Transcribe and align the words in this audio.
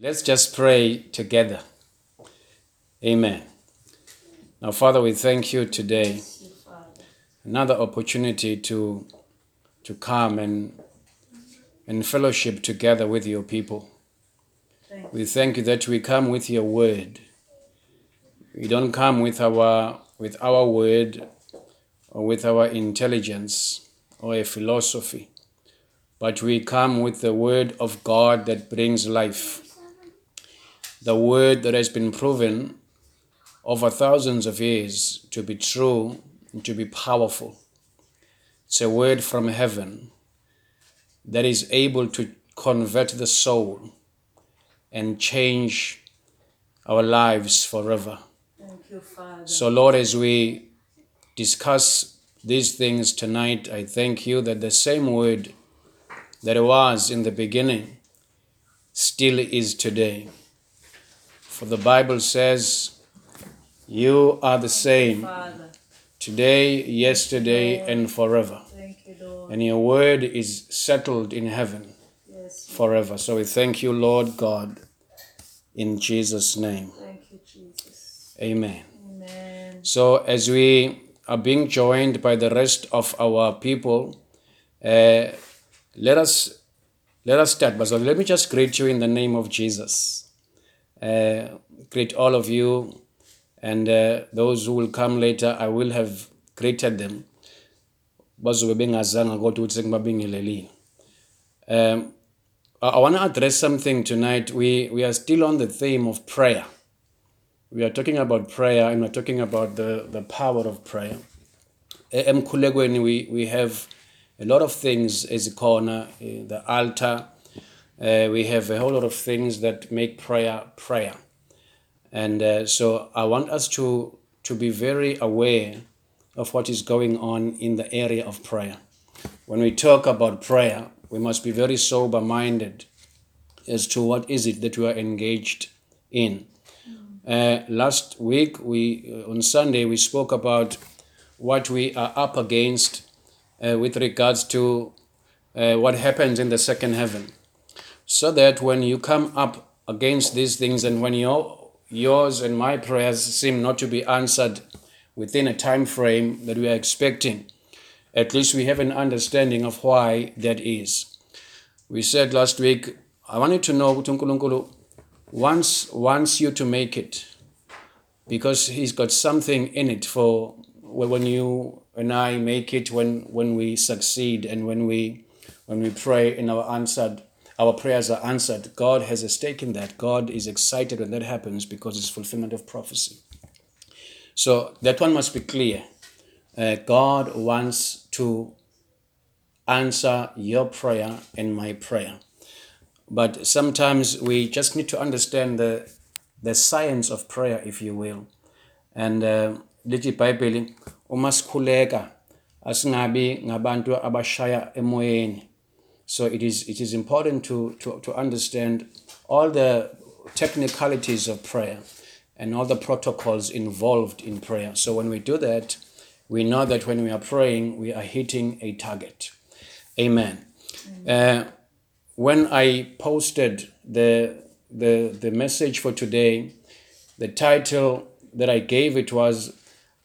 Let's 0.00 0.22
just 0.22 0.56
pray 0.56 0.98
together. 1.12 1.60
Amen. 3.04 3.44
Now, 4.60 4.72
Father, 4.72 5.00
we 5.00 5.12
thank 5.12 5.52
you 5.52 5.66
today. 5.66 6.20
Another 7.44 7.74
opportunity 7.74 8.56
to, 8.56 9.06
to 9.84 9.94
come 9.94 10.40
and, 10.40 10.76
and 11.86 12.04
fellowship 12.04 12.64
together 12.64 13.06
with 13.06 13.24
your 13.24 13.44
people. 13.44 13.88
We 15.12 15.24
thank 15.26 15.58
you 15.58 15.62
that 15.62 15.86
we 15.86 16.00
come 16.00 16.28
with 16.28 16.50
your 16.50 16.64
word. 16.64 17.20
We 18.52 18.66
don't 18.66 18.90
come 18.90 19.20
with 19.20 19.40
our, 19.40 20.00
with 20.18 20.36
our 20.42 20.66
word 20.66 21.24
or 22.08 22.26
with 22.26 22.44
our 22.44 22.66
intelligence 22.66 23.88
or 24.18 24.34
a 24.34 24.42
philosophy, 24.42 25.28
but 26.18 26.42
we 26.42 26.58
come 26.58 27.00
with 27.00 27.20
the 27.20 27.32
word 27.32 27.76
of 27.78 28.02
God 28.02 28.46
that 28.46 28.68
brings 28.68 29.06
life 29.06 29.63
the 31.04 31.14
word 31.14 31.62
that 31.62 31.74
has 31.74 31.90
been 31.90 32.10
proven 32.10 32.74
over 33.62 33.90
thousands 33.90 34.46
of 34.46 34.58
years 34.58 35.26
to 35.30 35.42
be 35.42 35.54
true 35.54 36.22
and 36.52 36.64
to 36.64 36.72
be 36.72 36.86
powerful. 36.86 37.58
It's 38.66 38.80
a 38.80 38.88
word 38.88 39.22
from 39.22 39.48
heaven 39.48 40.10
that 41.26 41.44
is 41.44 41.68
able 41.70 42.08
to 42.08 42.34
convert 42.56 43.10
the 43.10 43.26
soul 43.26 43.92
and 44.90 45.20
change 45.20 46.02
our 46.86 47.02
lives 47.02 47.64
forever. 47.64 48.18
Thank 48.58 48.90
you, 48.90 49.00
Father. 49.00 49.46
So, 49.46 49.68
Lord, 49.68 49.94
as 49.94 50.16
we 50.16 50.68
discuss 51.36 52.16
these 52.42 52.76
things 52.76 53.12
tonight, 53.12 53.68
I 53.68 53.84
thank 53.84 54.26
you 54.26 54.40
that 54.42 54.60
the 54.60 54.70
same 54.70 55.12
word 55.12 55.52
that 56.42 56.62
was 56.62 57.10
in 57.10 57.24
the 57.24 57.32
beginning 57.32 57.98
still 58.92 59.38
is 59.38 59.74
today. 59.74 60.28
For 61.64 61.70
the 61.70 61.82
Bible 61.82 62.20
says, 62.20 62.90
You 63.88 64.38
are 64.42 64.58
the 64.58 64.68
same 64.68 65.26
today, 66.18 66.84
yesterday, 66.84 67.80
and 67.90 68.10
forever. 68.10 68.60
You, 69.06 69.46
And 69.48 69.64
your 69.64 69.82
word 69.82 70.22
is 70.24 70.66
settled 70.68 71.32
in 71.32 71.46
heaven 71.46 71.94
Yes. 72.28 72.68
forever. 72.68 73.16
So 73.16 73.36
we 73.36 73.44
thank 73.44 73.82
you, 73.82 73.94
Lord 73.94 74.36
God, 74.36 74.78
in 75.74 75.98
Jesus' 75.98 76.54
name. 76.58 76.92
Thank 76.98 77.32
you, 77.32 77.40
Jesus. 77.46 78.36
Amen. 78.42 78.84
Amen. 79.08 79.82
So, 79.82 80.18
as 80.18 80.50
we 80.50 81.00
are 81.26 81.38
being 81.38 81.68
joined 81.68 82.20
by 82.20 82.36
the 82.36 82.50
rest 82.50 82.88
of 82.92 83.14
our 83.18 83.54
people, 83.54 84.20
uh, 84.84 85.32
let 85.96 86.18
us 86.18 86.58
let 87.24 87.38
us 87.38 87.52
start. 87.52 87.78
But 87.78 87.88
so 87.88 87.96
let 87.96 88.18
me 88.18 88.24
just 88.24 88.50
greet 88.50 88.78
you 88.78 88.86
in 88.86 88.98
the 88.98 89.08
name 89.08 89.34
of 89.34 89.48
Jesus. 89.48 90.23
Uh, 91.04 91.58
greet 91.90 92.14
all 92.14 92.34
of 92.34 92.48
you, 92.48 93.00
and 93.62 93.88
uh, 93.88 94.20
those 94.32 94.66
who 94.66 94.72
will 94.72 94.88
come 94.88 95.20
later. 95.20 95.56
I 95.60 95.68
will 95.68 95.90
have 95.90 96.28
greeted 96.56 96.98
them. 96.98 97.24
bazobe 98.38 98.74
bengazanga 98.74 99.38
kodwa 99.38 99.50
ukuthi 99.64 99.74
sekubabingelelile 99.74 100.68
um, 101.68 102.12
I, 102.82 102.98
want 102.98 103.16
to 103.16 103.22
address 103.22 103.56
something 103.56 104.04
tonight. 104.04 104.50
We, 104.50 104.90
we 104.92 105.04
are 105.04 105.14
still 105.14 105.42
on 105.44 105.56
the 105.56 105.66
theme 105.66 106.06
of 106.06 106.26
prayer. 106.26 106.66
We 107.70 107.82
are 107.82 107.88
talking 107.90 108.18
about 108.18 108.50
prayer 108.50 108.90
and 108.90 109.00
we're 109.00 109.08
talking 109.08 109.40
about 109.40 109.76
the, 109.76 110.06
the 110.10 110.20
power 110.20 110.66
of 110.68 110.84
prayer. 110.84 111.16
E- 112.12 112.22
Emkhulekweni, 112.24 113.02
we, 113.02 113.26
we 113.30 113.46
have 113.46 113.88
a 114.38 114.44
lot 114.44 114.60
of 114.60 114.70
things 114.72 115.24
as 115.24 115.46
a 115.46 115.54
corner, 115.54 116.08
the 116.20 116.62
altar. 116.68 117.24
Uh, 118.00 118.28
we 118.30 118.44
have 118.44 118.70
a 118.70 118.78
whole 118.78 118.92
lot 118.92 119.04
of 119.04 119.14
things 119.14 119.60
that 119.60 119.90
make 119.90 120.18
prayer 120.18 120.64
prayer. 120.76 121.14
And 122.10 122.42
uh, 122.42 122.66
so 122.66 123.10
I 123.14 123.24
want 123.24 123.50
us 123.50 123.68
to, 123.68 124.18
to 124.44 124.54
be 124.54 124.70
very 124.70 125.18
aware 125.20 125.82
of 126.36 126.54
what 126.54 126.68
is 126.68 126.82
going 126.82 127.18
on 127.18 127.54
in 127.58 127.76
the 127.76 127.92
area 127.92 128.24
of 128.24 128.42
prayer. 128.42 128.76
When 129.46 129.60
we 129.60 129.72
talk 129.72 130.06
about 130.06 130.42
prayer, 130.42 130.88
we 131.10 131.18
must 131.18 131.44
be 131.44 131.50
very 131.50 131.76
sober 131.76 132.20
minded 132.20 132.86
as 133.68 133.86
to 133.88 134.02
what 134.02 134.28
is 134.28 134.46
it 134.46 134.60
that 134.60 134.76
we 134.78 134.86
are 134.86 134.92
engaged 134.92 135.70
in. 136.10 136.46
Uh, 137.26 137.60
last 137.68 138.20
week, 138.20 138.60
we 138.60 139.24
uh, 139.26 139.30
on 139.30 139.40
Sunday, 139.40 139.84
we 139.84 139.96
spoke 139.96 140.30
about 140.30 140.76
what 141.38 141.70
we 141.70 141.94
are 141.94 142.12
up 142.16 142.36
against 142.36 143.08
uh, 143.64 143.78
with 143.78 143.96
regards 143.96 144.44
to 144.44 144.92
uh, 145.54 145.74
what 145.74 145.94
happens 145.94 146.38
in 146.38 146.48
the 146.50 146.58
second 146.58 146.94
heaven. 146.94 147.32
So 148.06 148.30
that 148.32 148.60
when 148.60 148.82
you 148.82 148.98
come 148.98 149.32
up 149.36 149.72
against 149.88 150.34
these 150.34 150.56
things 150.56 150.84
and 150.84 151.00
when 151.00 151.14
your, 151.14 151.70
yours 151.88 152.40
and 152.40 152.56
my 152.56 152.76
prayers 152.76 153.22
seem 153.22 153.62
not 153.62 153.78
to 153.78 153.86
be 153.86 154.04
answered 154.04 154.60
within 155.16 155.48
a 155.48 155.54
time 155.54 155.86
frame 155.86 156.44
that 156.46 156.58
we 156.58 156.68
are 156.68 156.74
expecting, 156.74 157.46
at 158.14 158.34
least 158.34 158.54
we 158.54 158.66
have 158.66 158.78
an 158.80 158.92
understanding 158.92 159.64
of 159.64 159.82
why 159.82 160.32
that 160.36 160.60
is. 160.60 161.16
We 161.88 162.02
said 162.02 162.34
last 162.34 162.60
week, 162.60 162.96
I 163.28 163.38
wanted 163.38 163.62
to 163.64 163.72
know 163.72 163.94
ukuthi 163.94 164.18
uNkulunkulu 164.18 164.68
wants 165.32 165.90
wants 165.92 166.40
you 166.40 166.50
to 166.52 166.64
make 166.64 166.96
it 166.96 167.24
because 168.28 168.68
he's 168.68 168.92
got 168.92 169.10
something 169.10 169.66
in 169.68 169.90
it 169.90 170.04
for 170.04 170.54
when 170.82 171.26
you 171.26 171.82
and 171.96 172.12
I 172.12 172.36
make 172.36 172.72
it 172.74 172.90
when 172.90 173.22
when 173.22 173.56
we 173.56 173.76
succeed 173.76 174.44
and 174.44 174.66
when 174.66 174.86
we 174.86 175.24
when 175.66 175.82
we 175.82 175.90
pray 175.90 176.38
and 176.38 176.50
our 176.50 176.70
answered 176.70 177.22
our 177.58 177.72
prayers 177.72 178.10
are 178.10 178.24
answered. 178.24 178.74
God 178.74 179.02
has 179.02 179.22
a 179.22 179.28
stake 179.28 179.62
in 179.62 179.72
that. 179.74 179.96
God 179.98 180.30
is 180.30 180.46
excited 180.46 181.00
when 181.00 181.10
that 181.12 181.22
happens 181.22 181.64
because 181.64 181.96
it's 181.96 182.08
fulfillment 182.08 182.52
of 182.52 182.66
prophecy. 182.66 183.16
So 184.34 184.74
that 184.82 185.00
one 185.00 185.14
must 185.14 185.32
be 185.32 185.40
clear. 185.40 185.84
Uh, 186.56 186.76
God 186.76 187.36
wants 187.36 188.06
to 188.12 188.52
answer 189.68 190.30
your 190.36 190.66
prayer 190.66 191.18
and 191.36 191.54
my 191.54 191.72
prayer. 191.72 192.18
But 193.10 193.46
sometimes 193.46 194.20
we 194.20 194.48
just 194.48 194.76
need 194.76 194.88
to 194.88 195.00
understand 195.00 195.58
the 195.58 195.90
the 196.42 196.54
science 196.54 197.10
of 197.10 197.26
prayer 197.28 197.62
if 197.64 197.80
you 197.80 197.94
will. 197.94 198.26
And 198.94 199.24
uh, 199.24 199.58
lithi 199.86 200.12
ibhayibheli 200.12 200.74
uma 201.08 201.32
sikhuleka 201.32 202.10
asingabi 202.64 203.42
ngabantu 203.44 203.96
abashaya 203.96 204.72
emoyeni 204.74 205.48
so 206.06 206.26
it 206.26 206.42
is 206.42 206.68
it 206.68 206.80
is 206.80 206.94
important 206.94 207.44
to 207.44 207.74
to 207.80 208.00
to 208.00 208.14
understand 208.14 208.86
all 209.28 209.50
the 209.50 209.90
technicalities 210.34 211.28
of 211.28 211.42
prayer 211.42 211.78
and 212.36 212.54
all 212.54 212.64
the 212.64 212.76
protocols 212.76 213.50
involved 213.50 214.20
in 214.20 214.40
prayer. 214.40 214.74
So 214.74 214.94
when 214.94 215.08
we 215.08 215.18
do 215.18 215.38
that 215.38 215.76
we 216.28 216.42
know 216.42 216.64
that 216.64 216.86
when 216.86 217.02
we 217.04 217.10
are 217.10 217.18
praying 217.18 217.78
we 217.78 217.92
are 217.92 218.02
hitting 218.02 218.58
a 218.60 218.72
target. 218.72 219.30
Amen. 219.98 220.46
Uh, 221.06 221.44
when 222.16 222.46
I 222.46 222.94
posted 222.98 223.72
the, 223.84 224.36
the, 224.70 225.16
the 225.18 225.30
message 225.30 225.78
for 225.80 225.92
today, 225.92 226.52
the 227.18 227.28
title 227.28 228.08
that 228.32 228.48
I 228.48 228.58
gave 228.60 228.96
it 228.96 229.12
was 229.12 229.56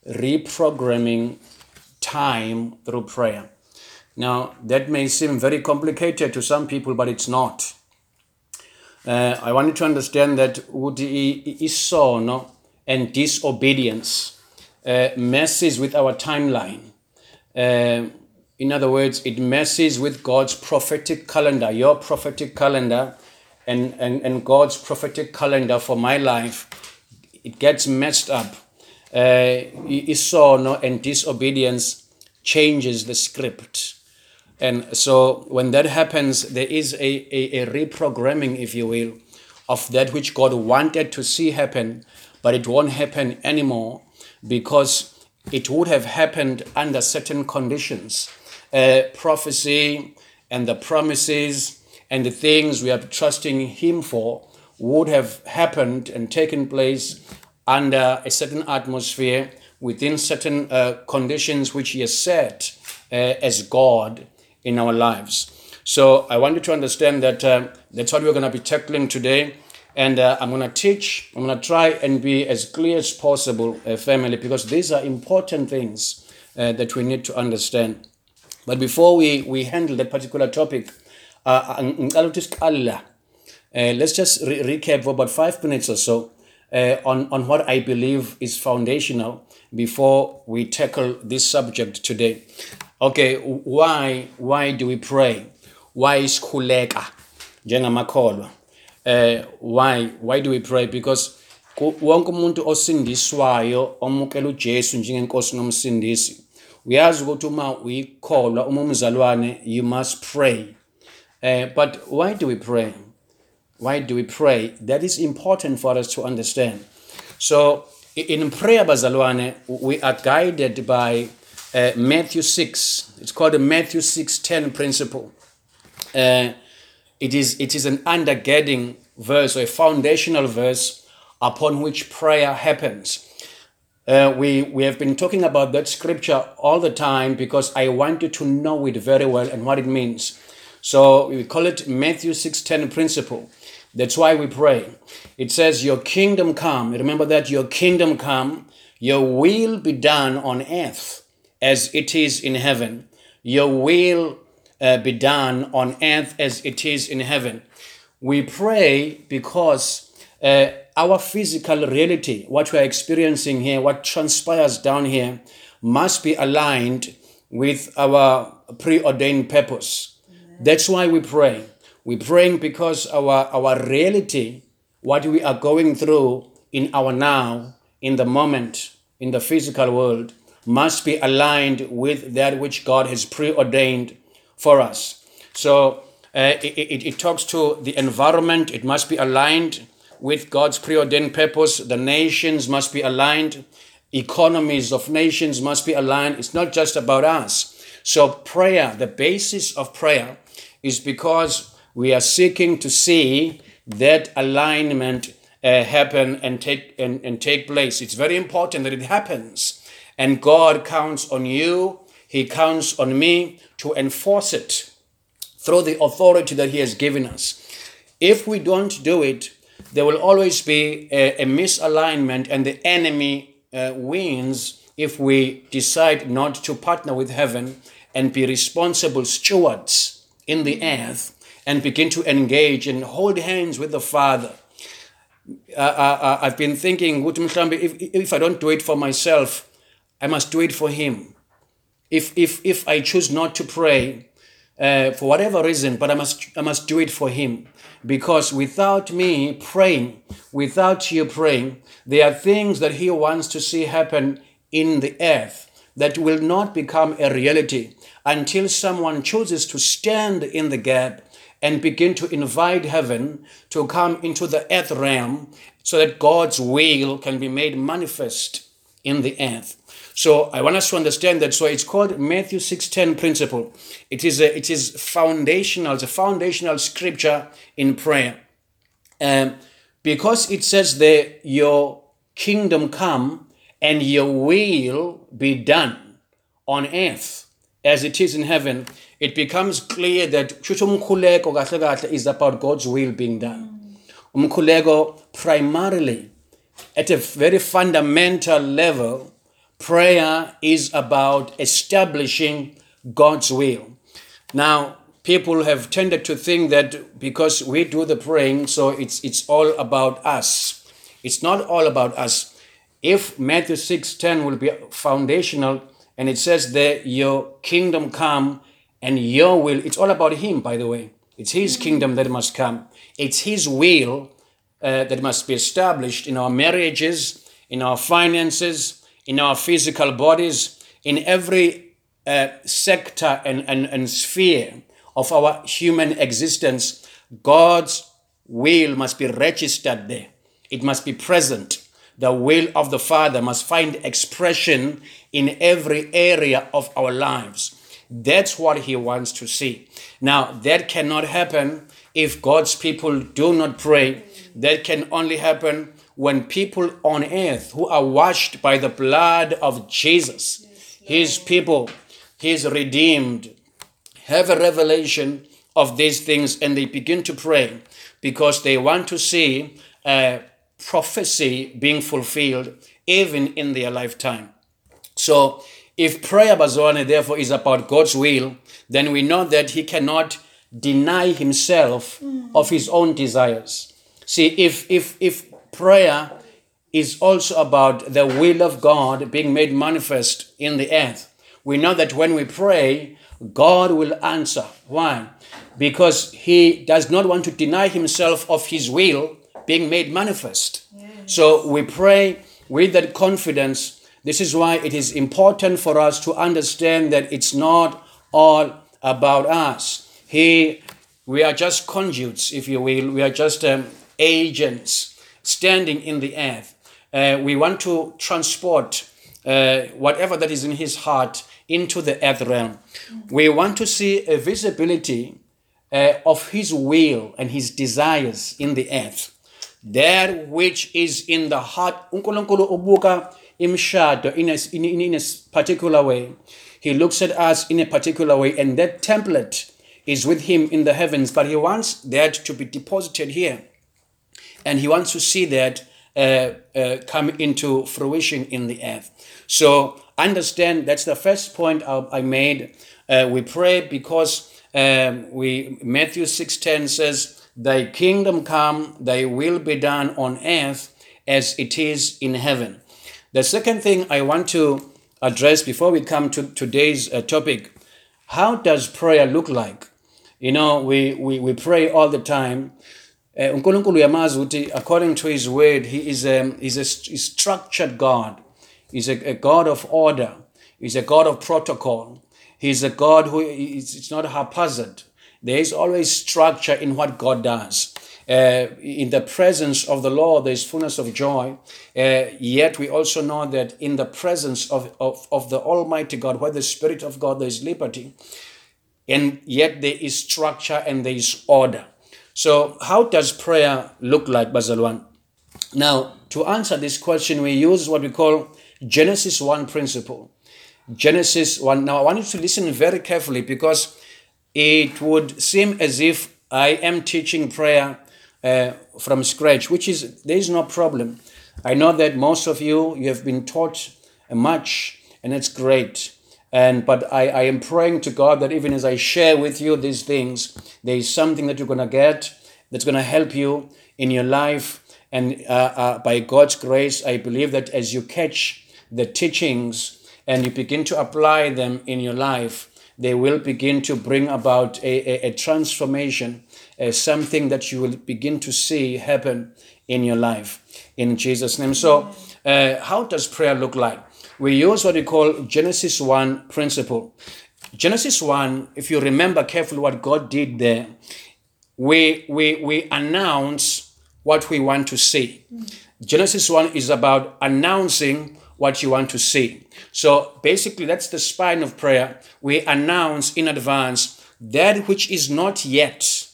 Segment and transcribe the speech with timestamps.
[0.08, 1.38] Reprogramming
[2.00, 3.49] Time Through Prayer.
[4.20, 7.72] Now, that may seem very complicated to some people, but it's not.
[9.06, 12.36] Uh, I want you to understand that ukuthi i- i- isono
[12.86, 14.10] and disobedience
[14.84, 16.80] uh, messes with our timeline.
[17.56, 18.10] Uh,
[18.58, 23.14] in other words, it messes with God's prophetic calendar, your prophetic calendar,
[23.66, 26.66] and, and, and God's prophetic calendar for my life.
[27.42, 28.54] It gets messed up.
[29.14, 29.64] Uh,
[30.14, 32.06] isono and disobedience
[32.42, 33.94] changes the script.
[34.60, 39.14] And so when that happens, there is a, a, a reprogramming, if you will,
[39.68, 42.04] of that which God wanted to see happen,
[42.42, 44.02] but it won't happen anymore
[44.46, 48.30] because it would have happened under certain conditions.
[48.72, 50.14] Uh, prophecy
[50.50, 54.46] and the promises and the things we are trusting Him for
[54.78, 57.20] would have happened and taken place
[57.66, 62.76] under a certain atmosphere within certain uh, conditions which He has set
[63.12, 64.26] uh, as God
[64.64, 65.50] in our lives.
[65.84, 69.08] So I want you to understand that uh, that's what we're going to be tackling
[69.08, 69.56] today.
[69.96, 73.10] And uh, I'm going to teach, I'm going to try and be as clear as
[73.10, 78.06] possible, uh, family, because these are important things uh, that we need to understand.
[78.66, 80.90] But before we, we handle that particular topic,
[81.44, 81.82] uh.
[83.72, 86.32] Uh, let's just re- recap for about five minutes or so
[86.72, 92.42] uh, on, on what I believe is foundational before we tackle this subject today.
[93.02, 95.46] Okay, why, why do we pray?
[95.94, 97.06] Why isikhuleka
[97.66, 98.50] njengamakholwa?
[99.04, 100.86] eh why, why do we pray?
[100.86, 101.30] Because
[101.80, 106.40] wonke umuntu osindiswayo omukela uJesu njengenkosi nomsindisi
[106.86, 110.64] uyazi ukuthi uma uyikholwa uma umzalwane you must pray
[111.42, 112.92] uh, but why do we pray
[113.78, 116.80] why do we pray that is important for us to understand
[117.38, 121.26] so in prayer bazalwane we are guided by
[121.74, 125.32] uh, matthew 6 it's called the matthew 6.10 principle
[126.14, 126.52] uh,
[127.20, 131.06] it is it is an undergirding verse or a foundational verse
[131.40, 133.26] upon which prayer happens.
[134.08, 138.22] Uh, we we have been talking about that scripture all the time because I want
[138.22, 140.40] you to know it very well and what it means.
[140.80, 143.50] So we call it Matthew six ten principle.
[143.94, 144.94] That's why we pray.
[145.36, 148.66] It says, "Your kingdom come." Remember that your kingdom come.
[148.98, 151.19] Your will be done on earth
[151.60, 153.08] as it is in heaven.
[153.42, 154.38] Your will
[154.80, 157.62] uh, be done on earth as it is in heaven.
[158.20, 160.10] We pray because
[160.42, 165.40] uh, our physical reality, what we are experiencing here, what transpires down here,
[165.82, 167.14] must be aligned
[167.50, 170.18] with our preordained purpose.
[170.60, 171.64] That's why we pray.
[172.04, 174.62] We're praying because our, our reality,
[175.00, 180.32] what we are going through in our now, in the moment, in the physical world,
[180.66, 184.16] must be aligned with that which God has preordained
[184.56, 185.24] for us.
[185.54, 186.04] So
[186.34, 189.86] uh, it, it, it talks to the environment, it must be aligned
[190.20, 191.78] with God's preordained purpose.
[191.78, 193.64] The nations must be aligned,
[194.12, 196.38] economies of nations must be aligned.
[196.38, 197.76] It's not just about us.
[198.02, 200.38] So, prayer, the basis of prayer,
[200.82, 207.40] is because we are seeking to see that alignment uh, happen and take and, and
[207.40, 208.00] take place.
[208.00, 209.79] It's very important that it happens.
[210.20, 214.90] And God counts on you, He counts on me to enforce it
[215.56, 217.66] through the authority that He has given us.
[218.20, 219.50] If we don't do it,
[219.94, 226.30] there will always be a, a misalignment, and the enemy uh, wins if we decide
[226.30, 227.80] not to partner with heaven
[228.14, 231.34] and be responsible stewards in the earth
[231.66, 234.52] and begin to engage and hold hands with the Father.
[235.74, 239.69] Uh, uh, uh, I've been thinking, if, if I don't do it for myself,
[240.20, 241.34] I must do it for Him.
[242.10, 244.30] If, if, if I choose not to pray,
[244.80, 247.68] uh, for whatever reason, but I must, I must do it for Him.
[248.04, 250.22] Because without me praying,
[250.52, 254.40] without you praying, there are things that He wants to see happen
[254.72, 260.70] in the earth that will not become a reality until someone chooses to stand in
[260.70, 261.20] the gap
[261.60, 265.50] and begin to invite heaven to come into the earth realm
[265.82, 268.66] so that God's will can be made manifest
[269.04, 269.79] in the earth.
[270.14, 271.54] So I want us to understand that.
[271.54, 273.72] So it's called Matthew 6:10 principle.
[274.10, 278.40] It is a, it is foundational, it's a foundational scripture in prayer.
[279.20, 279.56] Um,
[280.02, 282.02] because it says there, your
[282.34, 283.48] kingdom come
[283.82, 286.18] and your will be done
[286.66, 287.50] on earth
[287.84, 288.86] as it is in heaven,
[289.18, 290.52] it becomes clear that
[292.12, 293.96] is about God's will being done.
[294.34, 296.30] Umkhuleko primarily
[296.96, 299.32] at a very fundamental level,
[299.80, 302.76] prayer is about establishing
[303.14, 303.96] God's will.
[304.54, 309.48] Now, people have tended to think that because we do the praying, so it's it's
[309.48, 310.86] all about us.
[311.22, 312.54] It's not all about us.
[313.02, 315.82] If Matthew 6:10 will be foundational
[316.16, 318.60] and it says there your kingdom come
[319.02, 321.10] and your will, it's all about him by the way.
[321.38, 322.86] It's his kingdom that must come.
[323.16, 324.30] It's his will
[324.82, 330.82] uh, that must be established in our marriages, in our finances, in our physical bodies,
[331.04, 331.96] in every
[332.26, 334.82] uh, sector and, and, and sphere
[335.16, 337.06] of our human existence.
[337.42, 338.10] God's
[338.46, 340.28] will must be registered there,
[340.70, 341.86] it must be present.
[342.18, 345.00] The will of the Father must find expression
[345.32, 347.74] in every area of our lives.
[348.10, 349.88] That's what He wants to see.
[350.20, 354.24] Now, that cannot happen if God's people do not pray.
[354.54, 359.88] That can only happen when people on earth who are washed by the blood of
[359.88, 360.66] Jesus,
[361.00, 361.88] His people,
[362.38, 363.54] His redeemed,
[364.26, 367.80] have a revelation of these things and they begin to pray
[368.20, 370.40] because they want to see uh,
[370.76, 372.74] prophecy being fulfilled
[373.06, 374.50] even in their lifetime.
[375.16, 375.64] So,
[375.96, 378.58] if prayer, Bazwane, therefore, is about God's will,
[378.90, 380.38] then we know that he cannot
[380.78, 382.22] deny himself
[382.54, 383.94] of his own desires.
[384.26, 385.49] See, if, if, if
[385.80, 386.30] prayer
[386.92, 391.22] is also about the will of God being made manifest in the earth,
[391.64, 393.16] we know that when we pray,
[393.54, 394.66] God will answer.
[394.88, 395.28] Why?
[395.78, 400.82] Because he does not want to deny himself of his will being made manifest.
[401.26, 404.06] So we pray with that confidence.
[404.24, 408.72] This is why it is important for us to understand that it's not all
[409.02, 410.06] about us.
[410.26, 410.82] He,
[411.24, 413.10] we are just conduits, if you will.
[413.10, 413.86] We are just um,
[414.18, 415.09] agents
[415.42, 416.74] standing in the earth.
[417.12, 419.08] Uh, we want to transport
[419.44, 422.78] uh, whatever that is in his heart into the earth realm.
[423.30, 425.40] We want to see a visibility
[425.92, 429.36] uh, of his will and his desires in the earth.
[429.82, 434.50] That which is in the heart, uNkulunkulu ubuka imshado in
[435.14, 435.20] a,
[435.52, 436.32] particular way.
[436.80, 439.70] He looks at us in a particular way, and that template
[440.06, 443.62] is with him in the heavens, but he wants that to be deposited here.
[444.64, 445.84] And he wants to see that
[446.16, 449.10] uh, uh, come into fruition in the earth.
[449.46, 452.76] So understand that's the first point I, made.
[453.08, 459.58] Uh, we pray because um, we Matthew six ten says, "Thy kingdom come, Thy will
[459.58, 460.94] be done on earth
[461.26, 462.80] as it is in heaven."
[463.32, 464.90] The second thing I want to
[465.22, 467.72] address before we come to today's uh, topic:
[468.26, 469.88] How does prayer look like?
[470.38, 472.72] You know, we we, we pray all the time.
[473.36, 477.24] Uh, uNkulunkulu uyamazi ukuthi according to his word he is a, he's a st- he's
[477.24, 478.34] structured God.
[478.90, 480.34] He's a, a God of order.
[480.80, 482.22] He's a God of protocol.
[482.58, 485.04] He's a God who is it's not haphazard.
[485.42, 487.94] There is always structure in what God does.
[488.28, 491.56] Uh, in the presence of the Lord there is fullness of joy.
[491.96, 496.40] Uh, yet we also know that in the presence of, of, of the Almighty God
[496.40, 498.14] where the Spirit of God there is liberty
[499.08, 501.86] and yet there is structure and there is order
[502.34, 505.04] so, how does prayer look like, Bazalwan?
[505.74, 508.48] Now, to answer this question, we use what we call
[508.86, 510.30] Genesis 1 principle.
[510.94, 511.84] Genesis 1.
[511.84, 513.96] Now, I want you to listen very carefully because
[514.54, 517.98] it would seem as if I am teaching prayer
[518.42, 521.20] uh, from scratch, which is, there is no problem.
[521.64, 523.90] I know that most of you, you have been taught
[524.32, 526.12] much, and it's great.
[526.52, 529.76] And but I, I am praying to God that even as I share with you
[529.76, 532.34] these things, there is something that you're gonna get
[532.70, 534.84] that's gonna help you in your life.
[535.12, 540.44] And uh, uh, by God's grace, I believe that as you catch the teachings and
[540.44, 545.26] you begin to apply them in your life, they will begin to bring about a,
[545.26, 546.44] a, a transformation,
[546.78, 549.52] uh, something that you will begin to see happen
[549.88, 550.62] in your life.
[550.96, 551.74] In Jesus' name.
[551.74, 552.10] So,
[552.44, 554.00] uh, how does prayer look like?
[554.40, 557.14] We use what we call Genesis 1 principle.
[557.76, 560.86] Genesis 1, if you remember carefully what God did there,
[561.76, 565.44] we, we, we announce what we want to see.
[566.02, 569.66] Genesis 1 is about announcing what you want to see.
[569.92, 572.18] So basically, that's the spine of prayer.
[572.40, 576.28] We announce in advance that which is not yet,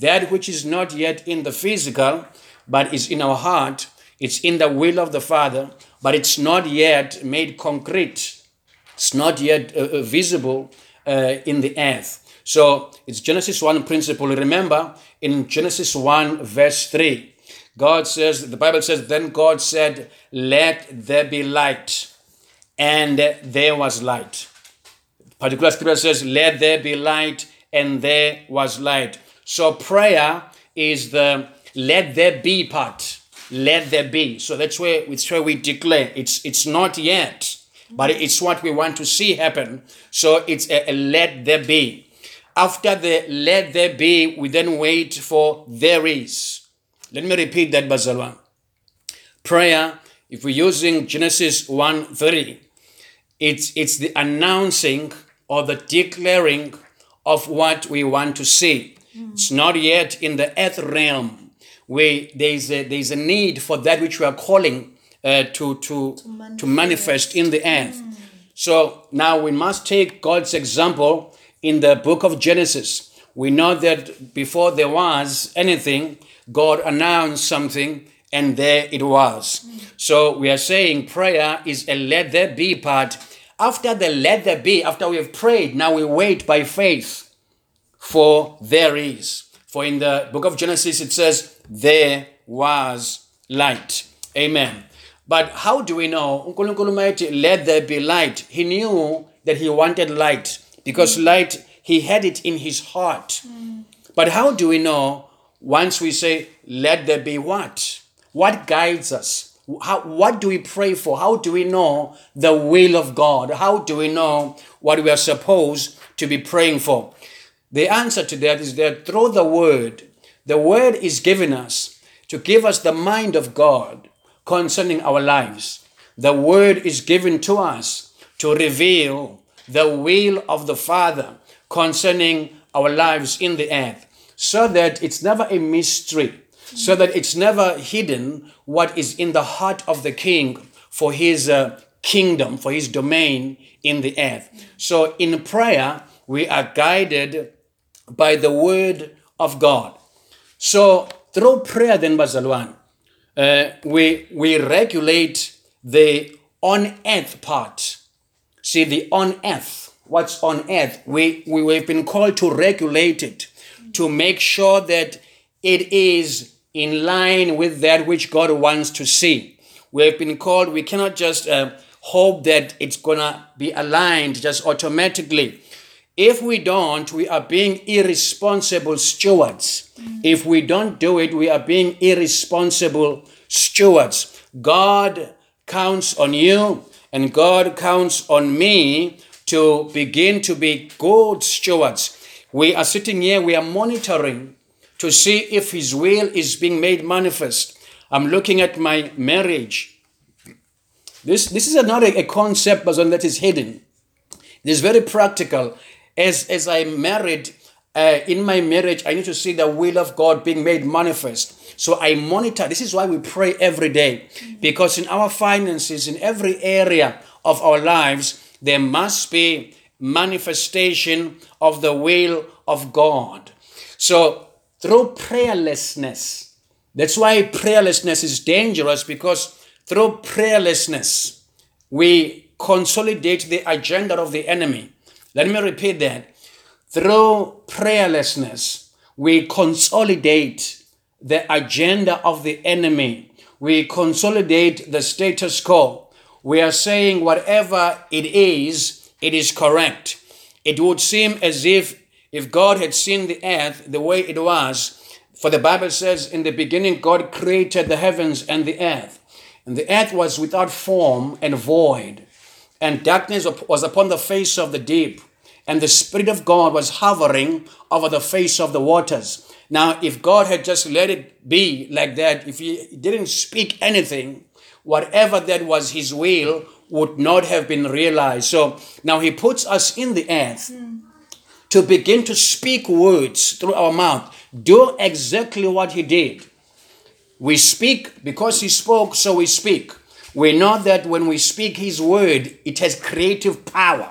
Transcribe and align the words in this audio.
that 0.00 0.30
which 0.30 0.48
is 0.48 0.64
not 0.64 0.94
yet 0.94 1.26
in 1.28 1.42
the 1.42 1.52
physical, 1.52 2.26
but 2.66 2.92
is 2.94 3.10
in 3.10 3.20
our 3.20 3.36
heart, 3.36 3.88
it's 4.18 4.40
in 4.40 4.56
the 4.56 4.68
will 4.68 4.98
of 4.98 5.12
the 5.12 5.20
Father, 5.20 5.70
but 6.04 6.14
it's 6.14 6.36
not 6.36 6.68
yet 6.68 7.24
made 7.24 7.56
concrete. 7.56 8.42
It's 8.92 9.14
not 9.14 9.40
yet 9.40 9.74
uh, 9.74 9.80
uh, 9.80 10.02
visible 10.02 10.70
uh, 11.06 11.36
in 11.46 11.62
the 11.62 11.72
earth. 11.78 12.20
So 12.44 12.90
it's 13.06 13.20
Genesis 13.20 13.62
1 13.62 13.84
principle. 13.84 14.26
Remember, 14.28 14.94
in 15.22 15.48
Genesis 15.48 15.96
1, 15.96 16.42
verse 16.44 16.90
3, 16.90 17.34
God 17.78 18.06
says, 18.06 18.50
the 18.50 18.58
Bible 18.58 18.82
says, 18.82 19.06
Then 19.06 19.30
God 19.30 19.62
said, 19.62 20.10
Let 20.30 20.86
there 20.90 21.24
be 21.24 21.42
light. 21.42 22.14
And 22.76 23.18
there 23.42 23.74
was 23.74 24.02
light. 24.02 24.46
Particular 25.38 25.70
scripture 25.70 25.96
says, 25.96 26.22
Let 26.22 26.60
there 26.60 26.82
be 26.82 26.96
light, 26.96 27.50
and 27.72 28.02
there 28.02 28.42
was 28.50 28.78
light. 28.78 29.18
So 29.46 29.72
prayer 29.72 30.42
is 30.76 31.12
the 31.12 31.48
let 31.74 32.14
there 32.14 32.42
be 32.42 32.66
part 32.66 33.20
let 33.50 33.90
there 33.90 34.08
be. 34.08 34.38
So 34.38 34.56
that's 34.56 34.78
where 34.80 35.04
it's 35.06 35.30
where 35.30 35.42
we 35.42 35.54
declare 35.54 36.10
it's 36.14 36.44
it's 36.44 36.66
not 36.66 36.98
yet, 36.98 37.56
but 37.90 38.10
mm-hmm. 38.10 38.22
it's 38.22 38.40
what 38.40 38.62
we 38.62 38.70
want 38.70 38.96
to 38.98 39.06
see 39.06 39.34
happen. 39.34 39.82
So 40.10 40.44
it's 40.46 40.68
a, 40.70 40.90
a 40.90 40.92
let 40.92 41.44
there 41.44 41.64
be. 41.64 42.10
After 42.56 42.94
the 42.94 43.26
let 43.28 43.72
there 43.72 43.94
be, 43.94 44.36
we 44.36 44.48
then 44.48 44.78
wait 44.78 45.14
for 45.14 45.64
there 45.68 46.06
is. 46.06 46.60
Let 47.12 47.24
me 47.24 47.36
repeat 47.36 47.72
that, 47.72 47.88
Bazalwa. 47.88 48.38
Prayer, 49.42 49.98
if 50.30 50.44
we're 50.44 50.50
using 50.50 51.06
Genesis 51.06 51.68
1 51.68 52.14
3, 52.14 52.60
it's 53.40 53.72
it's 53.76 53.98
the 53.98 54.12
announcing 54.16 55.12
or 55.48 55.64
the 55.64 55.76
declaring 55.76 56.74
of 57.26 57.48
what 57.48 57.86
we 57.86 58.04
want 58.04 58.36
to 58.36 58.44
see. 58.44 58.96
Mm-hmm. 59.16 59.32
It's 59.32 59.50
not 59.50 59.80
yet 59.80 60.22
in 60.22 60.36
the 60.36 60.58
earth 60.58 60.78
realm 60.78 61.43
where 61.86 62.26
there's 62.34 62.70
a, 62.70 62.84
there's 62.84 63.10
a 63.10 63.16
need 63.16 63.62
for 63.62 63.78
that 63.78 64.00
which 64.00 64.20
we 64.20 64.26
are 64.26 64.34
calling 64.34 64.96
uh, 65.22 65.44
to, 65.52 65.76
to, 65.76 66.16
to 66.16 66.28
manifest. 66.28 66.58
to 66.58 66.66
manifest 66.66 67.36
in 67.36 67.50
the 67.50 67.58
earth. 67.66 67.96
Mm. 67.96 68.14
So 68.54 69.08
now 69.10 69.38
we 69.38 69.50
must 69.50 69.86
take 69.86 70.22
God's 70.22 70.54
example 70.54 71.36
in 71.62 71.80
the 71.80 71.96
book 71.96 72.22
of 72.22 72.38
Genesis. 72.38 73.10
We 73.34 73.50
know 73.50 73.74
that 73.74 74.34
before 74.34 74.70
there 74.70 74.88
was 74.88 75.52
anything, 75.56 76.18
God 76.52 76.80
announced 76.80 77.46
something 77.46 78.06
and 78.32 78.56
there 78.56 78.88
it 78.92 79.02
was. 79.02 79.64
Mm. 79.66 79.92
So 79.96 80.38
we 80.38 80.50
are 80.50 80.58
saying 80.58 81.06
prayer 81.06 81.60
is 81.64 81.88
a 81.88 81.96
let 81.96 82.32
there 82.32 82.54
be 82.54 82.74
part. 82.76 83.16
After 83.58 83.94
the 83.94 84.10
let 84.10 84.44
there 84.44 84.60
be, 84.60 84.84
after 84.84 85.08
we 85.08 85.16
have 85.16 85.32
prayed, 85.32 85.74
now 85.74 85.94
we 85.94 86.04
wait 86.04 86.46
by 86.46 86.64
faith 86.64 87.34
for 87.98 88.58
there 88.60 88.96
is. 88.96 89.44
For 89.66 89.84
in 89.84 89.98
the 89.98 90.28
book 90.32 90.44
of 90.44 90.56
Genesis, 90.56 91.00
it 91.00 91.12
says, 91.12 91.53
There 91.68 92.26
was 92.46 93.26
light. 93.48 94.06
Amen. 94.36 94.84
But 95.26 95.50
how 95.50 95.80
do 95.82 95.96
we 95.96 96.08
know? 96.08 96.54
Let 96.56 97.66
there 97.66 97.80
be 97.80 98.00
light. 98.00 98.40
He 98.48 98.64
knew 98.64 99.26
that 99.44 99.56
he 99.58 99.68
wanted 99.68 100.10
light 100.10 100.58
because 100.84 101.16
mm. 101.16 101.24
light, 101.24 101.64
he 101.82 102.02
had 102.02 102.24
it 102.24 102.44
in 102.44 102.58
his 102.58 102.80
heart. 102.86 103.42
Mm. 103.46 103.84
But 104.14 104.28
how 104.28 104.52
do 104.52 104.68
we 104.68 104.78
know 104.78 105.26
once 105.60 106.00
we 106.00 106.12
say, 106.12 106.48
Let 106.66 107.06
there 107.06 107.20
be 107.20 107.38
what? 107.38 108.02
What 108.32 108.66
guides 108.66 109.12
us? 109.12 109.58
How, 109.82 110.00
what 110.02 110.40
do 110.40 110.48
we 110.48 110.58
pray 110.58 110.94
for? 110.94 111.18
How 111.18 111.36
do 111.36 111.52
we 111.52 111.64
know 111.64 112.16
the 112.36 112.52
will 112.52 112.96
of 112.96 113.14
God? 113.14 113.50
How 113.50 113.78
do 113.78 113.96
we 113.96 114.12
know 114.12 114.56
what 114.80 115.02
we 115.02 115.08
are 115.08 115.16
supposed 115.16 115.98
to 116.18 116.26
be 116.26 116.36
praying 116.36 116.80
for? 116.80 117.14
The 117.72 117.88
answer 117.88 118.24
to 118.24 118.36
that 118.36 118.60
is 118.60 118.74
that 118.76 119.06
through 119.06 119.32
the 119.32 119.44
word, 119.44 120.02
the 120.46 120.58
word 120.58 120.94
is 120.96 121.20
given 121.20 121.52
us 121.52 122.02
to 122.28 122.38
give 122.38 122.64
us 122.64 122.80
the 122.80 122.92
mind 122.92 123.36
of 123.36 123.54
God 123.54 124.08
concerning 124.44 125.00
our 125.00 125.20
lives. 125.20 125.86
The 126.18 126.32
word 126.32 126.78
is 126.78 127.00
given 127.00 127.40
to 127.40 127.56
us 127.56 128.12
to 128.38 128.54
reveal 128.54 129.42
the 129.68 129.88
will 129.88 130.44
of 130.48 130.66
the 130.66 130.76
Father 130.76 131.36
concerning 131.68 132.50
our 132.74 132.90
lives 132.90 133.40
in 133.40 133.56
the 133.56 133.72
earth, 133.72 134.06
so 134.36 134.68
that 134.68 135.02
it's 135.02 135.22
never 135.22 135.46
a 135.50 135.58
mystery, 135.58 136.40
so 136.64 136.94
that 136.96 137.14
it's 137.16 137.34
never 137.34 137.78
hidden 137.78 138.52
what 138.64 138.96
is 138.98 139.14
in 139.14 139.32
the 139.32 139.42
heart 139.42 139.82
of 139.88 140.02
the 140.02 140.12
King 140.12 140.56
for 140.90 141.12
his 141.12 141.48
uh, 141.48 141.80
kingdom, 142.02 142.58
for 142.58 142.72
his 142.72 142.88
domain 142.88 143.56
in 143.82 144.02
the 144.02 144.14
earth. 144.18 144.50
So 144.76 145.14
in 145.18 145.42
prayer, 145.42 146.02
we 146.26 146.48
are 146.48 146.70
guided 146.74 147.52
by 148.10 148.36
the 148.36 148.52
word 148.52 149.16
of 149.38 149.58
God. 149.58 149.98
So 150.66 151.10
through 151.34 151.60
prayer, 151.60 151.98
then, 151.98 152.16
Bazalwan, 152.16 152.72
uh, 153.36 153.64
we, 153.84 154.26
we 154.32 154.58
regulate 154.58 155.54
the 155.84 156.38
on 156.62 156.94
earth 157.04 157.42
part. 157.42 157.98
See, 158.62 158.84
the 158.84 159.06
on 159.12 159.38
earth, 159.44 159.94
what's 160.04 160.42
on 160.42 160.64
earth, 160.70 161.02
we, 161.04 161.44
we, 161.46 161.62
we've 161.62 161.86
been 161.86 162.06
called 162.06 162.38
to 162.38 162.50
regulate 162.50 163.22
it, 163.22 163.48
to 163.92 164.08
make 164.08 164.40
sure 164.40 164.80
that 164.80 165.20
it 165.62 165.92
is 165.92 166.54
in 166.72 167.04
line 167.04 167.58
with 167.58 167.82
that 167.82 168.06
which 168.06 168.30
God 168.30 168.50
wants 168.50 168.88
to 168.92 169.04
see. 169.04 169.60
We 169.92 170.06
have 170.06 170.18
been 170.18 170.38
called, 170.38 170.70
we 170.70 170.82
cannot 170.82 171.14
just 171.14 171.46
uh, 171.46 171.72
hope 172.00 172.44
that 172.44 172.74
it's 172.80 172.96
gonna 172.96 173.48
be 173.58 173.70
aligned 173.72 174.40
just 174.40 174.64
automatically. 174.64 175.60
If 176.16 176.42
we 176.42 176.58
don't, 176.58 177.12
we 177.12 177.28
are 177.28 177.40
being 177.40 177.80
irresponsible 177.88 178.98
stewards. 178.98 179.90
If 180.22 180.46
we 180.46 180.60
don't 180.60 181.00
do 181.00 181.18
it, 181.18 181.34
we 181.34 181.50
are 181.50 181.58
being 181.58 181.96
irresponsible 182.00 183.28
stewards. 183.48 184.40
God 184.60 185.34
counts 185.66 186.16
on 186.16 186.32
you 186.32 186.84
and 187.12 187.32
God 187.32 187.76
counts 187.76 188.28
on 188.30 188.56
me 188.56 189.18
to 189.46 189.90
begin 189.92 190.40
to 190.42 190.54
be 190.54 190.90
good 190.98 191.42
stewards. 191.42 192.16
We 192.52 192.74
are 192.74 192.84
sitting 192.84 193.22
here, 193.22 193.40
we 193.40 193.56
are 193.56 193.62
monitoring 193.62 194.56
to 194.98 195.10
see 195.10 195.38
if 195.38 195.72
His 195.72 195.94
will 195.94 196.28
is 196.28 196.54
being 196.54 196.80
made 196.80 197.04
manifest. 197.04 197.76
I'm 198.10 198.28
looking 198.28 198.60
at 198.60 198.78
my 198.78 199.10
marriage. 199.16 200.00
This, 201.24 201.46
this 201.46 201.66
is 201.66 201.82
not 201.84 202.04
a, 202.04 202.18
a 202.18 202.22
concept 202.22 202.84
Bazan, 202.84 203.10
that 203.10 203.24
is 203.24 203.38
hidden. 203.38 203.82
It 204.32 204.70
is 204.70 204.80
very 204.80 205.00
practical. 205.00 205.76
As, 206.16 206.48
as 206.48 206.68
I 206.68 206.84
married, 206.84 207.54
uh, 207.94 208.20
in 208.26 208.42
my 208.42 208.60
marriage, 208.60 209.02
I 209.06 209.14
need 209.14 209.24
to 209.26 209.34
see 209.34 209.52
the 209.52 209.68
will 209.68 209.98
of 209.98 210.16
God 210.16 210.44
being 210.44 210.64
made 210.64 210.84
manifest. 210.84 211.78
So 211.78 211.98
I 212.00 212.14
monitor. 212.14 212.68
This 212.68 212.80
is 212.80 212.94
why 212.94 213.06
we 213.06 213.18
pray 213.18 213.54
every 213.60 213.88
day. 213.88 214.28
Because 214.60 214.98
in 214.98 215.08
our 215.08 215.30
finances, 215.30 216.08
in 216.08 216.16
every 216.18 216.62
area 216.62 217.20
of 217.44 217.62
our 217.62 217.78
lives, 217.78 218.56
there 218.60 218.78
must 218.78 219.30
be 219.30 219.74
manifestation 220.00 221.36
of 221.60 221.82
the 221.82 221.92
will 221.92 222.46
of 222.66 222.92
God. 222.92 223.52
So 223.96 224.48
through 224.80 225.14
prayerlessness, 225.16 226.52
that's 226.94 227.16
why 227.16 227.42
prayerlessness 227.42 228.24
is 228.24 228.40
dangerous 228.40 229.04
because 229.04 229.58
through 229.86 230.20
prayerlessness, 230.22 231.42
we 231.90 232.50
consolidate 232.58 233.46
the 233.46 233.62
agenda 233.66 234.16
of 234.16 234.32
the 234.32 234.48
enemy. 234.48 234.93
Let 235.34 235.48
me 235.48 235.58
repeat 235.58 235.98
that. 235.98 236.34
Through 236.88 237.62
prayerlessness, 237.66 238.90
we 239.16 239.46
consolidate 239.46 240.82
the 241.20 241.44
agenda 241.52 242.20
of 242.24 242.42
the 242.44 242.64
enemy. 242.64 243.32
We 243.58 243.84
consolidate 243.84 244.90
the 244.92 245.02
status 245.02 245.60
quo. 245.60 246.08
We 246.42 246.60
are 246.60 246.72
saying 246.72 247.24
whatever 247.24 247.98
it 248.10 248.26
is, 248.26 249.10
it 249.20 249.34
is 249.34 249.50
correct. 249.50 250.20
It 250.64 250.78
would 250.78 251.00
seem 251.00 251.38
as 251.42 251.64
if 251.64 252.00
if 252.34 252.50
God 252.50 252.78
had 252.78 252.94
seen 252.94 253.28
the 253.28 253.38
earth 253.44 253.84
the 253.86 254.00
way 254.00 254.20
it 254.20 254.42
was, 254.42 255.00
for 255.40 255.50
the 255.50 255.58
Bible 255.58 255.90
says, 255.90 256.26
in 256.26 256.42
the 256.42 256.50
beginning, 256.50 257.00
God 257.00 257.30
created 257.30 257.86
the 257.86 257.96
heavens 257.96 258.44
and 258.46 258.64
the 258.64 258.80
earth. 258.80 259.20
And 259.64 259.76
the 259.76 259.88
earth 259.88 260.12
was 260.12 260.36
without 260.36 260.72
form 260.72 261.38
and 261.40 261.54
void, 261.54 262.26
and 262.80 263.02
darkness 263.02 263.46
was 263.68 263.82
upon 263.82 264.08
the 264.08 264.18
face 264.18 264.58
of 264.58 264.72
the 264.72 264.78
deep, 264.78 265.20
and 265.66 265.80
the 265.80 265.88
Spirit 265.88 266.28
of 266.28 266.44
God 266.44 266.72
was 266.74 266.98
hovering 266.98 267.66
over 267.90 268.08
the 268.08 268.20
face 268.20 268.60
of 268.60 268.72
the 268.72 268.80
waters. 268.80 269.50
Now, 269.70 269.98
if 270.02 270.20
God 270.20 270.46
had 270.46 270.64
just 270.64 270.88
let 270.90 271.10
it 271.10 271.48
be 271.48 271.88
like 271.90 272.16
that, 272.16 272.46
if 272.46 272.58
He 272.58 272.96
didn't 273.00 273.28
speak 273.28 273.78
anything, 273.80 274.44
whatever 274.82 275.40
that 275.40 275.64
was 275.64 275.92
His 275.92 276.12
will 276.12 276.66
would 276.90 277.18
not 277.18 277.46
have 277.46 277.66
been 277.66 277.84
realized. 277.84 278.46
So 278.46 278.78
now 279.02 279.20
He 279.20 279.30
puts 279.30 279.66
us 279.66 279.96
in 279.96 280.14
the 280.14 280.30
earth 280.30 280.70
to 281.70 281.82
begin 281.82 282.24
to 282.24 282.34
speak 282.34 282.88
words 282.88 283.54
through 283.54 283.74
our 283.74 283.92
mouth. 283.92 284.32
Do 284.52 284.94
exactly 285.00 285.66
what 285.66 285.92
He 285.92 286.02
did. 286.02 286.44
We 287.38 287.56
speak 287.56 288.22
because 288.22 288.60
He 288.60 288.68
spoke, 288.68 289.14
so 289.14 289.34
we 289.34 289.46
speak. 289.46 289.92
We 290.34 290.58
know 290.58 290.78
that 290.82 291.06
when 291.06 291.26
we 291.28 291.38
speak 291.38 291.76
His 291.76 292.00
word, 292.00 292.58
it 292.64 292.80
has 292.80 293.00
creative 293.00 293.64
power. 293.64 294.10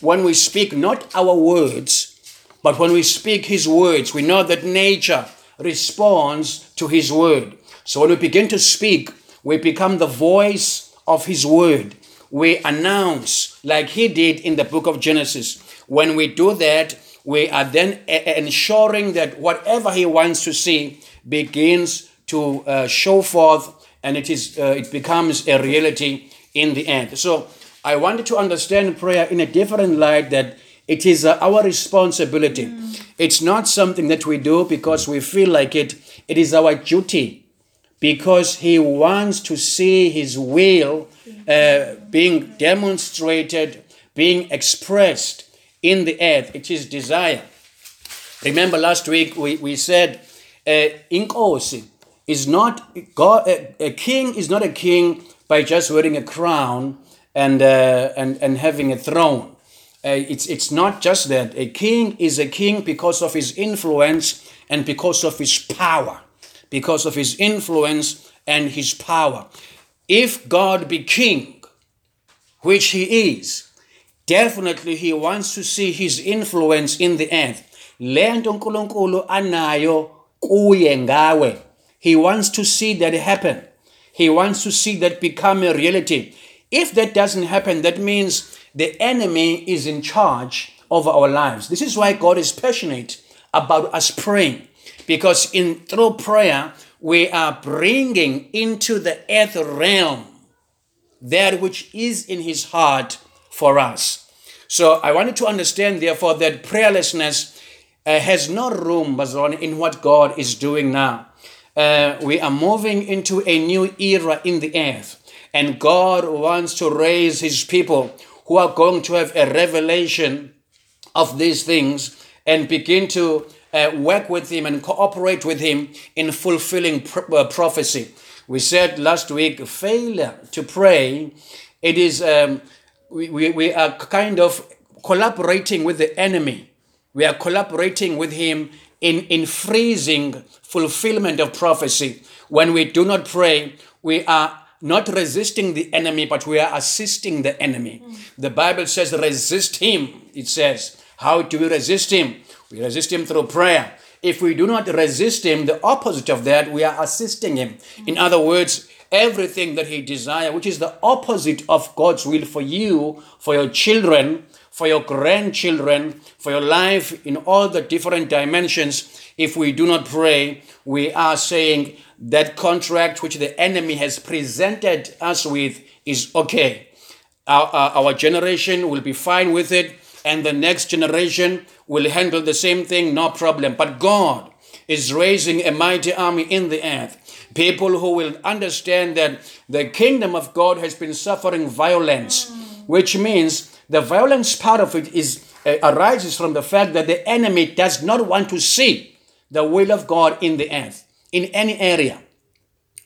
When 0.00 0.22
we 0.24 0.34
speak 0.34 0.76
not 0.76 1.14
our 1.14 1.34
words, 1.34 2.16
but 2.62 2.78
when 2.78 2.92
we 2.92 3.02
speak 3.02 3.46
His 3.46 3.66
words, 3.66 4.12
we 4.12 4.22
know 4.22 4.42
that 4.42 4.64
nature 4.64 5.26
responds 5.58 6.70
to 6.74 6.88
His 6.88 7.10
word. 7.10 7.56
So 7.84 8.00
when 8.00 8.10
we 8.10 8.16
begin 8.16 8.48
to 8.48 8.58
speak, 8.58 9.10
we 9.42 9.56
become 9.56 9.98
the 9.98 10.06
voice 10.06 10.94
of 11.06 11.26
His 11.26 11.46
word. 11.46 11.94
We 12.30 12.58
announce, 12.58 13.62
like 13.64 13.88
He 13.90 14.08
did 14.08 14.40
in 14.40 14.56
the 14.56 14.64
book 14.64 14.86
of 14.86 15.00
Genesis. 15.00 15.62
When 15.86 16.16
we 16.16 16.28
do 16.28 16.54
that, 16.54 16.98
we 17.24 17.50
are 17.50 17.64
then 17.64 18.00
ensuring 18.06 19.14
that 19.14 19.38
whatever 19.38 19.90
He 19.92 20.04
wants 20.04 20.44
to 20.44 20.52
see 20.52 21.00
begins 21.26 22.10
to 22.26 22.62
uh, 22.64 22.86
show 22.86 23.22
forth 23.22 23.79
and 24.02 24.16
it 24.16 24.30
is 24.30 24.58
uh, 24.58 24.74
it 24.76 24.90
becomes 24.90 25.46
a 25.48 25.60
reality 25.62 26.30
in 26.54 26.74
the 26.74 26.86
end. 26.88 27.16
So 27.18 27.48
i 27.82 27.96
wanted 27.96 28.26
to 28.26 28.36
understand 28.36 28.98
prayer 28.98 29.26
in 29.30 29.40
a 29.40 29.46
different 29.46 29.98
light 29.98 30.28
that 30.30 30.58
it 30.86 31.06
is 31.06 31.24
uh, 31.24 31.38
our 31.40 31.62
responsibility. 31.62 32.72
It's 33.16 33.40
not 33.40 33.68
something 33.68 34.08
that 34.08 34.26
we 34.26 34.38
do 34.38 34.64
because 34.64 35.06
we 35.08 35.20
feel 35.20 35.48
like 35.48 35.74
it. 35.74 35.94
It 36.28 36.36
is 36.38 36.52
our 36.52 36.74
duty 36.74 37.46
because 38.00 38.56
he 38.56 38.78
wants 38.78 39.40
to 39.40 39.56
see 39.56 40.10
his 40.10 40.38
will 40.38 41.08
uh, 41.48 41.94
being 42.10 42.54
demonstrated 42.58 43.84
being 44.14 44.50
expressed 44.50 45.44
in 45.82 46.04
the 46.04 46.20
earth. 46.20 46.50
It 46.54 46.70
is 46.70 46.86
desire. 46.86 47.42
Remember 48.44 48.78
last 48.78 49.08
week 49.08 49.36
we, 49.36 49.56
we 49.56 49.76
said 49.76 50.20
uh, 50.66 50.88
inkosi 51.10 51.84
is 52.30 52.46
not 52.46 52.94
God. 53.14 53.48
A, 53.48 53.74
a 53.80 53.90
king 53.92 54.34
is 54.34 54.48
not 54.48 54.62
a 54.62 54.68
king 54.68 55.22
by 55.48 55.62
just 55.62 55.90
wearing 55.90 56.16
a 56.16 56.22
crown 56.22 56.98
and 57.34 57.60
uh, 57.60 58.12
and 58.16 58.38
and 58.42 58.58
having 58.58 58.92
a 58.92 58.96
throne. 58.96 59.56
Uh, 60.04 60.16
it's 60.32 60.46
it's 60.46 60.70
not 60.70 61.00
just 61.00 61.28
that. 61.28 61.52
A 61.56 61.68
king 61.68 62.16
is 62.18 62.38
a 62.38 62.46
king 62.46 62.82
because 62.82 63.20
of 63.22 63.34
his 63.34 63.52
influence 63.58 64.48
and 64.68 64.86
because 64.86 65.24
of 65.24 65.38
his 65.38 65.58
power, 65.58 66.20
because 66.70 67.04
of 67.04 67.14
his 67.14 67.34
influence 67.38 68.30
and 68.46 68.70
his 68.70 68.94
power. 68.94 69.46
If 70.08 70.48
God 70.48 70.88
be 70.88 71.04
king, 71.04 71.62
which 72.60 72.86
he 72.86 73.04
is, 73.34 73.68
definitely 74.26 74.96
he 74.96 75.12
wants 75.12 75.54
to 75.54 75.62
see 75.64 75.92
his 75.92 76.20
influence 76.20 76.98
in 76.98 77.16
the 77.16 77.28
earth. 77.32 77.66
Lento 78.00 78.52
uNkulunkulu 78.52 79.26
anayo 79.28 80.10
kuye 80.40 80.96
ngawe. 80.96 81.69
He 82.00 82.16
wants 82.16 82.48
to 82.50 82.64
see 82.64 82.94
that 82.94 83.12
happen. 83.12 83.62
He 84.12 84.28
wants 84.28 84.64
to 84.64 84.72
see 84.72 84.98
that 84.98 85.20
become 85.20 85.62
a 85.62 85.74
reality. 85.74 86.34
If 86.70 86.92
that 86.94 87.14
doesn't 87.14 87.44
happen, 87.44 87.82
that 87.82 87.98
means 87.98 88.58
the 88.74 89.00
enemy 89.00 89.70
is 89.70 89.86
in 89.86 90.00
charge 90.02 90.72
of 90.90 91.06
our 91.06 91.28
lives. 91.28 91.68
This 91.68 91.82
is 91.82 91.96
why 91.96 92.14
God 92.14 92.38
is 92.38 92.52
passionate 92.52 93.22
about 93.52 93.94
us 93.94 94.10
praying. 94.10 94.66
Because 95.06 95.52
in 95.52 95.80
through 95.80 96.14
prayer, 96.14 96.72
we 97.00 97.28
are 97.30 97.58
bringing 97.62 98.48
into 98.52 98.98
the 98.98 99.20
earth 99.28 99.56
realm 99.56 100.24
that 101.20 101.60
which 101.60 101.94
is 101.94 102.24
in 102.24 102.40
his 102.40 102.70
heart 102.70 103.18
for 103.50 103.78
us. 103.78 104.30
So 104.68 105.00
I 105.02 105.12
wanted 105.12 105.36
to 105.36 105.46
understand, 105.46 106.00
therefore, 106.00 106.34
that 106.38 106.62
prayerlessness 106.62 107.60
uh, 108.06 108.18
has 108.20 108.48
no 108.48 108.70
room, 108.70 109.16
Bazon, 109.16 109.52
in 109.52 109.78
what 109.78 110.00
God 110.00 110.38
is 110.38 110.54
doing 110.54 110.92
now. 110.92 111.26
Uh, 111.76 112.16
we 112.22 112.40
are 112.40 112.50
moving 112.50 113.02
into 113.02 113.42
a 113.46 113.64
new 113.64 113.94
era 113.98 114.40
in 114.44 114.60
the 114.60 114.76
earth, 114.76 115.22
and 115.54 115.78
God 115.78 116.28
wants 116.28 116.74
to 116.74 116.90
raise 116.90 117.40
his 117.40 117.64
people 117.64 118.14
who 118.46 118.56
are 118.56 118.74
going 118.74 119.02
to 119.02 119.14
have 119.14 119.34
a 119.36 119.52
revelation 119.52 120.52
of 121.14 121.38
these 121.38 121.62
things 121.62 122.26
and 122.46 122.68
begin 122.68 123.06
to 123.08 123.46
uh, 123.72 123.92
work 123.94 124.28
with 124.28 124.50
him 124.50 124.66
and 124.66 124.82
cooperate 124.82 125.44
with 125.44 125.60
him 125.60 125.88
in 126.16 126.32
fulfilling 126.32 127.06
uh, 127.32 127.44
prophecy. 127.44 128.12
We 128.48 128.58
said 128.58 128.98
last 128.98 129.30
week, 129.30 129.64
failure 129.66 130.34
to 130.50 130.62
pray, 130.64 131.32
it 131.80 131.96
is, 131.96 132.20
um, 132.20 132.62
we, 133.08 133.30
we, 133.30 133.50
we 133.50 133.72
are 133.72 133.92
kind 133.96 134.40
of 134.40 134.66
collaborating 135.04 135.84
with 135.84 135.98
the 135.98 136.18
enemy. 136.18 136.70
We 137.14 137.24
are 137.24 137.34
collaborating 137.34 138.16
with 138.16 138.32
him 138.32 138.70
in, 139.00 139.20
in 139.26 139.46
freezing 139.46 140.32
fulfillment 140.62 141.40
of 141.40 141.52
prophecy. 141.52 142.22
When 142.48 142.72
we 142.72 142.84
do 142.84 143.04
not 143.04 143.26
pray, 143.26 143.76
we 144.02 144.24
are 144.26 144.60
not 144.82 145.08
resisting 145.08 145.74
the 145.74 145.92
enemy, 145.92 146.26
but 146.26 146.46
we 146.46 146.58
are 146.58 146.74
assisting 146.76 147.42
the 147.42 147.60
enemy. 147.62 148.02
The 148.38 148.50
Bible 148.50 148.86
says, 148.86 149.12
resist 149.12 149.76
him. 149.76 150.22
It 150.34 150.48
says, 150.48 151.02
how 151.18 151.42
do 151.42 151.58
we 151.58 151.68
resist 151.68 152.10
him? 152.10 152.36
We 152.70 152.82
resist 152.82 153.12
him 153.12 153.26
through 153.26 153.48
prayer. 153.48 153.98
If 154.22 154.40
we 154.40 154.54
do 154.54 154.66
not 154.66 154.86
resist 154.86 155.44
him, 155.44 155.66
the 155.66 155.82
opposite 155.82 156.28
of 156.30 156.44
that, 156.44 156.72
we 156.72 156.84
are 156.84 157.02
assisting 157.02 157.56
him. 157.56 157.78
In 158.06 158.18
other 158.18 158.38
words, 158.38 158.88
everything 159.10 159.74
that 159.74 159.88
he 159.88 160.02
desires, 160.02 160.54
which 160.54 160.66
is 160.66 160.78
the 160.78 160.94
opposite 161.02 161.62
of 161.68 161.94
God's 161.96 162.26
will 162.26 162.44
for 162.44 162.62
you, 162.62 163.22
for 163.38 163.54
your 163.54 163.68
children, 163.68 164.46
for 164.70 164.86
your 164.86 165.02
grandchildren, 165.02 166.12
for 166.38 166.52
your 166.52 166.60
life 166.60 167.26
in 167.26 167.36
all 167.38 167.68
the 167.68 167.82
different 167.82 168.28
dimensions, 168.28 169.20
if 169.36 169.56
we 169.56 169.72
do 169.72 169.86
not 169.86 170.06
pray, 170.06 170.62
we 170.84 171.12
are 171.12 171.36
saying 171.36 171.96
that 172.18 172.56
contract 172.56 173.22
which 173.22 173.36
the 173.36 173.58
enemy 173.60 173.96
has 173.96 174.18
presented 174.18 175.16
us 175.20 175.44
with 175.44 175.82
is 176.06 176.30
okay. 176.34 176.88
Our, 177.46 177.66
our, 177.66 177.90
our 177.90 178.14
generation 178.14 178.88
will 178.88 179.00
be 179.00 179.12
fine 179.12 179.52
with 179.52 179.72
it, 179.72 179.96
and 180.24 180.44
the 180.44 180.52
next 180.52 180.86
generation 180.86 181.66
will 181.86 182.08
handle 182.08 182.40
the 182.40 182.54
same 182.54 182.84
thing, 182.84 183.14
no 183.14 183.30
problem. 183.30 183.74
But 183.74 183.98
God 183.98 184.52
is 184.86 185.12
raising 185.12 185.64
a 185.64 185.72
mighty 185.72 186.12
army 186.12 186.42
in 186.42 186.68
the 186.68 186.84
earth. 186.84 187.48
People 187.54 187.98
who 187.98 188.14
will 188.14 188.36
understand 188.44 189.16
that 189.16 189.40
the 189.68 189.86
kingdom 189.86 190.36
of 190.36 190.54
God 190.54 190.78
has 190.78 190.94
been 190.94 191.14
suffering 191.14 191.68
violence, 191.68 192.52
which 192.86 193.16
means 193.16 193.76
the 193.90 194.00
violence 194.00 194.54
part 194.54 194.80
of 194.80 194.94
it 194.94 195.12
is 195.12 195.44
uh, 195.66 195.74
arises 195.82 196.36
from 196.36 196.54
the 196.54 196.62
fact 196.62 196.94
that 196.94 197.08
the 197.08 197.28
enemy 197.28 197.66
does 197.66 198.02
not 198.02 198.26
want 198.26 198.48
to 198.48 198.60
see 198.60 199.18
the 199.50 199.64
will 199.64 199.92
of 199.92 200.06
God 200.06 200.38
in 200.40 200.56
the 200.56 200.72
earth, 200.72 201.04
in 201.32 201.46
any 201.46 201.78
area 201.78 202.22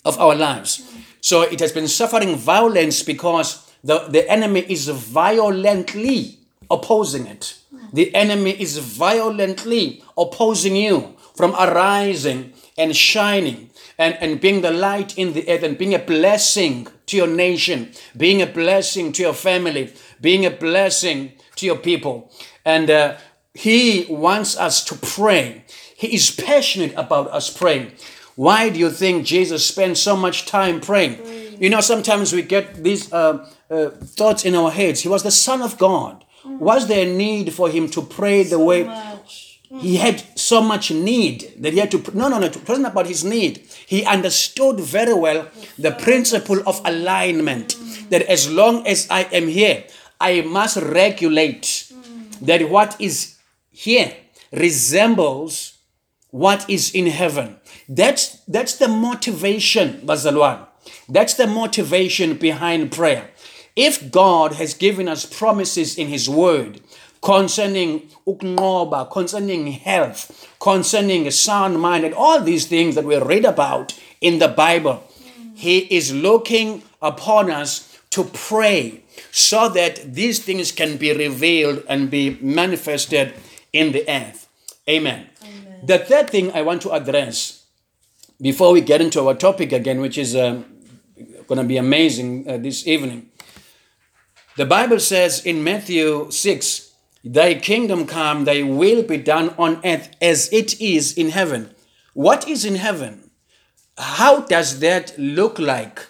of 0.04 0.20
our 0.20 0.34
lives. 0.34 0.88
So 1.22 1.40
it 1.40 1.58
has 1.60 1.72
been 1.72 1.88
suffering 1.88 2.36
violence 2.36 3.02
because 3.02 3.72
the, 3.82 4.00
the 4.08 4.30
enemy 4.30 4.60
is 4.68 4.88
violently 4.88 6.38
opposing 6.70 7.26
it. 7.26 7.58
The 7.92 8.14
enemy 8.14 8.50
is 8.50 8.76
violently 8.76 10.02
opposing 10.18 10.76
you 10.76 11.16
from 11.34 11.54
arising 11.54 12.52
and 12.76 12.94
shining 12.94 13.70
and, 13.98 14.16
and 14.20 14.40
being 14.40 14.60
the 14.60 14.70
light 14.70 15.16
in 15.16 15.32
the 15.32 15.48
earth 15.48 15.62
and 15.62 15.78
being 15.78 15.94
a 15.94 15.98
blessing 15.98 16.88
to 17.06 17.16
your 17.16 17.26
nation, 17.26 17.92
being 18.16 18.42
a 18.42 18.46
blessing 18.46 19.12
to 19.12 19.22
your 19.22 19.34
family, 19.34 19.92
being 20.24 20.46
a 20.46 20.50
blessing 20.50 21.32
to 21.56 21.66
your 21.66 21.76
people. 21.76 22.32
And 22.64 22.90
uh, 22.90 23.16
he 23.52 24.06
wants 24.08 24.58
us 24.58 24.82
to 24.86 24.94
pray. 24.96 25.64
He 25.96 26.14
is 26.14 26.30
passionate 26.30 26.94
about 26.96 27.26
us 27.30 27.50
praying. 27.50 27.92
Why 28.34 28.70
do 28.70 28.78
you 28.80 28.90
think 28.90 29.26
Jesus 29.26 29.64
spent 29.66 29.96
so 29.98 30.16
much 30.16 30.46
time 30.46 30.80
praying? 30.80 31.14
You 31.60 31.68
know, 31.70 31.80
sometimes 31.80 32.32
we 32.32 32.42
get 32.42 32.82
these 32.82 33.12
uh, 33.12 33.46
uh, 33.70 33.90
thoughts 34.18 34.44
in 34.44 34.54
our 34.56 34.70
heads. 34.70 35.02
He 35.02 35.08
was 35.08 35.22
the 35.22 35.30
Son 35.30 35.62
of 35.62 35.78
God. 35.78 36.24
Was 36.44 36.88
there 36.88 37.06
a 37.06 37.12
need 37.12 37.52
for 37.52 37.68
him 37.68 37.88
to 37.90 38.02
pray 38.02 38.42
the 38.42 38.58
way 38.58 38.84
much. 38.84 39.60
he 39.80 39.96
had 39.96 40.22
so 40.38 40.60
much 40.60 40.90
need 40.90 41.52
that 41.60 41.72
he 41.72 41.78
had 41.78 41.90
to? 41.92 41.98
No, 42.16 42.28
no, 42.28 42.38
no. 42.38 42.46
It 42.46 42.68
wasn't 42.68 42.88
about 42.88 43.06
his 43.06 43.24
need. 43.24 43.62
He 43.86 44.04
understood 44.04 44.80
very 44.80 45.14
well 45.14 45.48
the 45.78 45.92
principle 45.92 46.60
of 46.66 46.80
alignment. 46.84 47.76
That 48.10 48.22
as 48.22 48.50
long 48.50 48.86
as 48.86 49.06
I 49.10 49.22
am 49.32 49.48
here, 49.48 49.84
I 50.24 50.40
must 50.40 50.78
regulate 50.78 51.92
that 52.40 52.70
what 52.70 52.98
is 52.98 53.36
here 53.70 54.16
resembles 54.50 55.76
what 56.30 56.64
is 56.66 56.94
in 56.94 57.08
heaven. 57.08 57.56
That's 57.90 58.40
that's 58.48 58.76
the 58.78 58.88
motivation, 58.88 60.00
Bazalwan. 60.06 60.66
That's 61.10 61.34
the 61.34 61.46
motivation 61.46 62.38
behind 62.38 62.90
prayer. 62.90 63.28
If 63.76 64.10
God 64.10 64.54
has 64.54 64.72
given 64.72 65.08
us 65.08 65.26
promises 65.26 65.98
in 65.98 66.08
His 66.08 66.26
Word 66.26 66.80
concerning 67.20 68.08
ukunqoba, 68.26 69.10
concerning 69.10 69.72
health, 69.72 70.48
concerning 70.58 71.26
a 71.26 71.32
sound 71.32 71.82
mind, 71.82 72.02
and 72.06 72.14
all 72.14 72.40
these 72.40 72.66
things 72.66 72.94
that 72.94 73.04
we 73.04 73.18
read 73.18 73.44
about 73.44 73.92
in 74.22 74.38
the 74.38 74.48
Bible, 74.48 75.04
He 75.54 75.80
is 75.94 76.14
looking 76.14 76.82
upon 77.02 77.50
us 77.50 78.00
to 78.12 78.24
pray 78.24 79.03
so 79.30 79.68
that 79.70 80.14
these 80.14 80.42
things 80.42 80.72
can 80.72 80.96
be 80.96 81.12
revealed 81.12 81.82
and 81.88 82.10
be 82.10 82.38
manifested 82.40 83.34
in 83.72 83.92
the 83.92 84.08
earth. 84.08 84.48
Amen. 84.88 85.28
The 85.82 85.98
third 85.98 86.30
thing 86.30 86.52
I 86.52 86.62
want 86.62 86.82
to 86.82 86.92
address 86.92 87.64
before 88.40 88.72
we 88.72 88.80
get 88.80 89.00
into 89.00 89.26
our 89.26 89.34
topic 89.34 89.72
again, 89.72 90.00
which 90.00 90.18
is 90.18 90.34
um, 90.34 90.64
going 91.46 91.58
to 91.58 91.64
be 91.64 91.76
amazing 91.76 92.48
uh, 92.48 92.56
this 92.56 92.86
evening. 92.86 93.30
The 94.56 94.66
Bible 94.66 95.00
says 95.00 95.44
in 95.44 95.64
Matthew 95.64 96.30
6, 96.30 96.92
Thy 97.24 97.54
kingdom 97.54 98.06
come, 98.06 98.44
thy 98.44 98.62
will 98.62 99.02
be 99.02 99.16
done 99.16 99.54
on 99.58 99.80
earth 99.84 100.10
as 100.20 100.52
it 100.52 100.80
is 100.80 101.12
in 101.14 101.30
heaven. 101.30 101.74
What 102.12 102.46
is 102.46 102.64
in 102.64 102.76
heaven? 102.76 103.30
How 103.96 104.40
does 104.40 104.80
that 104.80 105.14
look 105.18 105.58
like? 105.58 106.06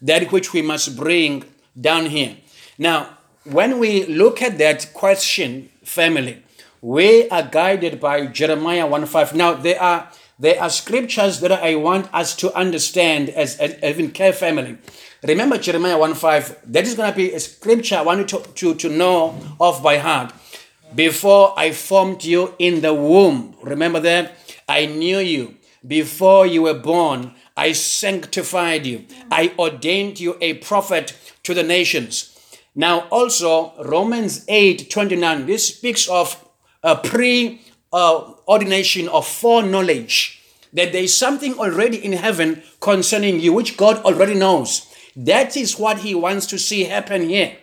That 0.00 0.30
which 0.30 0.52
we 0.52 0.62
must 0.62 0.96
bring 0.96 1.44
down 1.80 2.06
here. 2.06 2.36
Now, 2.78 3.18
when 3.44 3.80
we 3.80 4.06
look 4.06 4.40
at 4.40 4.58
that 4.58 4.92
question, 4.94 5.70
family, 5.84 6.42
we 6.80 7.28
are 7.28 7.42
guided 7.42 8.00
by 8.00 8.26
Jeremiah 8.26 8.86
1 8.86 9.06
5. 9.06 9.34
Now, 9.34 9.54
there 9.54 9.82
are 9.82 10.08
there 10.38 10.62
are 10.62 10.70
scriptures 10.70 11.40
that 11.40 11.50
I 11.50 11.74
want 11.74 12.14
us 12.14 12.36
to 12.36 12.54
understand 12.54 13.30
as, 13.30 13.56
as 13.56 13.74
even 13.82 14.12
care 14.12 14.32
family. 14.32 14.78
Remember 15.24 15.58
Jeremiah 15.58 15.98
1 15.98 16.14
5. 16.14 16.72
That 16.72 16.86
is 16.86 16.94
going 16.94 17.10
to 17.10 17.16
be 17.16 17.32
a 17.32 17.40
scripture 17.40 17.96
I 17.96 18.02
want 18.02 18.20
you 18.20 18.38
to, 18.38 18.48
to, 18.48 18.74
to 18.76 18.88
know 18.88 19.34
off 19.58 19.82
by 19.82 19.98
heart. 19.98 20.32
Before 20.94 21.58
I 21.58 21.72
formed 21.72 22.22
you 22.22 22.54
in 22.60 22.82
the 22.82 22.94
womb, 22.94 23.56
remember 23.60 23.98
that? 24.00 24.34
I 24.68 24.86
knew 24.86 25.18
you. 25.18 25.56
Before 25.84 26.46
you 26.46 26.62
were 26.62 26.74
born, 26.78 27.34
I 27.56 27.72
sanctified 27.72 28.86
you. 28.86 29.06
I 29.32 29.52
ordained 29.58 30.20
you 30.20 30.36
a 30.40 30.54
prophet 30.54 31.16
to 31.42 31.54
the 31.54 31.64
nations. 31.64 32.37
Now, 32.78 33.08
also, 33.10 33.72
Romans 33.82 34.44
8 34.46 34.88
29, 34.88 35.46
this 35.46 35.66
speaks 35.66 36.06
of 36.08 36.48
a 36.84 36.94
pre 36.94 37.60
ordination 37.92 39.08
of 39.08 39.26
foreknowledge, 39.26 40.40
that 40.72 40.92
there 40.92 41.02
is 41.02 41.16
something 41.16 41.58
already 41.58 41.96
in 41.96 42.12
heaven 42.12 42.62
concerning 42.78 43.40
you, 43.40 43.52
which 43.52 43.76
God 43.76 44.04
already 44.04 44.34
knows. 44.34 44.86
That 45.16 45.56
is 45.56 45.76
what 45.76 45.98
He 45.98 46.14
wants 46.14 46.46
to 46.46 46.58
see 46.58 46.84
happen 46.84 47.28
here. 47.28 47.56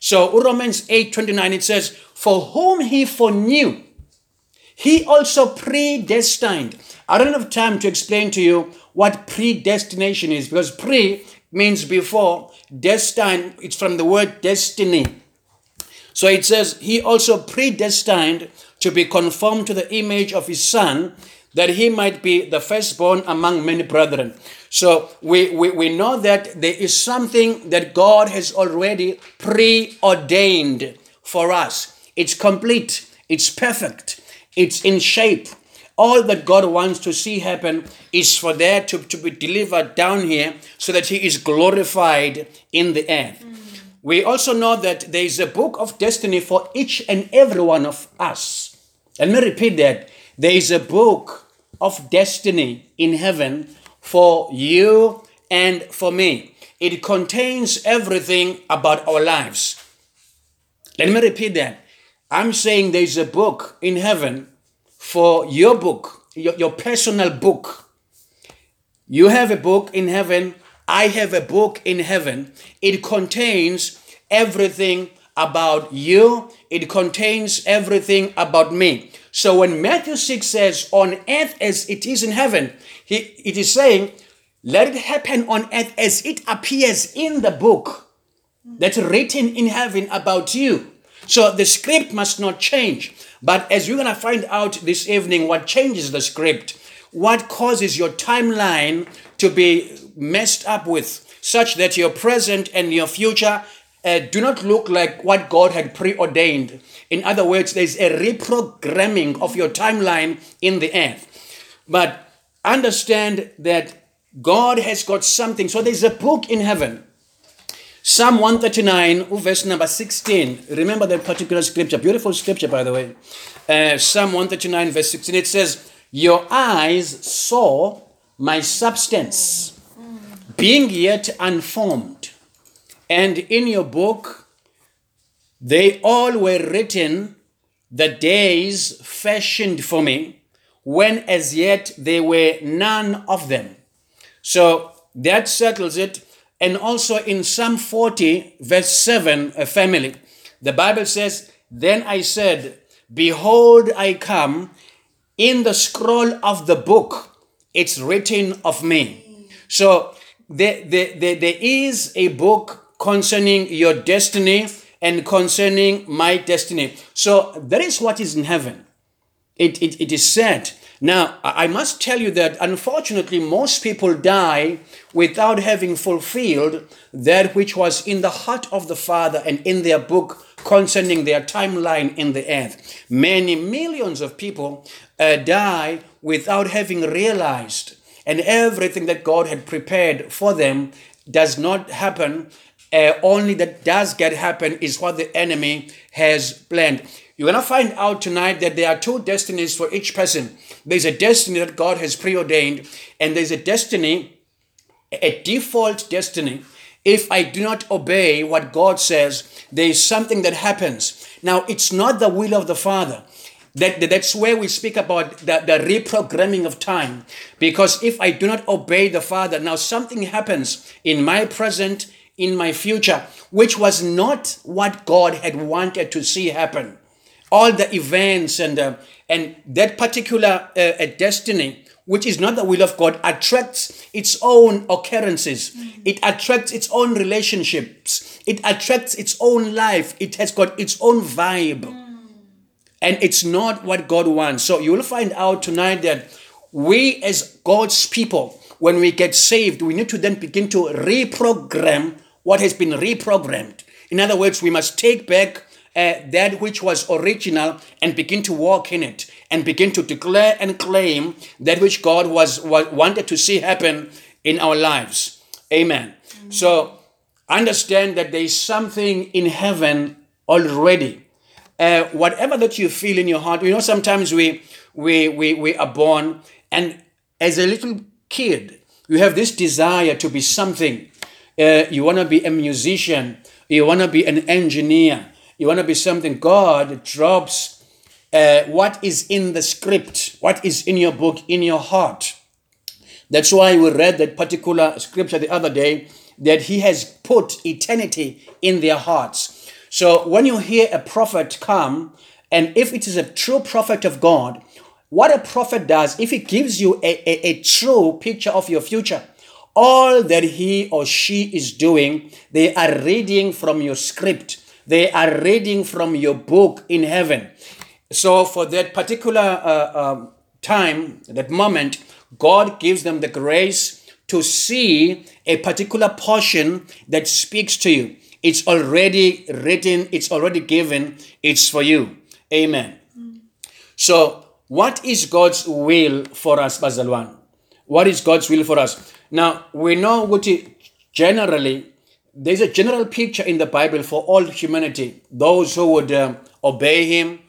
So, 0.00 0.42
Romans 0.42 0.84
8 0.90 1.12
29, 1.12 1.52
it 1.52 1.62
says, 1.62 1.90
For 1.90 2.40
whom 2.46 2.80
He 2.80 3.04
foreknew, 3.04 3.84
He 4.74 5.04
also 5.04 5.54
predestined. 5.54 6.76
I 7.08 7.18
don't 7.18 7.32
have 7.32 7.50
time 7.50 7.78
to 7.78 7.86
explain 7.86 8.32
to 8.32 8.42
you 8.42 8.72
what 8.92 9.28
predestination 9.28 10.32
is 10.32 10.48
because 10.48 10.72
pre 10.72 11.24
means 11.52 11.84
before, 11.84 12.50
destined, 12.76 13.54
it's 13.62 13.76
from 13.76 13.96
the 13.96 14.04
word 14.04 14.40
destiny. 14.40 15.06
So 16.12 16.26
it 16.26 16.44
says, 16.44 16.78
He 16.80 17.00
also 17.00 17.38
predestined 17.40 18.50
to 18.80 18.90
be 18.90 19.04
conformed 19.04 19.66
to 19.68 19.74
the 19.74 19.92
image 19.94 20.32
of 20.32 20.46
His 20.46 20.62
Son, 20.62 21.14
that 21.54 21.70
He 21.70 21.88
might 21.88 22.22
be 22.22 22.48
the 22.48 22.60
firstborn 22.60 23.22
among 23.26 23.64
many 23.64 23.82
brethren. 23.82 24.34
So 24.70 25.10
we, 25.22 25.50
we, 25.50 25.70
we 25.70 25.96
know 25.96 26.18
that 26.20 26.60
there 26.60 26.74
is 26.74 26.96
something 26.96 27.70
that 27.70 27.94
God 27.94 28.28
has 28.28 28.52
already 28.52 29.20
preordained 29.38 30.98
for 31.22 31.52
us. 31.52 31.98
It's 32.16 32.34
complete, 32.34 33.08
it's 33.28 33.48
perfect, 33.48 34.20
it's 34.56 34.84
in 34.84 34.98
shape. 34.98 35.48
All 35.98 36.22
that 36.22 36.46
God 36.46 36.64
wants 36.64 37.00
to 37.00 37.12
see 37.12 37.40
happen 37.40 37.84
is 38.12 38.38
for 38.38 38.54
that 38.54 38.88
to, 38.88 38.98
to 38.98 39.16
be 39.16 39.30
delivered 39.30 39.96
down 39.96 40.28
here 40.28 40.54
so 40.78 40.92
that 40.92 41.08
He 41.08 41.26
is 41.26 41.36
glorified 41.36 42.46
in 42.72 42.94
the 42.94 43.04
earth. 43.10 43.44
We 44.00 44.22
also 44.22 44.52
know 44.52 44.76
that 44.76 45.12
there 45.12 45.24
is 45.24 45.40
a 45.40 45.46
book 45.46 45.76
of 45.78 45.98
destiny 45.98 46.40
for 46.40 46.70
each 46.72 47.02
and 47.08 47.28
every 47.32 47.60
one 47.60 47.84
of 47.84 48.06
us. 48.18 48.76
Let 49.18 49.28
me 49.28 49.40
repeat 49.40 49.76
that. 49.78 50.08
There 50.38 50.52
is 50.52 50.70
a 50.70 50.78
book 50.78 51.50
of 51.80 52.08
destiny 52.08 52.90
in 52.96 53.14
heaven 53.14 53.74
for 54.00 54.48
you 54.52 55.24
and 55.50 55.82
for 55.82 56.12
me. 56.12 56.54
It 56.78 57.02
contains 57.02 57.84
everything 57.84 58.60
about 58.70 59.06
our 59.08 59.22
lives. 59.22 59.82
Let 60.96 61.08
me 61.08 61.20
repeat 61.20 61.54
that. 61.54 61.80
I'm 62.30 62.52
saying 62.52 62.92
there's 62.92 63.16
a 63.16 63.24
book 63.24 63.76
in 63.82 63.96
heaven 63.96 64.48
for 65.08 65.46
your 65.46 65.74
book, 65.74 66.26
your, 66.34 66.54
your 66.56 66.70
personal 66.70 67.30
book. 67.30 67.88
You 69.06 69.28
have 69.28 69.50
a 69.50 69.56
book 69.56 69.88
in 69.94 70.08
heaven. 70.08 70.54
I 70.86 71.08
have 71.08 71.32
a 71.32 71.40
book 71.40 71.80
in 71.86 72.00
heaven. 72.00 72.52
It 72.82 73.02
contains 73.02 73.98
everything 74.30 75.08
about 75.34 75.94
you, 75.94 76.50
it 76.68 76.90
contains 76.90 77.64
everything 77.64 78.34
about 78.36 78.74
me. 78.74 79.12
So 79.30 79.60
when 79.60 79.80
Matthew 79.80 80.16
6 80.16 80.44
says, 80.44 80.88
on 80.90 81.14
earth 81.28 81.54
as 81.60 81.88
it 81.88 82.04
is 82.04 82.22
in 82.22 82.32
heaven, 82.32 82.72
he, 83.04 83.16
it 83.44 83.56
is 83.56 83.72
saying, 83.72 84.12
let 84.64 84.88
it 84.88 84.96
happen 84.96 85.48
on 85.48 85.72
earth 85.72 85.94
as 85.96 86.26
it 86.26 86.42
appears 86.46 87.12
in 87.14 87.40
the 87.42 87.52
book 87.52 88.10
that's 88.64 88.98
written 88.98 89.54
in 89.54 89.68
heaven 89.68 90.08
about 90.10 90.54
you. 90.54 90.90
So 91.28 91.52
the 91.52 91.66
script 91.66 92.12
must 92.12 92.40
not 92.40 92.58
change. 92.58 93.14
But 93.42 93.70
as 93.70 93.88
we're 93.88 93.96
going 93.96 94.06
to 94.06 94.14
find 94.14 94.44
out 94.46 94.80
this 94.82 95.08
evening, 95.08 95.46
what 95.46 95.66
changes 95.66 96.10
the 96.10 96.20
script, 96.20 96.76
what 97.12 97.48
causes 97.48 97.98
your 97.98 98.08
timeline 98.08 99.06
to 99.36 99.50
be 99.50 99.96
messed 100.16 100.66
up 100.66 100.86
with, 100.86 101.24
such 101.40 101.76
that 101.76 101.96
your 101.96 102.10
present 102.10 102.70
and 102.74 102.92
your 102.92 103.06
future 103.06 103.62
uh, 104.04 104.20
do 104.20 104.40
not 104.40 104.64
look 104.64 104.88
like 104.88 105.22
what 105.22 105.50
God 105.50 105.72
had 105.72 105.94
preordained. 105.94 106.80
In 107.10 107.22
other 107.24 107.44
words, 107.44 107.74
there's 107.74 107.96
a 107.96 108.10
reprogramming 108.10 109.40
of 109.40 109.54
your 109.54 109.68
timeline 109.68 110.38
in 110.60 110.78
the 110.78 110.92
earth. 110.94 111.26
But 111.86 112.32
understand 112.64 113.50
that 113.58 114.08
God 114.40 114.78
has 114.78 115.04
got 115.04 115.24
something. 115.24 115.68
So 115.68 115.82
there's 115.82 116.02
a 116.02 116.10
book 116.10 116.48
in 116.48 116.60
heaven. 116.60 117.04
Psalm 118.10 118.38
139, 118.38 119.24
verse 119.38 119.66
number 119.66 119.86
16. 119.86 120.64
Remember 120.70 121.06
that 121.06 121.24
particular 121.24 121.60
scripture. 121.60 121.98
Beautiful 121.98 122.32
scripture, 122.32 122.66
by 122.66 122.82
the 122.82 122.90
way. 122.90 123.14
Uh, 123.68 123.98
Psalm 123.98 124.32
139, 124.32 124.92
verse 124.92 125.10
16. 125.10 125.34
It 125.34 125.46
says, 125.46 125.92
Your 126.10 126.46
eyes 126.50 127.22
saw 127.26 128.00
my 128.38 128.60
substance, 128.60 129.78
being 130.56 130.88
yet 130.88 131.28
unformed. 131.38 132.30
And 133.10 133.40
in 133.40 133.66
your 133.66 133.84
book, 133.84 134.48
they 135.60 136.00
all 136.00 136.38
were 136.38 136.66
written, 136.66 137.36
the 137.90 138.08
days 138.08 138.98
fashioned 139.06 139.84
for 139.84 140.02
me, 140.02 140.40
when 140.82 141.18
as 141.28 141.54
yet 141.54 141.92
there 141.98 142.22
were 142.22 142.54
none 142.62 143.16
of 143.28 143.50
them. 143.50 143.76
So 144.40 144.92
that 145.14 145.46
settles 145.46 145.98
it. 145.98 146.24
And 146.60 146.76
also 146.76 147.18
in 147.18 147.44
Psalm 147.44 147.76
40, 147.76 148.56
verse 148.60 148.90
7, 148.90 149.52
a 149.56 149.66
family, 149.66 150.14
the 150.60 150.72
Bible 150.72 151.06
says, 151.06 151.52
Then 151.70 152.02
I 152.02 152.22
said, 152.22 152.78
Behold, 153.12 153.90
I 153.96 154.14
come 154.14 154.70
in 155.36 155.62
the 155.62 155.72
scroll 155.72 156.34
of 156.44 156.66
the 156.66 156.74
book, 156.74 157.36
it's 157.72 158.00
written 158.00 158.60
of 158.64 158.82
me. 158.82 159.48
So 159.68 160.14
there, 160.50 160.82
there, 160.84 161.18
there, 161.18 161.36
there 161.36 161.54
is 161.60 162.12
a 162.16 162.28
book 162.28 162.96
concerning 162.98 163.72
your 163.72 163.94
destiny 163.94 164.66
and 165.00 165.24
concerning 165.24 166.04
my 166.08 166.38
destiny. 166.38 166.96
So 167.14 167.52
that 167.56 167.80
is 167.80 168.00
what 168.00 168.18
is 168.18 168.34
in 168.34 168.44
heaven. 168.44 168.86
It, 169.54 169.80
it, 169.80 170.00
it 170.00 170.12
is 170.12 170.24
said. 170.24 170.72
Now, 171.00 171.38
I 171.44 171.68
must 171.68 172.00
tell 172.00 172.20
you 172.20 172.30
that 172.32 172.56
unfortunately, 172.60 173.38
most 173.38 173.82
people 173.82 174.14
die 174.14 174.80
without 175.14 175.60
having 175.60 175.94
fulfilled 175.94 176.88
that 177.12 177.54
which 177.54 177.76
was 177.76 178.06
in 178.06 178.20
the 178.20 178.30
heart 178.30 178.66
of 178.72 178.88
the 178.88 178.96
Father 178.96 179.42
and 179.46 179.60
in 179.64 179.82
their 179.82 180.00
book 180.00 180.44
concerning 180.64 181.24
their 181.24 181.40
timeline 181.40 182.16
in 182.16 182.32
the 182.32 182.50
earth. 182.52 183.04
Many 183.08 183.54
millions 183.54 184.20
of 184.20 184.36
people 184.36 184.86
uh, 185.18 185.36
die 185.36 186.00
without 186.20 186.68
having 186.70 187.02
realized, 187.02 187.96
and 188.26 188.40
everything 188.40 189.06
that 189.06 189.22
God 189.22 189.46
had 189.46 189.66
prepared 189.66 190.32
for 190.32 190.52
them 190.52 190.90
does 191.30 191.58
not 191.58 191.90
happen 191.90 192.50
uh, 192.92 193.12
only 193.22 193.54
that 193.54 193.84
does 193.84 194.14
get 194.14 194.32
happen 194.32 194.72
is 194.80 195.00
what 195.00 195.16
the 195.16 195.34
enemy 195.36 195.90
has 196.12 196.52
planned. 196.52 197.02
You're 197.36 197.50
going 197.50 197.62
to 197.62 197.66
find 197.66 197.92
out 197.92 198.22
tonight 198.22 198.60
that 198.60 198.76
there 198.76 198.88
are 198.88 198.98
two 198.98 199.20
destinies 199.20 199.76
for 199.76 199.92
each 199.92 200.14
person. 200.14 200.56
There's 200.88 201.04
a 201.04 201.16
destiny 201.16 201.60
that 201.60 201.76
God 201.76 201.98
has 201.98 202.16
preordained, 202.16 202.88
and 203.20 203.36
there's 203.36 203.50
a 203.50 203.62
destiny, 203.62 204.40
a 205.12 205.42
default 205.42 206.08
destiny. 206.08 206.62
If 207.04 207.30
I 207.30 207.42
do 207.42 207.62
not 207.62 207.90
obey 207.90 208.42
what 208.42 208.72
God 208.72 208.98
says, 208.98 209.66
there 209.70 209.88
is 209.88 210.02
something 210.02 210.40
that 210.42 210.54
happens. 210.54 211.28
Now, 211.42 211.66
it's 211.68 211.92
not 211.92 212.20
the 212.20 212.30
will 212.30 212.54
of 212.54 212.66
the 212.66 212.74
Father. 212.74 213.22
That, 213.74 214.00
that's 214.08 214.34
where 214.34 214.56
we 214.56 214.66
speak 214.66 214.96
about 214.96 215.38
the, 215.38 215.62
the 215.66 215.78
reprogramming 215.78 216.64
of 216.64 216.80
time. 216.80 217.26
Because 217.58 218.02
if 218.02 218.18
I 218.18 218.30
do 218.30 218.46
not 218.46 218.66
obey 218.66 219.08
the 219.08 219.20
Father, 219.20 219.60
now 219.60 219.76
something 219.76 220.22
happens 220.22 220.90
in 221.04 221.22
my 221.22 221.44
present, 221.44 222.06
in 222.38 222.56
my 222.56 222.72
future, 222.72 223.26
which 223.50 223.78
was 223.78 224.02
not 224.02 224.58
what 224.62 225.04
God 225.04 225.34
had 225.34 225.56
wanted 225.56 226.10
to 226.12 226.24
see 226.24 226.48
happen. 226.48 226.97
All 227.50 227.72
the 227.72 227.94
events 227.94 228.60
and 228.60 228.78
uh, 228.78 228.96
and 229.28 229.56
that 229.66 229.98
particular 229.98 230.68
uh, 230.76 231.06
destiny, 231.18 231.84
which 232.06 232.26
is 232.26 232.40
not 232.40 232.56
the 232.56 232.64
will 232.64 232.82
of 232.82 232.96
God, 232.96 233.20
attracts 233.22 234.06
its 234.12 234.38
own 234.42 234.86
occurrences. 234.88 235.70
Mm-hmm. 235.70 236.02
It 236.04 236.18
attracts 236.22 236.72
its 236.72 236.90
own 236.90 237.14
relationships. 237.14 238.40
It 238.46 238.60
attracts 238.64 239.14
its 239.14 239.36
own 239.40 239.74
life. 239.74 240.16
It 240.18 240.36
has 240.36 240.52
got 240.52 240.78
its 240.80 240.98
own 241.00 241.20
vibe. 241.22 241.82
Mm. 241.82 242.18
And 243.02 243.18
it's 243.22 243.44
not 243.44 243.84
what 243.84 244.08
God 244.08 244.26
wants. 244.26 244.64
So 244.64 244.78
you 244.78 244.92
will 244.92 245.02
find 245.02 245.32
out 245.34 245.62
tonight 245.62 246.02
that 246.02 246.34
we 246.72 247.22
as 247.22 247.58
God's 247.64 248.06
people, 248.06 248.58
when 248.78 248.96
we 248.96 249.12
get 249.12 249.34
saved, 249.34 249.82
we 249.82 249.94
need 249.94 250.08
to 250.08 250.18
then 250.18 250.36
begin 250.36 250.68
to 250.70 250.84
reprogram 250.84 252.18
what 252.42 252.60
has 252.60 252.72
been 252.72 252.90
reprogrammed. 252.90 253.84
In 254.10 254.20
other 254.20 254.36
words, 254.36 254.62
we 254.62 254.70
must 254.70 254.98
take 254.98 255.26
back 255.26 255.64
uh, 255.98 256.14
that 256.30 256.60
which 256.60 256.82
was 256.82 257.10
original 257.10 257.80
and 258.00 258.14
begin 258.14 258.42
to 258.44 258.52
walk 258.52 258.92
in 258.92 259.02
it 259.02 259.28
and 259.50 259.64
begin 259.64 259.90
to 259.90 260.02
declare 260.02 260.56
and 260.60 260.78
claim 260.78 261.34
that 261.58 261.80
which 261.80 262.02
God 262.02 262.28
was, 262.28 262.60
was 262.60 262.86
wanted 262.92 263.26
to 263.26 263.36
see 263.36 263.58
happen 263.58 264.10
in 264.44 264.60
our 264.60 264.76
lives. 264.76 265.42
Amen. 265.72 266.14
Mm-hmm. 266.28 266.50
So 266.50 267.00
understand 267.48 268.16
that 268.16 268.30
there 268.30 268.42
is 268.42 268.58
something 268.58 269.24
in 269.32 269.46
heaven 269.46 270.16
already. 270.48 271.26
Uh, 271.78 272.04
whatever 272.12 272.56
that 272.56 272.78
you 272.78 272.88
feel 272.88 273.18
in 273.18 273.26
your 273.26 273.40
heart, 273.40 273.62
you 273.62 273.70
know, 273.70 273.80
sometimes 273.80 274.32
we 274.32 274.62
we 274.94 275.28
we 275.28 275.54
we 275.54 275.76
are 275.76 275.92
born 275.92 276.40
and 276.70 277.02
as 277.40 277.58
a 277.58 277.66
little 277.66 278.00
kid, 278.28 278.80
you 279.08 279.18
have 279.18 279.34
this 279.34 279.54
desire 279.54 280.14
to 280.16 280.28
be 280.28 280.40
something 280.40 281.08
uh, 281.58 281.84
you 281.90 282.04
want 282.04 282.18
to 282.18 282.24
be 282.24 282.44
a 282.44 282.50
musician, 282.50 283.38
you 283.68 283.84
want 283.84 284.00
to 284.00 284.08
be 284.08 284.24
an 284.24 284.48
engineer, 284.48 285.32
you 285.58 285.66
want 285.66 285.78
to 285.78 285.84
be 285.84 285.94
something, 285.94 286.38
God 286.38 287.04
drops 287.04 287.84
uh, 288.32 288.62
what 288.64 288.98
is 289.02 289.26
in 289.28 289.52
the 289.52 289.62
script, 289.62 290.36
what 290.40 290.64
is 290.64 290.86
in 290.86 290.96
your 290.96 291.12
book, 291.12 291.38
in 291.48 291.62
your 291.62 291.80
heart. 291.80 292.36
That's 293.30 293.52
why 293.52 293.76
we 293.76 293.90
read 293.90 294.18
that 294.18 294.36
particular 294.36 294.98
scripture 294.98 295.38
the 295.38 295.50
other 295.50 295.68
day 295.68 296.08
that 296.38 296.62
He 296.62 296.80
has 296.80 297.04
put 297.04 297.66
eternity 297.66 298.48
in 298.62 298.80
their 298.80 298.96
hearts. 298.96 299.70
So 299.90 300.26
when 300.28 300.46
you 300.46 300.58
hear 300.58 300.88
a 300.92 300.98
prophet 300.98 301.58
come, 301.60 302.14
and 302.50 302.76
if 302.76 302.92
it 302.92 303.06
is 303.06 303.16
a 303.16 303.22
true 303.22 303.60
prophet 303.60 304.04
of 304.04 304.20
God, 304.20 304.62
what 305.10 305.34
a 305.34 305.38
prophet 305.38 305.86
does, 305.86 306.18
if 306.20 306.30
he 306.30 306.38
gives 306.38 306.80
you 306.80 307.00
a, 307.02 307.22
a, 307.28 307.46
a 307.48 307.62
true 307.62 308.18
picture 308.20 308.50
of 308.50 308.68
your 308.68 308.82
future, 308.82 309.22
all 309.74 310.22
that 310.22 310.42
he 310.42 310.88
or 310.90 311.06
she 311.06 311.44
is 311.44 311.72
doing, 311.72 312.30
they 312.52 312.74
are 312.74 312.98
reading 313.00 313.52
from 313.52 313.80
your 313.80 313.94
script. 313.94 314.62
They 314.88 315.10
are 315.12 315.40
reading 315.40 315.84
from 315.84 316.16
your 316.16 316.34
book 316.34 316.84
in 316.88 317.02
heaven. 317.02 317.50
So, 318.10 318.46
for 318.46 318.64
that 318.66 318.94
particular 318.94 319.60
uh, 319.62 319.92
um, 319.94 320.28
time, 320.62 321.20
that 321.28 321.50
moment, 321.50 322.02
God 322.38 322.80
gives 322.80 323.02
them 323.02 323.20
the 323.20 323.28
grace 323.28 324.10
to 324.28 324.42
see 324.42 325.26
a 325.44 325.58
particular 325.58 326.08
portion 326.08 326.86
that 327.06 327.28
speaks 327.28 327.76
to 327.78 327.90
you. 327.90 328.16
It's 328.42 328.66
already 328.66 329.44
written, 329.52 330.08
it's 330.10 330.32
already 330.32 330.60
given, 330.60 331.18
it's 331.42 331.68
for 331.68 331.82
you. 331.82 332.16
Amen. 332.52 332.98
So, 333.94 334.46
what 334.68 335.04
is 335.04 335.26
God's 335.26 335.66
will 335.66 336.24
for 336.26 336.60
us, 336.60 336.80
Bazalwan? 336.80 337.36
What 337.84 338.06
is 338.06 338.22
God's 338.22 338.48
will 338.48 338.64
for 338.64 338.78
us? 338.78 339.12
Now, 339.30 339.66
we 339.74 339.96
know 339.96 340.24
what 340.24 340.46
generally, 341.12 341.92
there's 342.40 342.60
a 342.60 342.72
general 342.72 343.04
picture 343.04 343.42
in 343.42 343.58
the 343.58 343.66
Bible 343.66 344.02
for 344.04 344.22
all 344.22 344.44
humanity. 344.44 345.22
Those 345.30 345.74
who 345.74 345.90
would 345.92 346.12
um, 346.12 346.38
obey 346.62 347.04
Him 347.06 347.40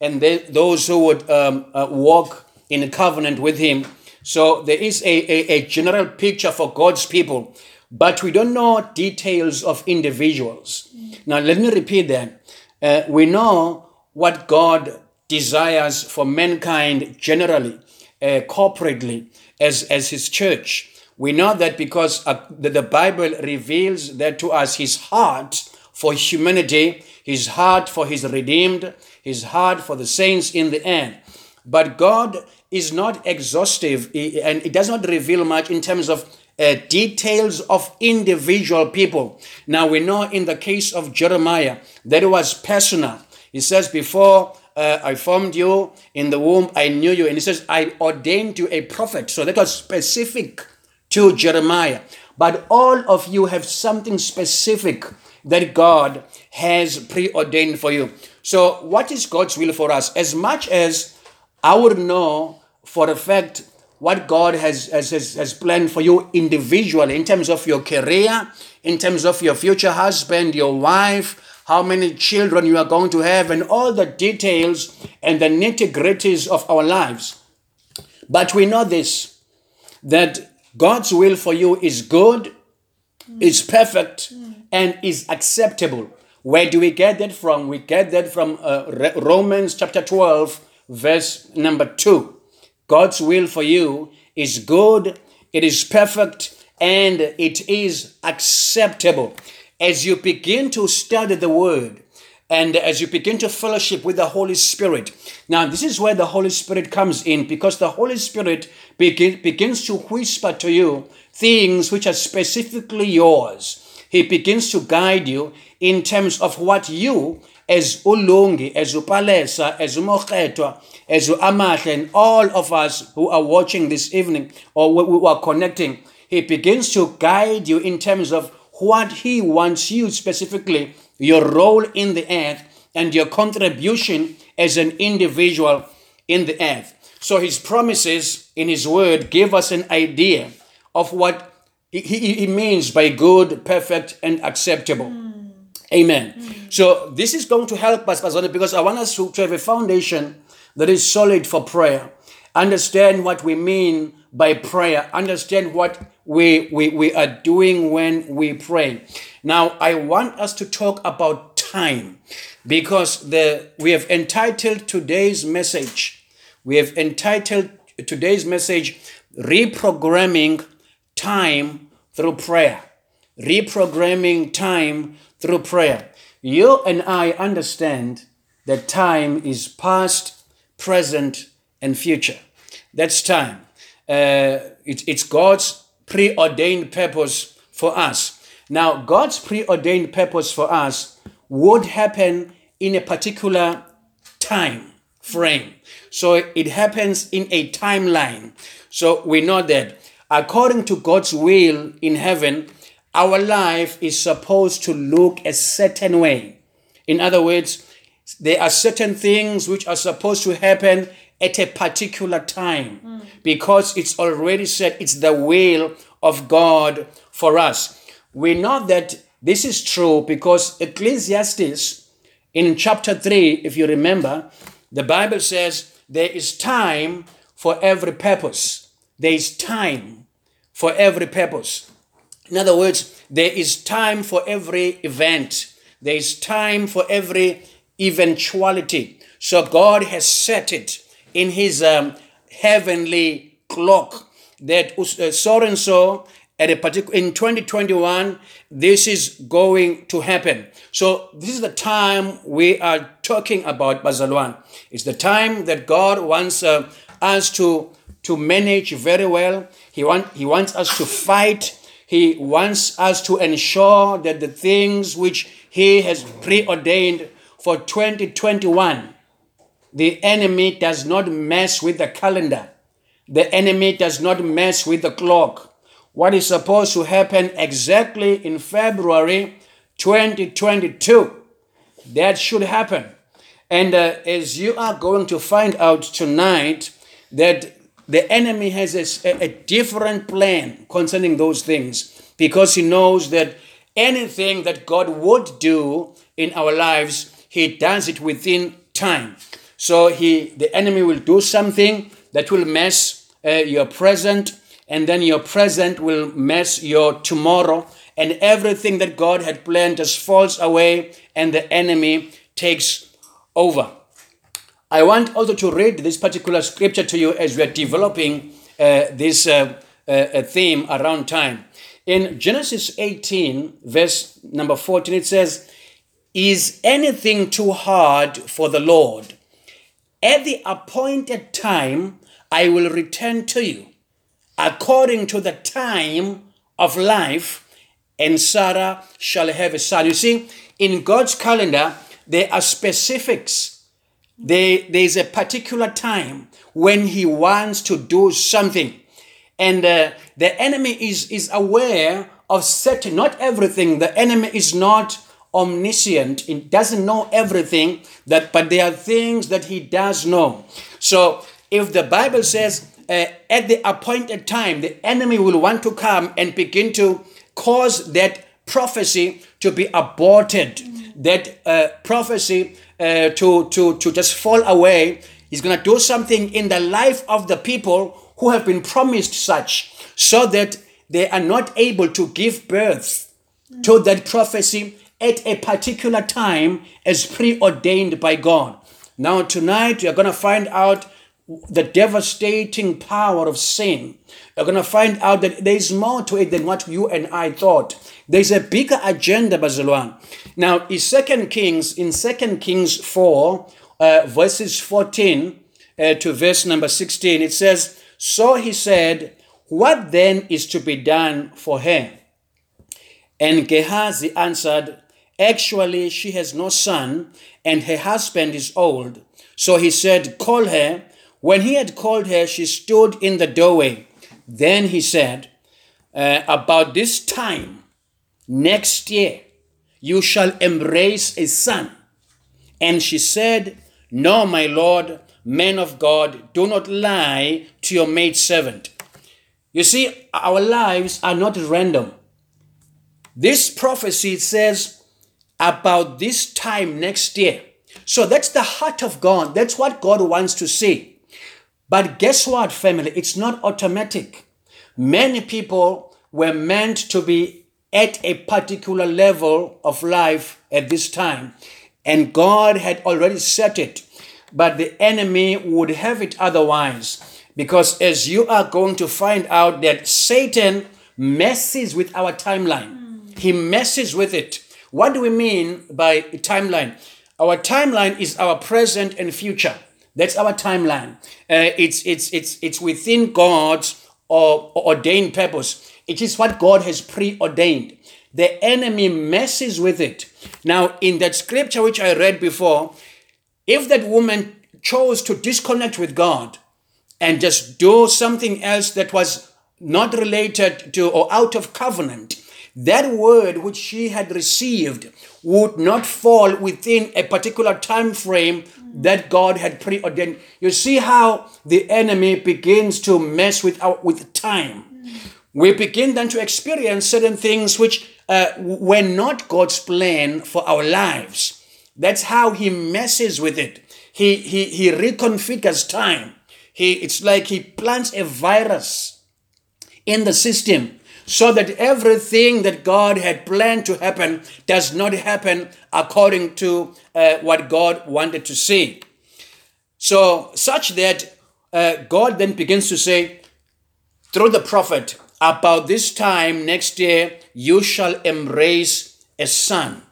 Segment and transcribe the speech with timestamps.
[0.00, 3.86] and they, those who would um, uh, walk in covenant with Him.
[4.24, 7.54] So there is a, a, a general picture for God's people,
[7.92, 10.88] but we don't know details of individuals.
[11.26, 12.42] Now, let me repeat that.
[12.82, 17.78] Uh, we know what God desires for mankind generally,
[18.20, 19.28] uh, corporately,
[19.60, 20.93] as, as His church.
[21.16, 26.12] We know that because uh, the, the Bible reveals that to us His heart for
[26.12, 31.16] humanity, His heart for His redeemed, His heart for the saints in the end.
[31.64, 36.76] But God is not exhaustive and it does not reveal much in terms of uh,
[36.88, 39.40] details of individual people.
[39.66, 43.20] Now we know in the case of Jeremiah that it was personal.
[43.52, 47.26] He says, Before uh, I formed you in the womb, I knew you.
[47.26, 49.30] And he says, I ordained you a prophet.
[49.30, 50.66] So that was specific
[51.14, 52.00] to Jeremiah.
[52.36, 55.04] But all of you have something specific
[55.44, 58.12] that God has preordained for you.
[58.42, 60.14] So, what is God's will for us?
[60.16, 61.16] As much as
[61.62, 63.64] I would know for a fact
[63.98, 68.50] what God has, has, has, planned for you individually in terms of your career,
[68.82, 73.20] in terms of your future husband, your wife, how many children you are going to
[73.20, 77.40] have, and all the details and the nitty gritties of our lives.
[78.28, 79.38] But we know this
[80.02, 82.54] that God's will for you is good,
[83.40, 84.32] is perfect,
[84.72, 86.10] and is acceptable.
[86.42, 87.68] Where do we get that from?
[87.68, 92.36] We get that from uh, Romans chapter 12, verse number 2.
[92.86, 95.18] God's will for you is good,
[95.52, 99.34] it is perfect, and it is acceptable.
[99.80, 102.03] As you begin to study the word,
[102.54, 105.10] and as you begin to fellowship with the Holy Spirit.
[105.48, 109.84] Now, this is where the Holy Spirit comes in because the Holy Spirit begin, begins
[109.86, 114.04] to whisper to you things which are specifically yours.
[114.08, 119.96] He begins to guide you in terms of what you, as Ulungi, as Upalesa, as
[119.96, 125.40] Umokhetwa, as Amahle, and all of us who are watching this evening or who are
[125.40, 131.48] connecting, he begins to guide you in terms of what he wants you specifically, your
[131.48, 132.62] role in the earth,
[132.94, 135.84] and your contribution as an individual
[136.28, 136.94] in the earth.
[137.20, 140.50] So his promises in his word give us an idea
[140.94, 141.52] of what
[141.90, 145.06] he, he means by good, perfect, and acceptable.
[145.06, 145.50] Mm.
[145.92, 146.34] Amen.
[146.36, 146.72] Mm.
[146.72, 149.52] So this is going to help us, Pastor, because I want us to, to have
[149.52, 150.42] a foundation
[150.76, 152.10] that is solid for prayer.
[152.54, 155.08] Understand what we mean by prayer.
[155.12, 159.04] Understand what we, we, we are doing when we pray.
[159.42, 162.18] Now, I want us to talk about time
[162.66, 166.26] because the we have entitled today's message.
[166.64, 167.70] We have entitled
[168.06, 168.98] today's message
[169.36, 170.66] reprogramming
[171.14, 172.82] time through prayer.
[173.38, 176.10] Reprogramming time through prayer.
[176.40, 178.26] You and I understand
[178.66, 180.44] that time is past,
[180.78, 181.50] present,
[181.82, 182.38] and future.
[182.94, 183.66] That's time.
[184.08, 188.40] Uh, it, it's God's preordained purpose for us.
[188.68, 193.84] Now, God's preordained purpose for us would happen in a particular
[194.38, 195.74] time frame.
[196.10, 198.52] So it happens in a timeline.
[198.90, 199.98] So we know that
[200.30, 202.68] according to God's will in heaven,
[203.14, 206.58] our life is supposed to look a certain way.
[207.06, 207.90] In other words,
[208.40, 211.08] there are certain things which are supposed to happen
[211.44, 213.26] at a particular time mm.
[213.42, 218.00] because it's already said it's the will of God for us.
[218.32, 222.08] We know that this is true because Ecclesiastes
[222.54, 224.50] in chapter 3, if you remember,
[224.90, 228.88] the Bible says there is time for every purpose.
[229.18, 230.26] There is time
[230.72, 231.90] for every purpose.
[232.48, 235.74] In other words, there is time for every event.
[236.00, 237.64] There is time for every
[238.00, 239.20] eventuality.
[239.38, 241.03] So God has set it
[241.34, 242.14] in His um,
[242.50, 244.30] heavenly clock
[244.60, 246.26] that uh, so and so
[246.58, 248.38] at a particular in 2021
[248.70, 250.66] this is going to happen.
[250.92, 254.56] So this is the time we are talking about bazalwan
[254.90, 257.90] it's the time that god wants uh, us to
[258.24, 259.68] to manage very well.
[259.92, 261.78] He want he wants us to fight.
[262.06, 267.28] He wants us to ensure that the things which he has preordained
[267.58, 269.13] for 2021
[269.94, 272.68] the enemy does not mess with the calendar
[273.28, 275.74] the enemy does not mess with the clock
[276.14, 279.58] what is supposed to happen exactly in February
[279.98, 281.34] 2022.
[282.12, 283.06] That should happen.
[283.68, 286.96] And uh, as you are going to find out tonight,
[287.32, 287.76] that
[288.06, 293.56] the enemy has a different plan concerning those things because he knows that
[293.96, 299.36] anything that God would do in our lives, he does it within time.
[299.84, 304.58] So he, the enemy will do something that will mess uh, your present,
[304.88, 310.18] and then your present will mess your tomorrow, and everything that God had planned just
[310.18, 313.14] falls away, and the enemy takes
[313.54, 313.90] over.
[314.90, 319.08] I want also to read this particular scripture to you as we are developing uh,
[319.12, 321.66] this uh, uh, theme around time.
[322.06, 325.70] In Genesis 18, verse number 14, it says,
[326.32, 329.34] Is anything too hard for the Lord?
[330.24, 332.18] At the appointed time,
[332.50, 333.88] I will return to you
[334.56, 336.44] according to the time
[336.78, 337.68] of life,
[338.18, 340.06] and Sarah shall have a son.
[340.06, 340.48] You see,
[340.78, 341.94] in God's calendar,
[342.26, 343.84] there are specifics.
[344.38, 348.98] There, there's a particular time when He wants to do something.
[349.58, 353.98] And uh, the enemy is, is aware of certain, not everything.
[353.98, 355.18] The enemy is not
[355.54, 356.48] omniscient.
[356.48, 360.64] It doesn't know everything, that, but there are things that he does know.
[360.98, 365.92] So if the Bible says uh, at the appointed time, the enemy will want to
[365.92, 367.24] come and begin to
[367.54, 370.82] cause that prophecy to be aborted,
[371.16, 375.20] that uh, prophecy uh, to, to, to just fall away.
[375.50, 379.34] He's going to do something in the life of the people who have been promised
[379.34, 380.78] such so that
[381.08, 383.32] they are not able to give birth
[383.82, 388.78] to that prophecy at a particular time as preordained by God.
[389.16, 391.06] Now, tonight, you're going to find out
[391.46, 394.16] the devastating power of sin.
[394.56, 397.26] You're going to find out that there is more to it than what you and
[397.28, 398.12] I thought.
[398.28, 400.18] There's a bigger agenda, Bazalwan.
[400.56, 405.60] Now, in Second Kings, in Second Kings 4, uh, verses 14
[405.98, 409.36] uh, to verse number 16, it says, So he said,
[409.68, 412.18] What then is to be done for her?
[413.38, 415.02] And Gehazi answered,
[415.38, 417.32] Actually, she has no son,
[417.64, 419.20] and her husband is old.
[419.56, 421.04] So he said, Call her.
[421.40, 424.06] When he had called her, she stood in the doorway.
[424.48, 425.50] Then he said,
[426.14, 427.84] "Uh, About this time
[428.46, 429.40] next year,
[430.00, 431.90] you shall embrace a son.
[432.80, 433.78] And she said,
[434.10, 438.90] No, my lord, man of God, do not lie to your maidservant.
[439.72, 442.12] You see, our lives are not random.
[443.34, 445.02] This prophecy says
[445.58, 447.62] about this time next year.
[448.04, 449.54] So that's the heart of God.
[449.54, 451.18] That's what God wants to see.
[451.88, 453.12] But guess what, family?
[453.14, 454.46] It's not automatic.
[454.96, 461.54] Many people were meant to be at a particular level of life at this time,
[462.04, 464.02] and God had already set it.
[464.52, 467.20] But the enemy would have it otherwise.
[467.56, 470.86] Because as you are going to find out that Satan
[471.16, 474.63] messes with our timeline, he messes with it.
[474.94, 476.94] What do we mean by timeline?
[477.40, 479.74] Our timeline is our present and future.
[480.14, 481.16] That's our timeline.
[481.50, 485.90] Uh, it's it's it's it's within God's or, ordained purpose.
[486.06, 487.96] It is what God has preordained.
[488.32, 490.30] The enemy messes with it.
[490.62, 492.94] Now, in that scripture which I read before,
[493.66, 496.58] if that woman chose to disconnect with God
[497.20, 502.43] and just do something else that was not related to or out of covenant,
[502.76, 505.12] that word which she had received
[505.42, 508.64] would not fall within a particular time frame
[508.94, 510.38] that God had preordained.
[510.60, 514.84] You see how the enemy begins to mess with our with time.
[515.52, 520.82] We begin then to experience certain things which uh, were not God's plan for our
[520.82, 521.62] lives.
[521.96, 523.80] That's how he messes with it.
[524.12, 526.34] He he he reconfigures time.
[526.72, 529.22] He it's like he plants a virus
[530.06, 535.68] in the system so that everything that God had planned to happen does not happen
[535.92, 539.00] according to uh, what God wanted to see.
[539.98, 541.36] So, such that
[541.72, 543.40] uh, God then begins to say
[544.32, 550.02] through the prophet, about this time next year, you shall embrace a son.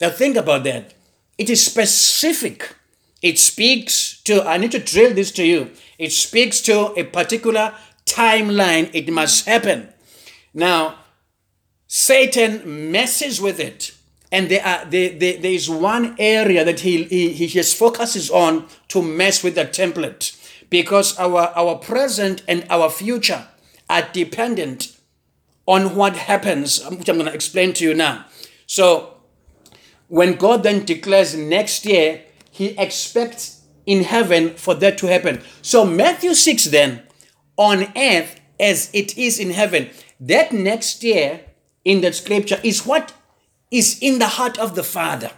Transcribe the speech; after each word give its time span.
Now, 0.00 0.10
think 0.10 0.36
about 0.36 0.64
that. 0.64 0.94
It 1.36 1.50
is 1.50 1.64
specific. 1.64 2.74
It 3.20 3.38
speaks 3.38 4.22
to, 4.22 4.46
I 4.46 4.56
need 4.58 4.72
to 4.72 4.78
drill 4.78 5.14
this 5.14 5.32
to 5.32 5.44
you. 5.44 5.70
It 5.98 6.12
speaks 6.12 6.60
to 6.62 6.94
a 6.98 7.04
particular 7.04 7.74
timeline. 8.06 8.90
It 8.92 9.12
must 9.12 9.46
happen. 9.46 9.88
Now, 10.52 10.96
Satan 11.86 12.90
messes 12.92 13.40
with 13.40 13.58
it. 13.58 13.94
And 14.32 14.48
there, 14.48 14.64
are, 14.64 14.84
there, 14.84 15.10
there, 15.10 15.38
there 15.38 15.52
is 15.52 15.68
one 15.68 16.14
area 16.18 16.64
that 16.64 16.80
he, 16.80 17.02
he, 17.04 17.48
just 17.48 17.76
focuses 17.76 18.30
on 18.30 18.66
to 18.88 19.02
mess 19.02 19.42
with 19.42 19.56
the 19.56 19.64
template. 19.64 20.36
Because 20.70 21.18
our, 21.18 21.52
our 21.56 21.76
present 21.76 22.44
and 22.46 22.64
our 22.70 22.90
future 22.90 23.48
are 23.88 24.08
dependent 24.12 24.96
on 25.66 25.96
what 25.96 26.16
happens, 26.16 26.80
um, 26.84 26.98
which 26.98 27.08
I'm 27.08 27.16
going 27.16 27.26
to 27.26 27.34
explain 27.34 27.72
to 27.74 27.84
you 27.84 27.94
now. 27.94 28.24
So, 28.66 29.16
when 30.06 30.34
God 30.36 30.62
then 30.62 30.84
declares 30.84 31.36
next 31.36 31.84
year, 31.84 32.22
he 32.50 32.78
expects 32.78 33.62
in 33.84 34.04
heaven 34.04 34.54
for 34.54 34.74
that 34.74 34.98
to 34.98 35.06
happen. 35.08 35.42
So, 35.62 35.84
Matthew 35.84 36.34
6 36.34 36.66
then, 36.66 37.02
on 37.56 37.92
earth 37.96 38.40
as 38.60 38.90
it 38.92 39.18
is 39.18 39.40
in 39.40 39.50
heaven, 39.50 39.90
that 40.20 40.52
next 40.52 41.02
year 41.02 41.40
in 41.84 42.00
that 42.02 42.14
scripture 42.14 42.60
is 42.62 42.86
what 42.86 43.12
is 43.70 43.98
in 44.00 44.18
the 44.18 44.26
heart 44.26 44.58
of 44.58 44.74
the 44.74 44.82
Father. 44.82 45.30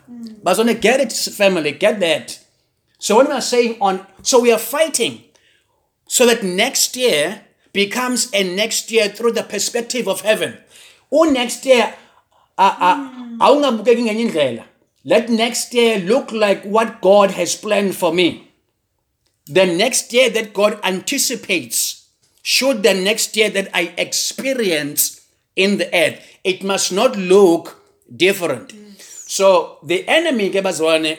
But 0.43 0.59
when 0.59 0.74
get 0.80 1.01
it, 1.01 1.12
family, 1.12 1.72
get 1.72 2.01
that. 2.01 2.41
So, 2.99 3.16
when 3.16 3.26
we 3.26 3.33
are 3.33 3.41
saying 3.41 3.76
on, 3.80 4.07
so 4.22 4.41
we 4.41 4.53
are 4.53 4.59
fighting 4.59 5.24
so 6.07 6.26
that 6.26 6.43
next 6.43 6.97
year 6.97 7.43
becomes 7.72 8.30
a 8.33 8.43
next 8.43 8.91
year 8.91 9.09
through 9.09 9.33
the 9.33 9.43
perspective 9.43 10.09
of 10.09 10.20
heaven. 10.20 10.59
Oh, 11.11 11.24
next 11.24 11.64
year, 11.66 11.95
uh, 12.59 12.76
uh, 12.78 13.47
awungabukeki 13.47 14.03
ngenye 14.03 14.28
indlela. 14.28 14.64
let 15.05 15.28
next 15.28 15.74
year 15.74 15.99
look 15.99 16.30
like 16.33 16.62
what 16.64 17.01
God 17.01 17.33
has 17.33 17.57
planned 17.57 17.97
for 17.97 18.12
me. 18.14 18.53
The 19.47 19.66
next 19.66 20.12
year 20.12 20.30
that 20.30 20.55
God 20.55 20.78
anticipates, 20.85 22.02
should 22.43 22.82
the 22.82 22.95
next 22.95 23.36
year 23.36 23.51
that 23.51 23.70
I 23.72 23.95
experience 23.97 25.26
in 25.55 25.78
the 25.78 25.95
earth, 25.95 26.20
it 26.45 26.62
must 26.62 26.93
not 26.93 27.16
look 27.16 27.82
different. 28.14 28.72
So 28.99 29.78
the 29.82 30.07
enemy, 30.09 30.51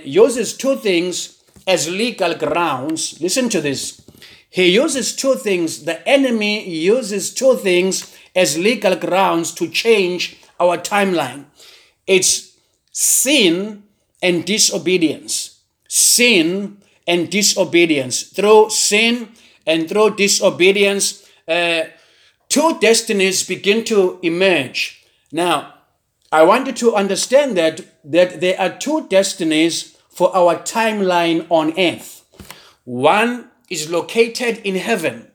uses 0.03 0.55
two 0.55 0.76
things 0.76 1.43
as 1.65 1.89
legal 1.89 2.36
grounds. 2.36 3.19
Listen 3.21 3.49
to 3.49 3.61
this. 3.61 4.01
He 4.49 4.69
uses 4.69 5.15
two 5.15 5.36
things. 5.36 5.86
The 5.86 6.07
enemy 6.07 6.69
uses 6.69 7.34
two 7.34 7.55
things 7.55 8.15
as 8.36 8.57
legal 8.57 8.95
grounds 8.95 9.51
to 9.55 9.67
change 9.69 10.38
our 10.59 10.78
timeline. 10.78 11.45
It's 12.05 12.55
sin 12.91 13.84
and 14.21 14.45
disobedience. 14.45 15.61
Sin 15.88 16.78
and 17.07 17.32
disobedience. 17.32 18.24
Through 18.24 18.69
sin 18.69 19.30
and 19.66 19.88
through 19.89 20.16
disobedience, 20.16 21.28
uh, 21.47 21.84
two 22.49 22.80
destinies 22.80 23.43
begin 23.43 23.84
to 23.86 24.20
emerge. 24.22 25.05
Now, 25.32 25.74
I 26.32 26.43
want 26.43 26.68
you 26.68 26.74
to 26.74 26.95
understand 26.95 27.57
that, 27.57 27.82
that 28.03 28.41
there 28.41 28.59
are 28.59 28.78
two 28.78 29.07
destinies 29.07 29.97
for 30.09 30.36
our 30.36 30.55
timeline 30.55 31.45
on 31.49 31.80
earth. 31.80 32.26
One 32.86 33.49
is 33.70 33.89
located 33.89 34.57
in 34.64 34.76
heaven. 34.76 35.32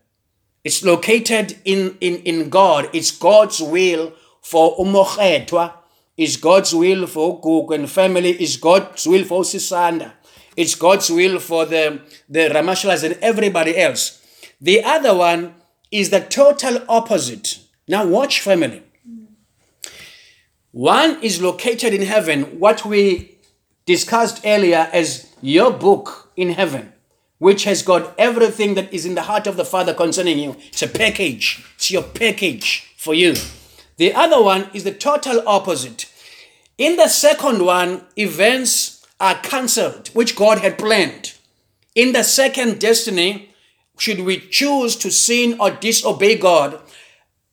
It's 0.64 0.85
located 0.85 1.59
in, 1.64 1.97
in, 2.01 2.16
in 2.22 2.51
God. 2.51 2.91
It's 2.93 3.11
God's 3.11 3.61
will 3.61 4.12
for 4.43 4.76
umokhetwa. 4.76 5.72
It's 6.16 6.37
God's 6.37 6.74
will 6.74 7.07
for 7.07 7.41
Cook 7.41 7.72
and 7.72 7.89
family. 7.89 8.31
It's 8.31 8.57
God's 8.57 9.07
will 9.07 9.24
for 9.24 9.43
Sisanda. 9.43 10.12
It's 10.59 10.75
God's 10.75 11.09
will 11.09 11.39
for 11.39 11.67
the, 11.67 12.01
the 12.29 12.51
Ramashalas 12.53 13.05
and 13.05 13.17
everybody 13.23 13.79
else. 13.79 14.21
The 14.61 14.83
other 14.83 15.15
one 15.15 15.55
is 15.93 16.11
the 16.11 16.19
total 16.19 16.83
opposite. 16.89 17.61
Now 17.87 18.05
watch 18.05 18.41
family. 18.41 18.83
One 20.73 21.23
is 21.23 21.41
located 21.41 21.95
in 21.95 22.03
heaven, 22.03 22.59
what 22.59 22.85
we 22.85 23.39
discussed 23.87 24.41
earlier 24.45 24.91
as 24.93 25.33
your 25.41 25.71
book 25.71 26.33
in 26.37 26.49
heaven, 26.49 26.93
which 27.39 27.63
has 27.63 27.83
got 27.83 28.13
everything 28.19 28.75
that 28.75 28.93
is 28.93 29.07
in 29.07 29.15
the 29.15 29.23
heart 29.23 29.47
of 29.47 29.57
the 29.57 29.65
Father 29.65 29.95
concerning 29.95 30.41
you. 30.41 30.57
It's 30.71 30.83
a 30.83 30.89
package, 30.89 31.65
it's 31.77 31.93
your 31.93 32.03
package 32.03 32.95
for 32.97 33.15
you. 33.15 33.37
The 33.97 34.13
other 34.13 34.43
one 34.43 34.71
is 34.75 34.83
the 34.83 34.93
total 34.93 35.41
opposite. 35.47 36.13
In 36.79 36.97
the 36.97 37.07
second 37.07 37.65
one, 37.65 38.07
events 38.17 38.98
are 39.21 39.37
cancelled, 39.37 40.09
which 40.09 40.37
God 40.37 40.59
had 40.59 40.79
planned. 40.79 41.35
In 41.95 42.12
the 42.12 42.23
second 42.23 42.81
destiny, 42.81 43.55
should 43.99 44.21
we 44.21 44.39
choose 44.39 44.95
to 44.97 45.11
sin 45.11 45.57
or 45.61 45.71
disobey 45.71 46.37
God, 46.39 46.81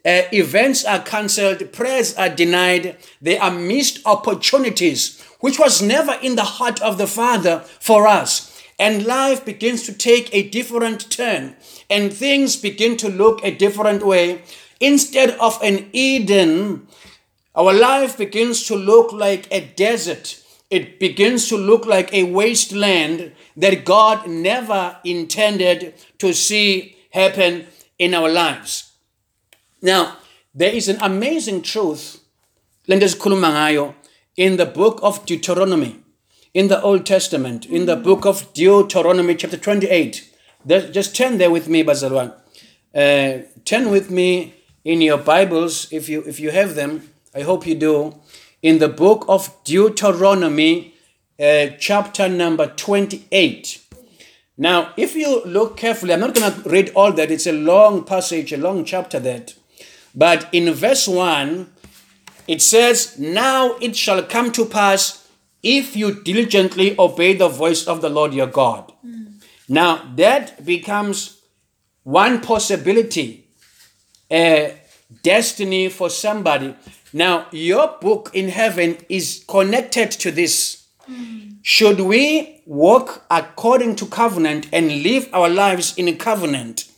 uh, 0.06 0.22
events 0.32 0.86
are 0.86 1.00
cancelled, 1.00 1.74
prayers 1.74 2.16
are 2.16 2.30
denied, 2.30 2.98
there 3.20 3.42
are 3.42 3.52
missed 3.52 4.06
opportunities, 4.06 5.20
which 5.40 5.58
was 5.58 5.82
never 5.82 6.14
in 6.22 6.36
the 6.36 6.44
heart 6.44 6.80
of 6.84 7.00
the 7.00 7.08
Father 7.08 7.62
for 7.80 8.08
us. 8.08 8.52
And 8.78 9.06
life 9.06 9.44
begins 9.44 9.84
to 9.84 9.94
take 9.94 10.30
a 10.32 10.50
different 10.50 11.10
turn, 11.10 11.56
and 11.90 12.14
things 12.14 12.56
begin 12.56 12.98
to 12.98 13.10
look 13.10 13.44
a 13.44 13.56
different 13.56 14.06
way. 14.06 14.44
Instead 14.80 15.32
of 15.40 15.58
an 15.64 15.90
Eden, 15.94 16.88
our 17.56 17.74
life 17.74 18.18
begins 18.18 18.68
to 18.68 18.76
look 18.76 19.12
like 19.12 19.48
a 19.50 19.62
desert. 19.62 20.44
It 20.70 21.00
begins 21.00 21.48
to 21.50 21.58
look 21.58 21.86
like 21.86 22.12
a 22.14 22.24
wasteland 22.24 23.34
that 23.56 23.86
God 23.86 24.28
never 24.28 24.98
intended 25.04 25.94
to 26.18 26.34
see 26.34 26.98
happen 27.12 27.68
in 27.98 28.14
our 28.14 28.30
lives. 28.30 28.92
Now, 29.82 30.18
there 30.54 30.74
is 30.74 30.90
an 30.90 30.98
amazing 31.02 31.62
truth 31.62 32.20
in 32.88 33.00
the 34.58 34.66
book 34.66 35.00
of 35.02 35.26
Deuteronomy, 35.26 36.00
in 36.54 36.68
the 36.68 36.82
Old 36.82 37.06
Testament, 37.06 37.66
in 37.66 37.86
the 37.86 37.96
book 37.96 38.26
of 38.26 38.54
Deuteronomy, 38.54 39.36
chapter 39.36 39.58
28. 39.58 40.30
Just 40.68 41.16
turn 41.16 41.38
there 41.38 41.52
with 41.52 41.68
me, 41.68 41.84
Bazalwan. 41.84 42.34
Uh, 42.94 43.40
turn 43.66 43.90
with 43.92 44.10
me 44.10 44.54
in 44.84 45.02
your 45.02 45.18
Bibles, 45.18 45.92
if 45.92 46.10
you 46.10 46.24
if 46.26 46.40
you 46.40 46.52
have 46.52 46.76
them. 46.76 47.10
I 47.34 47.42
hope 47.42 47.68
you 47.68 47.76
do. 47.76 48.16
In 48.66 48.80
the 48.80 48.90
book 48.90 49.26
of 49.28 49.64
Deuteronomy, 49.64 50.96
uh, 51.40 51.68
chapter 51.78 52.28
number 52.28 52.66
28. 52.66 53.80
Now, 54.58 54.92
if 54.98 55.16
you 55.16 55.44
look 55.46 55.78
carefully, 55.78 56.14
I'm 56.16 56.22
not 56.22 56.34
going 56.34 56.52
to 56.52 56.68
read 56.68 56.92
all 56.96 57.12
that. 57.14 57.30
It's 57.30 57.46
a 57.46 57.52
long 57.52 58.06
passage, 58.06 58.52
a 58.52 58.58
long 58.58 58.84
chapter 58.84 59.20
that. 59.20 59.54
But 60.16 60.50
in 60.52 60.74
verse 60.74 61.08
1, 61.08 61.72
it 62.48 62.60
says, 62.60 63.20
Now 63.20 63.76
it 63.82 63.96
shall 63.96 64.24
come 64.24 64.52
to 64.54 64.66
pass 64.66 65.30
if 65.62 65.96
you 65.96 66.24
diligently 66.24 66.96
obey 66.98 67.36
the 67.36 67.50
voice 67.50 67.86
of 67.86 68.02
the 68.02 68.10
Lord 68.10 68.34
your 68.34 68.48
God. 68.48 68.92
Now, 69.70 70.12
that 70.16 70.66
becomes 70.66 71.40
one 72.02 72.42
possibility, 72.42 73.46
a 74.32 74.76
destiny 75.22 75.90
for 75.90 76.10
somebody. 76.10 76.74
Now, 77.16 77.48
your 77.54 77.96
book 78.02 78.32
in 78.34 78.50
heaven 78.50 78.98
is 79.08 79.46
connected 79.48 80.12
to 80.12 80.32
this. 80.32 80.86
Should 81.62 82.02
we 82.02 82.62
walk 82.66 83.24
according 83.32 83.96
to 83.98 84.06
covenant 84.08 84.68
and 84.74 85.02
live 85.02 85.30
our 85.32 85.48
lives 85.48 85.96
in 85.96 86.10
a 86.10 86.16
covenant? 86.16 86.92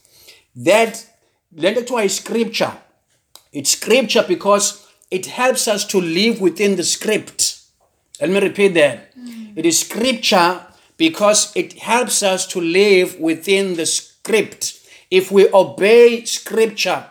That 0.56 1.06
to 1.56 1.98
a 1.98 2.08
scripture. 2.08 2.72
It's 3.52 3.70
scripture 3.70 4.24
because 4.26 4.88
it 5.08 5.26
helps 5.26 5.68
us 5.68 5.84
to 5.84 6.00
live 6.00 6.40
within 6.40 6.74
the 6.74 6.82
script. 6.82 7.60
Let 8.20 8.30
me 8.30 8.40
repeat 8.40 8.74
that. 8.74 9.12
It 9.54 9.64
is 9.64 9.78
scripture 9.78 10.66
because 10.96 11.52
it 11.54 11.74
helps 11.74 12.24
us 12.24 12.44
to 12.48 12.60
live 12.60 13.20
within 13.20 13.76
the 13.76 13.86
script. 13.86 14.80
If 15.12 15.30
we 15.30 15.48
obey 15.52 16.24
scripture, 16.24 17.04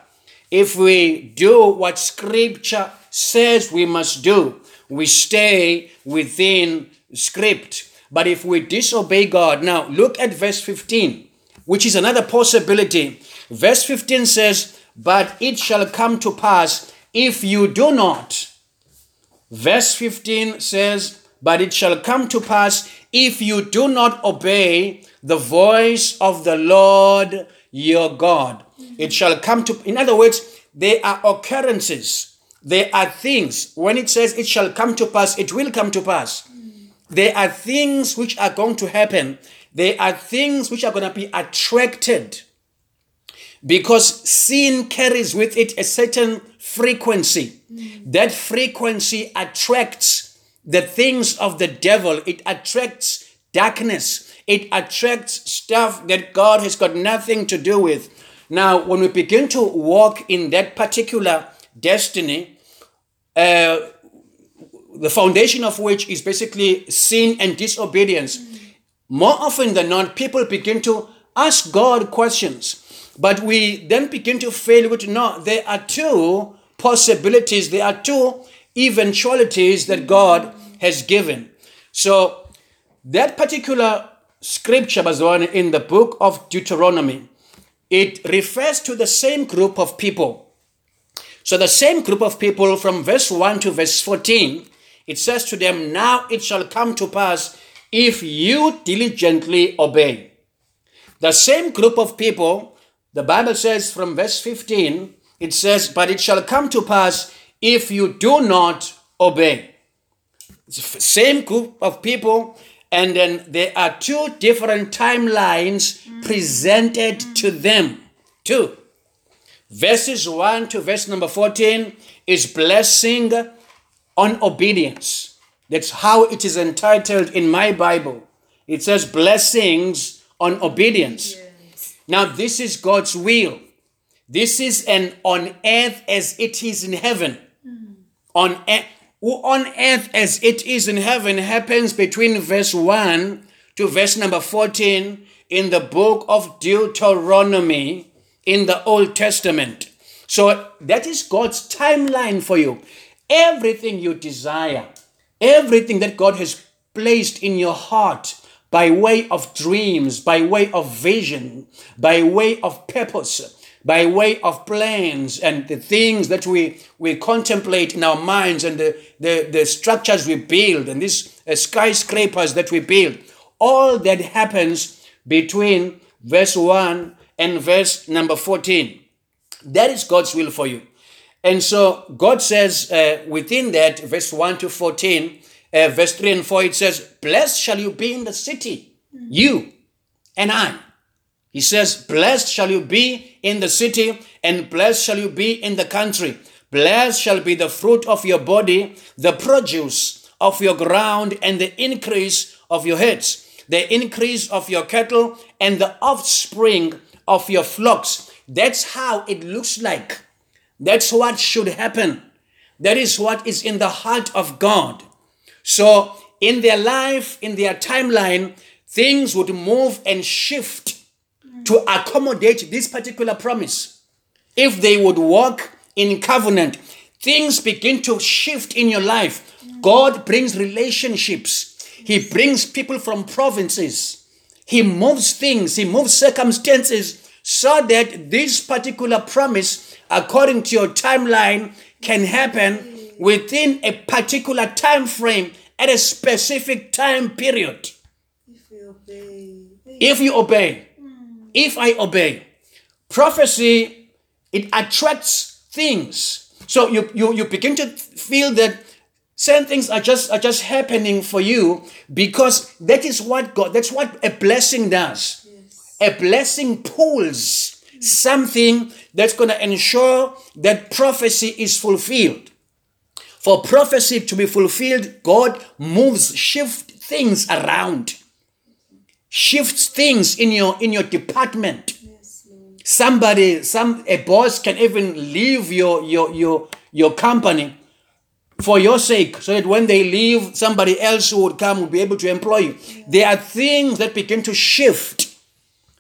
if 0.52 0.76
we 0.76 1.22
do 1.22 1.68
what 1.70 2.00
scripture 2.00 2.92
says 3.18 3.72
we 3.72 3.86
must 3.86 4.24
do, 4.24 4.62
we 4.90 5.06
stay 5.06 5.92
within 6.06 6.90
script. 7.14 7.92
But 8.12 8.28
if 8.28 8.46
we 8.46 8.62
disobey 8.62 9.26
God, 9.26 9.64
now 9.64 9.88
look 9.88 10.20
at 10.20 10.34
verse 10.34 10.62
15, 10.62 11.28
which 11.66 11.86
is 11.86 11.96
another 11.96 12.22
possibility. 12.22 13.20
Verse 13.50 13.84
15 13.84 14.26
says, 14.26 14.80
But 14.96 15.36
it 15.40 15.58
shall 15.58 15.86
come 15.88 16.20
to 16.20 16.32
pass 16.32 16.94
if 17.14 17.44
you 17.44 17.68
do 17.68 17.92
not. 17.92 18.52
Verse 19.52 19.96
15 19.96 20.60
says, 20.60 21.28
But 21.42 21.60
it 21.62 21.74
shall 21.74 22.00
come 22.00 22.28
to 22.30 22.40
pass 22.40 22.90
if 23.12 23.42
you 23.42 23.66
do 23.66 23.88
not 23.88 24.24
obey 24.24 25.04
the 25.24 25.38
voice 25.38 26.18
of 26.22 26.44
the 26.44 26.56
Lord 26.56 27.48
your 27.72 28.16
God. 28.16 28.64
It 28.98 29.12
shall 29.12 29.40
come 29.40 29.64
to, 29.66 29.82
in 29.84 29.98
other 29.98 30.16
words, 30.16 30.42
there 30.74 31.00
are 31.04 31.20
occurrences, 31.24 32.37
there 32.64 32.90
are 32.94 33.10
things. 33.10 33.72
When 33.76 33.98
it 33.98 34.10
says 34.10 34.34
it 34.38 34.48
shall 34.48 34.72
come 34.72 34.96
to 34.96 35.06
pass, 35.06 35.38
it 35.38 35.54
will 35.54 35.72
come 35.72 35.92
to 35.92 36.02
pass. 36.02 36.48
There 37.10 37.36
are 37.36 37.50
things 37.50 38.18
which 38.18 38.38
are 38.38 38.50
going 38.50 38.76
to 38.78 38.90
happen. 38.90 39.38
There 39.74 39.96
are 40.00 40.14
things 40.14 40.70
which 40.70 40.84
are 40.84 40.92
going 40.92 41.08
to 41.08 41.14
be 41.14 41.30
attracted 41.34 42.42
because 43.66 44.30
sin 44.30 44.88
carries 44.88 45.34
with 45.34 45.58
it 45.58 45.78
a 45.78 45.84
certain 45.84 46.42
frequency. 46.60 47.60
That 48.06 48.32
frequency 48.32 49.32
attracts 49.36 50.40
the 50.66 50.82
things 50.82 51.38
of 51.38 51.60
the 51.60 51.68
devil, 51.68 52.22
it 52.26 52.42
attracts 52.46 53.36
darkness, 53.54 54.34
it 54.46 54.68
attracts 54.72 55.50
stuff 55.50 56.06
that 56.08 56.34
God 56.34 56.62
has 56.62 56.76
got 56.76 56.96
nothing 56.96 57.48
to 57.48 57.58
do 57.58 57.80
with. 57.80 58.14
Now, 58.50 58.84
when 58.84 59.00
we 59.00 59.08
begin 59.08 59.48
to 59.50 59.62
walk 59.62 60.26
in 60.30 60.50
that 60.52 60.76
particular 60.76 61.48
destiny, 61.80 62.58
uh, 63.36 63.80
the 64.96 65.10
foundation 65.10 65.64
of 65.64 65.80
which 65.80 66.10
is 66.10 66.22
basically 66.22 66.90
sin 66.90 67.38
and 67.40 67.58
disobedience. 67.58 68.40
more 69.10 69.38
often 69.40 69.74
than 69.74 69.88
not, 69.90 70.16
people 70.16 70.44
begin 70.46 70.82
to 70.82 71.08
ask 71.36 71.72
God 71.72 72.12
questions. 72.12 72.84
But 73.18 73.40
we 73.40 73.88
then 73.88 74.10
begin 74.10 74.38
to 74.40 74.52
fail 74.52 74.90
with 74.90 75.08
no, 75.08 75.40
there 75.40 75.64
are 75.68 75.80
two 75.80 76.56
possibilities, 76.78 77.70
there 77.70 77.86
are 77.86 78.02
two 78.02 78.44
eventualities 78.78 79.88
that 79.88 80.08
God 80.08 80.54
has 80.82 81.02
given. 81.02 81.50
So 81.92 82.50
that 83.06 83.38
particular 83.38 84.10
scripture 84.42 85.04
one 85.04 85.44
in 85.44 85.72
the 85.72 85.80
book 85.80 86.18
of 86.20 86.48
Deuteronomy. 86.50 87.30
It 87.90 88.24
refers 88.26 88.82
to 88.82 88.96
the 88.96 89.08
same 89.08 89.46
group 89.46 89.80
of 89.80 89.98
people. 89.98 90.47
So 91.48 91.58
the 91.58 91.70
same 91.70 92.04
group 92.04 92.22
of 92.22 92.40
people 92.40 92.76
from 92.76 93.06
verse 93.06 93.32
1 93.32 93.62
to 93.62 93.72
verse 93.72 94.02
14, 94.02 94.66
it 95.08 95.18
says 95.18 95.46
to 95.46 95.56
them, 95.56 95.94
Now 95.94 96.26
it 96.30 96.44
shall 96.44 96.68
come 96.68 96.94
to 96.96 97.08
pass 97.08 97.58
if 97.90 98.22
you 98.22 98.82
diligently 98.84 99.74
obey. 99.80 100.32
The 101.22 101.32
same 101.32 101.72
group 101.72 101.98
of 101.98 102.18
people, 102.18 102.76
the 103.14 103.24
Bible 103.24 103.56
says 103.56 103.94
from 103.94 104.18
verse 104.18 104.42
15, 104.42 105.14
it 105.40 105.54
says, 105.54 105.88
But 105.88 106.10
it 106.10 106.20
shall 106.20 106.44
come 106.44 106.68
to 106.68 106.82
pass 106.82 107.34
if 107.62 107.92
you 107.92 108.12
do 108.12 108.42
not 108.42 108.94
obey. 109.18 109.74
Same 110.68 111.46
group 111.46 111.78
of 111.82 112.02
people, 112.02 112.60
and 112.92 113.16
then 113.16 113.46
there 113.48 113.72
are 113.78 113.98
two 113.98 114.36
different 114.40 114.92
timelines 114.92 116.06
presented 116.26 117.22
to 117.38 117.52
them. 117.52 118.02
Two. 118.44 118.77
Verses 119.70 120.28
1 120.30 120.70
to 120.70 120.80
verse 120.80 121.08
number 121.08 121.28
14 121.28 121.96
is 122.26 122.52
blessing 122.52 123.32
on 124.16 124.42
obedience. 124.42 125.38
That's 125.70 125.90
how 125.90 126.24
it 126.26 126.46
is 126.46 126.56
entitled 126.56 127.30
in 127.32 127.50
my 127.50 127.74
Bible. 127.74 128.28
It 128.68 128.84
says 128.84 129.06
blessings 129.06 130.24
on 130.40 130.62
obedience. 130.62 131.36
Now, 132.08 132.26
this 132.26 132.60
is 132.60 132.78
God's 132.78 133.16
will. 133.16 133.60
This 134.30 134.60
is 134.60 134.86
an 134.86 135.14
on 135.24 135.56
earth 135.66 136.02
as 136.08 136.40
it 136.40 136.64
is 136.64 136.84
in 136.84 136.94
heaven. 136.94 137.38
Hmm. 137.64 137.94
On 138.34 138.62
earth, 138.68 138.86
on 139.22 139.68
earth 139.78 140.10
as 140.14 140.42
it 140.44 140.66
is 140.66 140.88
in 140.88 140.98
heaven 140.98 141.38
happens 141.38 141.92
between 141.94 142.40
verse 142.40 142.74
1 142.74 143.46
to 143.76 143.88
verse 143.88 144.16
number 144.16 144.40
14 144.40 145.26
in 145.50 145.70
the 145.70 145.80
book 145.80 146.26
of 146.28 146.60
Deuteronomy 146.60 148.12
in 148.48 148.66
the 148.66 148.84
Old 148.86 149.16
Testament. 149.16 149.92
So 150.26 150.70
that 150.82 151.06
is 151.06 151.22
God's 151.22 151.70
timeline 151.70 152.42
for 152.42 152.58
you. 152.58 152.82
Everything 153.30 154.00
you 154.00 154.16
desire, 154.16 154.88
everything 155.40 156.00
that 156.00 156.18
God 156.18 156.38
has 156.38 156.66
placed 156.94 157.44
in 157.44 157.60
your 157.60 157.74
heart 157.74 158.40
by 158.72 158.90
way 158.90 159.28
of 159.30 159.54
dreams, 159.54 160.22
by 160.22 160.42
way 160.42 160.72
of 160.72 160.96
vision, 160.96 161.68
by 161.98 162.24
way 162.24 162.60
of 162.62 162.88
purpose, 162.88 163.54
by 163.84 164.06
way 164.06 164.40
of 164.42 164.66
plans 164.66 165.40
and 165.40 165.68
the 165.68 165.78
things 165.78 166.30
that 166.30 166.48
we, 166.48 166.80
we 166.98 167.16
contemplate 167.16 167.94
in 167.94 168.04
our 168.04 168.20
minds 168.20 168.64
and 168.64 168.78
the, 168.78 168.98
the, 169.20 169.48
the 169.52 169.66
structures 169.66 170.26
we 170.26 170.36
build 170.36 170.88
and 170.88 171.02
these 171.02 171.42
uh, 171.48 171.56
skyscrapers 171.56 172.54
that 172.54 172.72
we 172.72 172.80
build. 172.80 173.18
All 173.60 174.00
that 174.00 174.22
happens 174.22 175.06
between 175.26 176.00
verse 176.24 176.56
1 176.56 177.17
and 177.38 177.60
verse 177.60 178.08
number 178.08 178.36
14. 178.36 179.00
That 179.66 179.90
is 179.90 180.04
God's 180.04 180.34
will 180.36 180.52
for 180.52 180.68
you. 180.68 180.82
And 181.44 181.62
so 181.62 182.04
God 182.18 182.42
says 182.42 182.92
uh, 182.92 183.24
within 183.28 183.72
that, 183.72 184.00
verse 184.00 184.34
1 184.34 184.58
to 184.60 184.70
14, 184.70 185.40
uh, 185.74 185.90
verse 185.90 186.16
3 186.16 186.32
and 186.32 186.46
4, 186.46 186.64
it 186.64 186.76
says, 186.76 187.00
Blessed 187.22 187.62
shall 187.62 187.80
you 187.80 187.92
be 187.92 188.14
in 188.14 188.24
the 188.24 188.34
city, 188.34 188.96
you 189.12 189.72
and 190.36 190.52
I. 190.52 190.78
He 191.52 191.62
says, 191.62 192.06
Blessed 192.06 192.52
shall 192.52 192.70
you 192.70 192.82
be 192.82 193.40
in 193.42 193.60
the 193.60 193.70
city, 193.70 194.20
and 194.44 194.70
blessed 194.70 195.04
shall 195.04 195.18
you 195.18 195.30
be 195.30 195.54
in 195.54 195.76
the 195.76 195.86
country. 195.86 196.38
Blessed 196.70 197.22
shall 197.22 197.42
be 197.42 197.56
the 197.56 197.70
fruit 197.70 198.06
of 198.08 198.26
your 198.26 198.40
body, 198.40 198.96
the 199.18 199.32
produce 199.32 200.30
of 200.40 200.62
your 200.62 200.76
ground, 200.76 201.38
and 201.42 201.60
the 201.60 201.74
increase 201.82 202.58
of 202.70 202.86
your 202.86 202.98
heads, 202.98 203.64
the 203.70 203.92
increase 203.94 204.50
of 204.52 204.70
your 204.70 204.84
cattle, 204.84 205.38
and 205.60 205.80
the 205.80 205.96
offspring 206.02 207.00
of 207.28 207.50
your 207.50 207.64
flocks. 207.64 208.32
That's 208.48 208.94
how 208.94 209.26
it 209.28 209.44
looks 209.44 209.82
like. 209.82 210.22
That's 210.80 211.12
what 211.12 211.40
should 211.40 211.68
happen. 211.68 212.24
That 212.80 212.98
is 212.98 213.20
what 213.20 213.46
is 213.46 213.64
in 213.64 213.80
the 213.80 213.90
heart 213.90 214.34
of 214.36 214.60
God. 214.60 215.04
So, 215.64 216.16
in 216.40 216.62
their 216.62 216.78
life, 216.78 217.38
in 217.42 217.56
their 217.56 217.74
timeline, 217.74 218.56
things 218.88 219.36
would 219.36 219.50
move 219.50 220.00
and 220.06 220.24
shift 220.24 220.98
to 221.66 221.78
accommodate 221.80 222.70
this 222.72 222.88
particular 222.88 223.36
promise. 223.36 224.02
If 224.56 224.82
they 224.82 225.04
would 225.04 225.18
walk 225.18 225.72
in 225.96 226.22
covenant, 226.22 226.78
things 227.22 227.60
begin 227.60 228.02
to 228.04 228.20
shift 228.20 228.76
in 228.76 228.90
your 228.90 229.02
life. 229.02 229.64
God 229.82 230.26
brings 230.26 230.58
relationships, 230.58 231.84
He 231.84 232.30
brings 232.30 232.66
people 232.66 233.00
from 233.00 233.26
provinces, 233.26 234.17
He 234.68 234.84
moves 234.84 235.34
things, 235.34 235.76
He 235.76 235.86
moves 235.86 236.14
circumstances 236.14 237.30
so 237.42 237.82
that 237.88 238.30
this 238.30 238.60
particular 238.60 239.22
promise, 239.22 239.96
according 240.12 240.64
to 240.64 240.76
your 240.76 240.88
timeline, 240.90 241.74
can 242.02 242.26
happen 242.26 243.14
within 243.20 243.80
a 243.84 243.94
particular 244.08 244.68
time 244.68 245.08
frame 245.08 245.54
at 245.80 245.90
a 245.90 245.98
specific 245.98 246.92
time 246.92 247.30
period. 247.32 247.90
If 248.48 248.70
we 248.70 248.86
obey. 248.86 249.68
If 249.86 250.20
you 250.20 250.36
obey, 250.36 250.88
hmm. 251.00 251.50
if 251.54 251.78
I 251.78 251.94
obey, 251.94 252.46
prophecy 253.10 254.10
it 254.52 254.68
attracts 254.74 255.66
things. 255.72 256.54
So 256.68 256.88
you 256.90 257.10
you 257.14 257.34
you 257.34 257.46
begin 257.46 257.76
to 257.78 257.88
feel 257.88 258.54
that 258.56 258.84
certain 259.38 259.68
things 259.68 259.90
are 259.90 260.02
just 260.02 260.30
are 260.30 260.40
just 260.40 260.64
happening 260.64 261.22
for 261.22 261.40
you 261.40 261.84
because 262.14 262.76
that 262.80 263.06
is 263.06 263.22
what 263.22 263.56
God 263.56 263.72
that's 263.72 263.92
what 263.92 264.20
a 264.26 264.32
blessing 264.32 264.90
does. 264.90 265.48
A 266.02 266.12
blessing 266.12 266.84
pulls 266.84 267.84
something 268.02 268.92
that's 269.14 269.34
going 269.34 269.50
to 269.50 269.64
ensure 269.64 270.36
that 270.56 270.92
prophecy 270.92 271.48
is 271.58 271.80
fulfilled. 271.80 272.52
For 273.16 273.62
prophecy 273.62 274.20
to 274.20 274.36
be 274.36 274.46
fulfilled, 274.46 275.24
God 275.24 275.64
moves, 275.80 276.36
shift 276.36 276.92
things 276.92 277.50
around, 277.50 278.16
shifts 279.30 279.88
things 279.88 280.38
in 280.38 280.52
your 280.52 280.76
in 280.82 280.92
your 280.92 281.04
department. 281.04 281.98
Yes, 282.04 282.48
Somebody, 282.84 283.64
some 283.64 284.04
a 284.08 284.18
boss 284.24 284.60
can 284.60 284.78
even 284.78 285.34
leave 285.34 285.72
your 285.72 286.04
your 286.04 286.32
your 286.34 286.68
your 286.92 287.14
company 287.14 287.77
for 288.62 288.80
your 288.80 289.00
sake, 289.00 289.42
so 289.42 289.54
that 289.54 289.66
when 289.66 289.86
they 289.86 290.04
leave, 290.04 290.56
somebody 290.56 291.00
else 291.00 291.30
who 291.30 291.44
would 291.44 291.58
come 291.58 291.80
will 291.80 291.88
be 291.88 292.02
able 292.02 292.18
to 292.18 292.30
employ 292.30 292.58
you. 292.58 292.78
There 293.08 293.28
are 293.28 293.38
things 293.38 294.00
that 294.00 294.16
begin 294.16 294.42
to 294.44 294.54
shift 294.54 295.36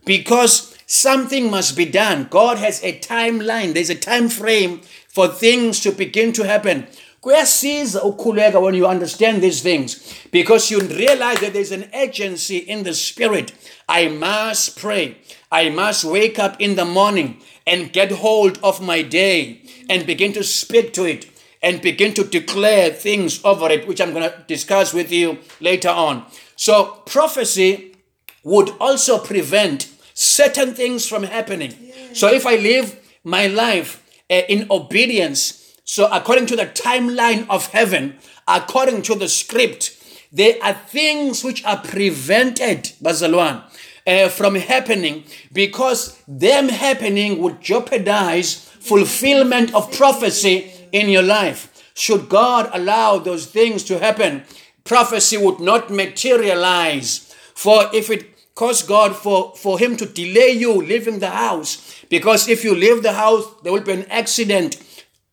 because 0.05 0.75
something 0.87 1.51
must 1.51 1.77
be 1.77 1.85
done. 1.85 2.27
God 2.29 2.57
has 2.57 2.83
a 2.83 2.97
timeline. 2.99 3.73
There's 3.73 3.91
a 3.91 3.95
time 3.95 4.29
frame 4.29 4.81
for 5.07 5.27
things 5.27 5.79
to 5.81 5.91
begin 5.91 6.33
to 6.33 6.47
happen. 6.47 6.87
Kuyasiza 7.21 8.01
ukukhuleka 8.01 8.61
when 8.61 8.73
you 8.73 8.87
understand 8.87 9.41
these 9.41 9.61
things 9.61 10.15
because 10.31 10.71
you 10.71 10.79
realize 10.79 11.39
that 11.41 11.53
there's 11.53 11.71
an 11.71 11.89
agency 11.93 12.57
in 12.57 12.83
the 12.83 12.93
spirit. 12.93 13.51
I 13.89 14.07
must 14.07 14.79
pray. 14.79 15.17
I 15.51 15.69
must 15.69 16.05
wake 16.05 16.39
up 16.39 16.59
in 16.59 16.75
the 16.75 16.85
morning 16.85 17.41
and 17.65 17.91
get 17.91 18.11
hold 18.11 18.59
of 18.63 18.81
my 18.81 19.01
day 19.01 19.61
and 19.89 20.05
begin 20.05 20.33
to 20.33 20.43
speak 20.43 20.93
to 20.93 21.05
it 21.05 21.25
and 21.61 21.81
begin 21.81 22.13
to 22.13 22.23
declare 22.23 22.91
things 22.91 23.43
over 23.43 23.69
it, 23.69 23.87
which 23.87 23.99
I'm 24.01 24.13
going 24.13 24.29
to 24.29 24.43
discuss 24.47 24.93
with 24.93 25.11
you 25.11 25.39
later 25.59 25.89
on. 25.89 26.25
So, 26.55 27.01
prophecy 27.05 27.95
would 28.43 28.69
also 28.79 29.19
prevent 29.19 29.91
certain 30.13 30.73
things 30.73 31.07
from 31.07 31.23
happening. 31.23 31.73
So, 32.13 32.27
if 32.27 32.45
I 32.45 32.55
live 32.55 32.99
my 33.23 33.47
life 33.47 34.03
uh, 34.29 34.41
in 34.47 34.67
obedience, 34.71 35.77
so 35.83 36.09
according 36.11 36.47
to 36.47 36.55
the 36.55 36.65
timeline 36.65 37.47
of 37.49 37.67
heaven, 37.67 38.17
according 38.47 39.01
to 39.03 39.15
the 39.15 39.27
script, 39.27 39.93
there 40.31 40.55
are 40.61 40.73
things 40.73 41.43
which 41.43 41.63
are 41.63 41.77
prevented, 41.77 42.91
Bazalwan, 43.01 43.63
uh, 44.05 44.29
from 44.29 44.55
happening 44.55 45.23
because 45.51 46.21
them 46.27 46.69
happening 46.69 47.41
would 47.41 47.61
jeopardize 47.61 48.65
fulfillment 48.79 49.73
of 49.75 49.91
prophecy 49.91 50.71
in 50.91 51.09
your 51.09 51.23
life. 51.23 51.91
Should 51.93 52.29
God 52.29 52.69
allow 52.73 53.17
those 53.17 53.47
things 53.47 53.83
to 53.85 53.99
happen, 53.99 54.43
prophecy 54.83 55.37
would 55.37 55.59
not 55.59 55.89
materialize. 55.89 57.33
For 57.55 57.85
if 57.93 58.09
it 58.09 58.53
caused 58.55 58.87
God 58.87 59.15
for, 59.15 59.53
for 59.55 59.79
him 59.79 59.97
to 59.97 60.05
delay 60.05 60.51
you 60.51 60.73
leaving 60.73 61.19
the 61.19 61.29
house, 61.29 62.03
because 62.09 62.47
if 62.47 62.63
you 62.63 62.75
leave 62.75 63.03
the 63.03 63.13
house, 63.13 63.45
there 63.63 63.73
will 63.73 63.81
be 63.81 63.93
an 63.93 64.11
accident 64.11 64.77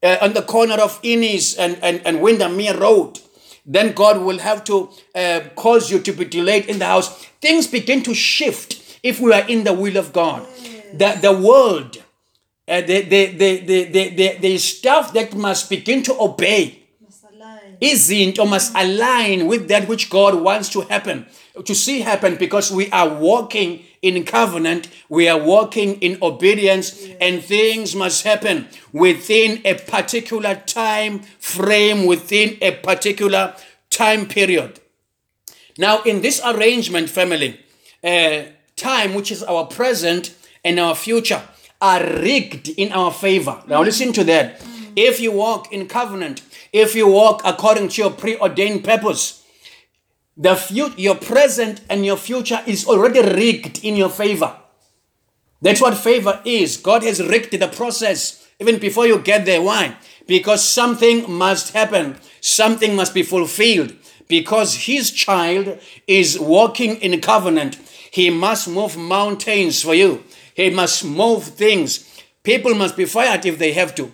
uh, 0.03 0.19
on 0.21 0.33
the 0.33 0.43
corner 0.43 0.75
of 0.75 0.99
Innes 1.03 1.57
and, 1.57 1.79
and, 1.83 2.01
and 2.05 2.21
Windermere 2.21 2.79
Road. 2.79 3.19
then 3.67 3.93
God 3.93 4.21
will 4.21 4.39
have 4.39 4.65
to 4.65 4.91
uh, 5.15 5.41
cause 5.57 5.91
you 5.91 5.99
to 6.01 6.13
be 6.13 6.25
delayed 6.25 6.67
in 6.67 6.79
the 6.79 6.87
house. 6.87 7.25
Things 7.41 7.67
begin 7.67 8.03
to 8.03 8.15
shift 8.15 8.99
if 9.03 9.21
we 9.21 9.33
are 9.33 9.47
in 9.49 9.65
the 9.65 9.73
will 9.73 9.97
of 9.97 10.13
God. 10.13 10.47
The, 10.93 11.19
the 11.21 11.33
world, 11.33 12.03
uh, 12.67 12.81
the, 12.81 13.03
the, 13.03 13.27
the, 13.27 13.57
the, 13.59 13.85
the, 13.85 14.09
the, 14.11 14.39
the 14.39 14.59
stuff 14.59 15.13
that 15.13 15.35
must 15.35 15.69
begin 15.69 16.03
to 16.03 16.19
obey 16.19 16.85
align. 17.45 17.77
izinto 17.81 18.49
must 18.49 18.75
align 18.75 19.47
with 19.47 19.69
that 19.69 19.89
which 19.89 20.11
God 20.11 20.35
wants 20.35 20.69
to 20.71 20.83
happen, 20.83 21.27
to 21.65 21.75
see 21.75 22.01
happen, 22.01 22.37
because 22.37 22.71
we 22.71 22.91
are 22.91 23.09
walking 23.09 23.85
in 24.03 24.25
covenant, 24.25 24.89
we 25.09 25.29
are 25.29 25.39
walking 25.39 26.01
in 26.01 26.19
obedience, 26.23 27.07
and 27.21 27.43
things 27.43 27.95
must 27.95 28.25
happen 28.25 28.69
within 28.93 29.61
a 29.65 29.75
particular 29.75 30.55
time 30.67 31.21
frame, 31.39 32.07
within 32.07 32.57
a 32.61 32.73
particular 32.73 33.55
time 33.91 34.27
period. 34.27 34.81
Now, 35.79 36.03
in 36.03 36.23
this 36.23 36.41
arrangement, 36.45 37.11
family, 37.11 37.61
uh, 38.03 38.43
time, 38.77 39.15
which 39.15 39.33
is 39.33 39.43
our 39.43 39.67
present 39.67 40.35
and 40.65 40.79
our 40.79 40.95
future, 40.95 41.43
are 41.85 42.03
rigged 42.23 42.71
in 42.71 42.91
our 42.93 43.13
favor. 43.13 43.63
Now, 43.69 43.83
listen 43.83 44.15
to 44.15 44.25
that. 44.25 44.65
If 44.97 45.21
you 45.21 45.33
walk 45.33 45.71
in 45.71 45.87
covenant, 45.87 46.41
if 46.73 46.95
you 46.95 47.07
walk 47.07 47.43
according 47.45 47.89
to 47.89 48.03
your 48.03 48.11
preordained 48.11 48.83
purpose, 48.85 49.45
the 50.35 50.57
future, 50.57 50.95
your 50.97 51.15
present 51.15 51.83
and 51.91 52.07
your 52.07 52.17
future 52.17 52.63
is 52.67 52.87
already 52.87 53.21
rigged 53.21 53.85
in 53.85 53.97
your 53.97 54.09
favor. 54.09 54.57
That's 55.61 55.83
what 55.83 55.99
favor 55.99 56.41
is. 56.47 56.79
God 56.79 57.03
has 57.03 57.23
rigged 57.23 57.53
the 57.53 57.69
process 57.69 58.49
even 58.59 58.79
before 58.79 59.07
you 59.07 59.19
get 59.19 59.45
there. 59.45 59.61
Why? 59.61 59.97
Because 60.27 60.65
something 60.65 61.31
must 61.31 61.75
happen, 61.75 62.17
something 62.41 62.97
must 62.97 63.13
be 63.13 63.23
fulfilled. 63.23 63.93
Because 64.27 64.87
his 64.87 65.11
child 65.11 65.79
is 66.07 66.41
walking 66.41 66.97
in 66.97 67.21
covenant, 67.21 67.77
he 68.11 68.31
must 68.31 68.69
move 68.69 68.97
mountains 68.97 69.83
for 69.83 69.95
you, 69.95 70.25
he 70.55 70.71
must 70.71 71.05
move 71.05 71.45
things. 71.45 72.09
People 72.43 72.75
must 72.75 72.97
be 72.97 73.05
fired 73.05 73.45
if 73.45 73.59
they 73.59 73.73
have 73.73 73.95
to. 73.97 74.05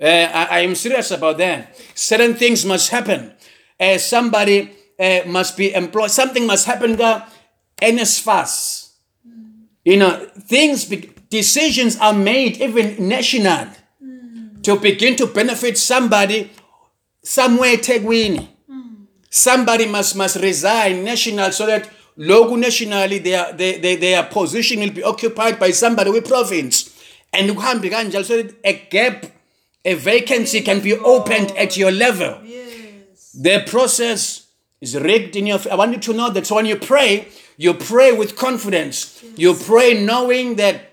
Uh, 0.00 0.06
I, 0.06 0.46
I 0.50 0.58
am 0.60 0.74
serious 0.74 1.10
about 1.10 1.38
that. 1.38 1.78
Certain 1.94 2.34
things 2.34 2.64
must 2.64 2.90
happen. 2.90 3.32
Uh, 3.78 3.98
somebody 3.98 4.70
uh, 4.98 5.20
must 5.26 5.56
be 5.56 5.74
employed. 5.74 6.10
Something 6.10 6.46
must 6.46 6.66
happen. 6.66 6.96
God, 6.96 7.24
and 7.80 8.00
as 8.00 8.18
fast. 8.18 8.94
You 9.84 9.96
know, 9.96 10.28
things, 10.46 10.84
be- 10.84 11.12
decisions 11.28 11.96
are 11.98 12.12
made 12.12 12.60
even 12.60 13.08
national 13.08 13.68
to 14.62 14.76
begin 14.78 15.16
to 15.16 15.26
benefit 15.26 15.76
somebody 15.76 16.50
somewhere 17.22 17.76
Tegwini. 17.76 18.48
Somebody 19.30 19.86
must 19.86 20.14
must 20.14 20.36
resign 20.36 21.04
national 21.04 21.50
so 21.52 21.66
that 21.66 21.88
local 22.16 22.56
nationally 22.56 23.18
their, 23.18 23.52
their, 23.52 23.78
their, 23.78 23.96
their 23.96 24.22
position 24.24 24.80
will 24.80 24.90
be 24.90 25.02
occupied 25.02 25.58
by 25.58 25.70
somebody 25.70 26.10
with 26.10 26.26
province. 26.26 26.90
And 27.32 27.50
kuhambe 27.50 27.90
kanjalo 27.90 28.24
so 28.24 28.42
that 28.42 28.54
a 28.64 28.86
gap, 28.90 29.26
a 29.84 29.94
vacancy 29.94 30.60
can 30.60 30.80
be 30.80 30.94
opened 30.94 31.52
at 31.56 31.76
your 31.76 31.90
level. 31.90 32.40
Yes. 32.44 33.32
The 33.32 33.64
process 33.66 34.46
is 34.80 34.96
rigged 34.98 35.36
in 35.36 35.46
your. 35.46 35.60
I 35.70 35.76
want 35.76 35.92
you 35.92 36.00
to 36.00 36.12
know 36.12 36.30
that 36.30 36.46
so 36.46 36.56
when 36.56 36.66
you 36.66 36.76
pray, 36.76 37.28
you 37.56 37.72
pray 37.72 38.12
with 38.12 38.36
confidence. 38.36 39.22
You 39.36 39.54
pray 39.54 40.04
knowing 40.04 40.56
that, 40.56 40.92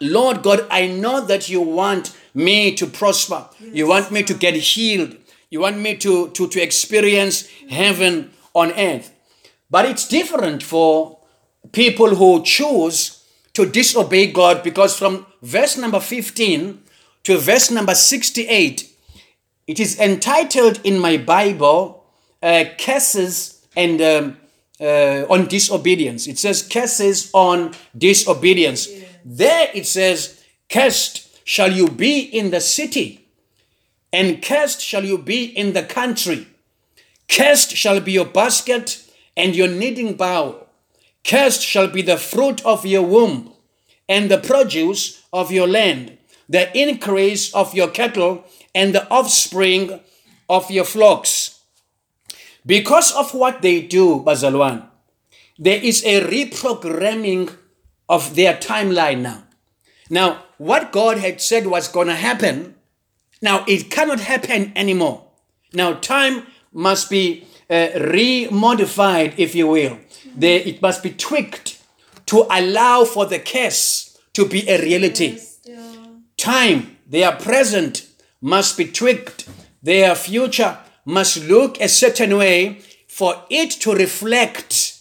Lord 0.00 0.42
God, 0.42 0.66
I 0.70 0.86
know 0.86 1.24
that 1.26 1.48
you 1.48 1.60
want 1.60 2.16
me 2.34 2.74
to 2.76 2.86
prosper. 2.86 3.48
You 3.60 3.88
want 3.88 4.10
me 4.10 4.22
to 4.22 4.34
get 4.34 4.54
healed. 4.54 5.16
You 5.50 5.60
want 5.60 5.78
me 5.78 5.96
to, 5.98 6.28
to, 6.30 6.48
to 6.48 6.62
experience 6.62 7.48
heaven 7.68 8.30
on 8.54 8.72
earth. 8.72 9.10
But 9.72 9.86
it's 9.86 10.06
different 10.06 10.62
for 10.62 11.18
people 11.72 12.14
who 12.16 12.42
choose 12.42 13.24
to 13.54 13.64
disobey 13.64 14.30
God 14.30 14.62
because 14.62 14.98
from 14.98 15.24
verse 15.40 15.78
number 15.78 15.98
15 15.98 16.78
to 17.24 17.38
verse 17.38 17.70
number 17.70 17.94
68, 17.94 18.94
it 19.66 19.80
is 19.80 19.98
entitled 19.98 20.78
in 20.84 20.98
my 20.98 21.16
Bible, 21.16 22.04
uh, 22.42 22.64
curses 22.78 23.64
and 23.74 24.02
um, 24.02 24.36
uh, 24.78 25.24
on 25.30 25.46
disobedience. 25.46 26.26
It 26.26 26.38
says 26.38 26.68
curses 26.68 27.30
on 27.32 27.72
disobedience. 27.96 28.88
There 29.24 29.70
it 29.72 29.86
says, 29.86 30.44
cursed 30.68 31.30
shall 31.48 31.72
you 31.72 31.88
be 31.88 32.20
in 32.20 32.50
the 32.50 32.60
city, 32.60 33.26
and 34.12 34.42
cursed 34.42 34.82
shall 34.82 35.06
you 35.06 35.16
be 35.16 35.44
in 35.44 35.72
the 35.72 35.82
country. 35.82 36.46
Cursed 37.26 37.74
shall 37.74 37.98
be 38.00 38.12
your 38.12 38.26
basket 38.26 39.01
and 39.36 39.56
your 39.56 39.68
kneading 39.68 40.14
bowl. 40.14 40.66
Cursed 41.24 41.62
shall 41.62 41.88
be 41.88 42.02
the 42.02 42.16
fruit 42.16 42.64
of 42.64 42.84
your 42.84 43.02
womb, 43.02 43.52
and 44.08 44.30
the 44.30 44.38
produce 44.38 45.22
of 45.32 45.52
your 45.52 45.68
land, 45.68 46.18
the 46.48 46.76
increase 46.76 47.54
of 47.54 47.74
your 47.74 47.88
cattle, 47.88 48.44
and 48.74 48.94
the 48.94 49.08
offspring 49.08 50.00
of 50.48 50.70
your 50.70 50.84
flocks. 50.84 51.60
Because 52.66 53.12
of 53.12 53.34
what 53.34 53.62
they 53.62 53.82
do, 53.82 54.20
Bazalwan, 54.20 54.86
there 55.58 55.80
is 55.82 56.04
a 56.04 56.20
reprogramming 56.22 57.54
of 58.08 58.34
their 58.34 58.54
timeline 58.54 59.20
now. 59.20 59.44
Now, 60.10 60.44
what 60.58 60.92
God 60.92 61.18
had 61.18 61.40
said 61.40 61.66
was 61.66 61.88
going 61.88 62.08
to 62.08 62.14
happen, 62.14 62.74
now 63.40 63.64
it 63.66 63.90
cannot 63.90 64.20
happen 64.20 64.72
anymore. 64.76 65.24
Now, 65.72 65.94
time 65.94 66.46
must 66.72 67.08
be 67.08 67.46
uh, 67.72 67.88
remodified, 67.96 69.32
if 69.38 69.54
you 69.54 69.66
will. 69.66 69.98
It 70.38 70.82
must 70.82 71.02
be 71.02 71.10
tweaked 71.10 71.82
to 72.26 72.46
allow 72.50 73.04
for 73.04 73.24
the 73.26 73.38
curse 73.38 74.18
to 74.34 74.46
be 74.46 74.68
a 74.68 74.80
reality 74.80 75.32
Yes, 75.32 75.58
yeah. 75.64 76.06
time, 76.36 76.96
their 77.06 77.32
present 77.32 78.06
must 78.40 78.76
be 78.76 78.84
tweaked, 78.84 79.48
their 79.82 80.14
future 80.14 80.78
must 81.04 81.44
look 81.48 81.80
a 81.80 81.88
certain 81.88 82.36
way 82.36 82.80
for 83.08 83.42
it 83.50 83.70
to 83.82 83.92
reflect 83.94 84.98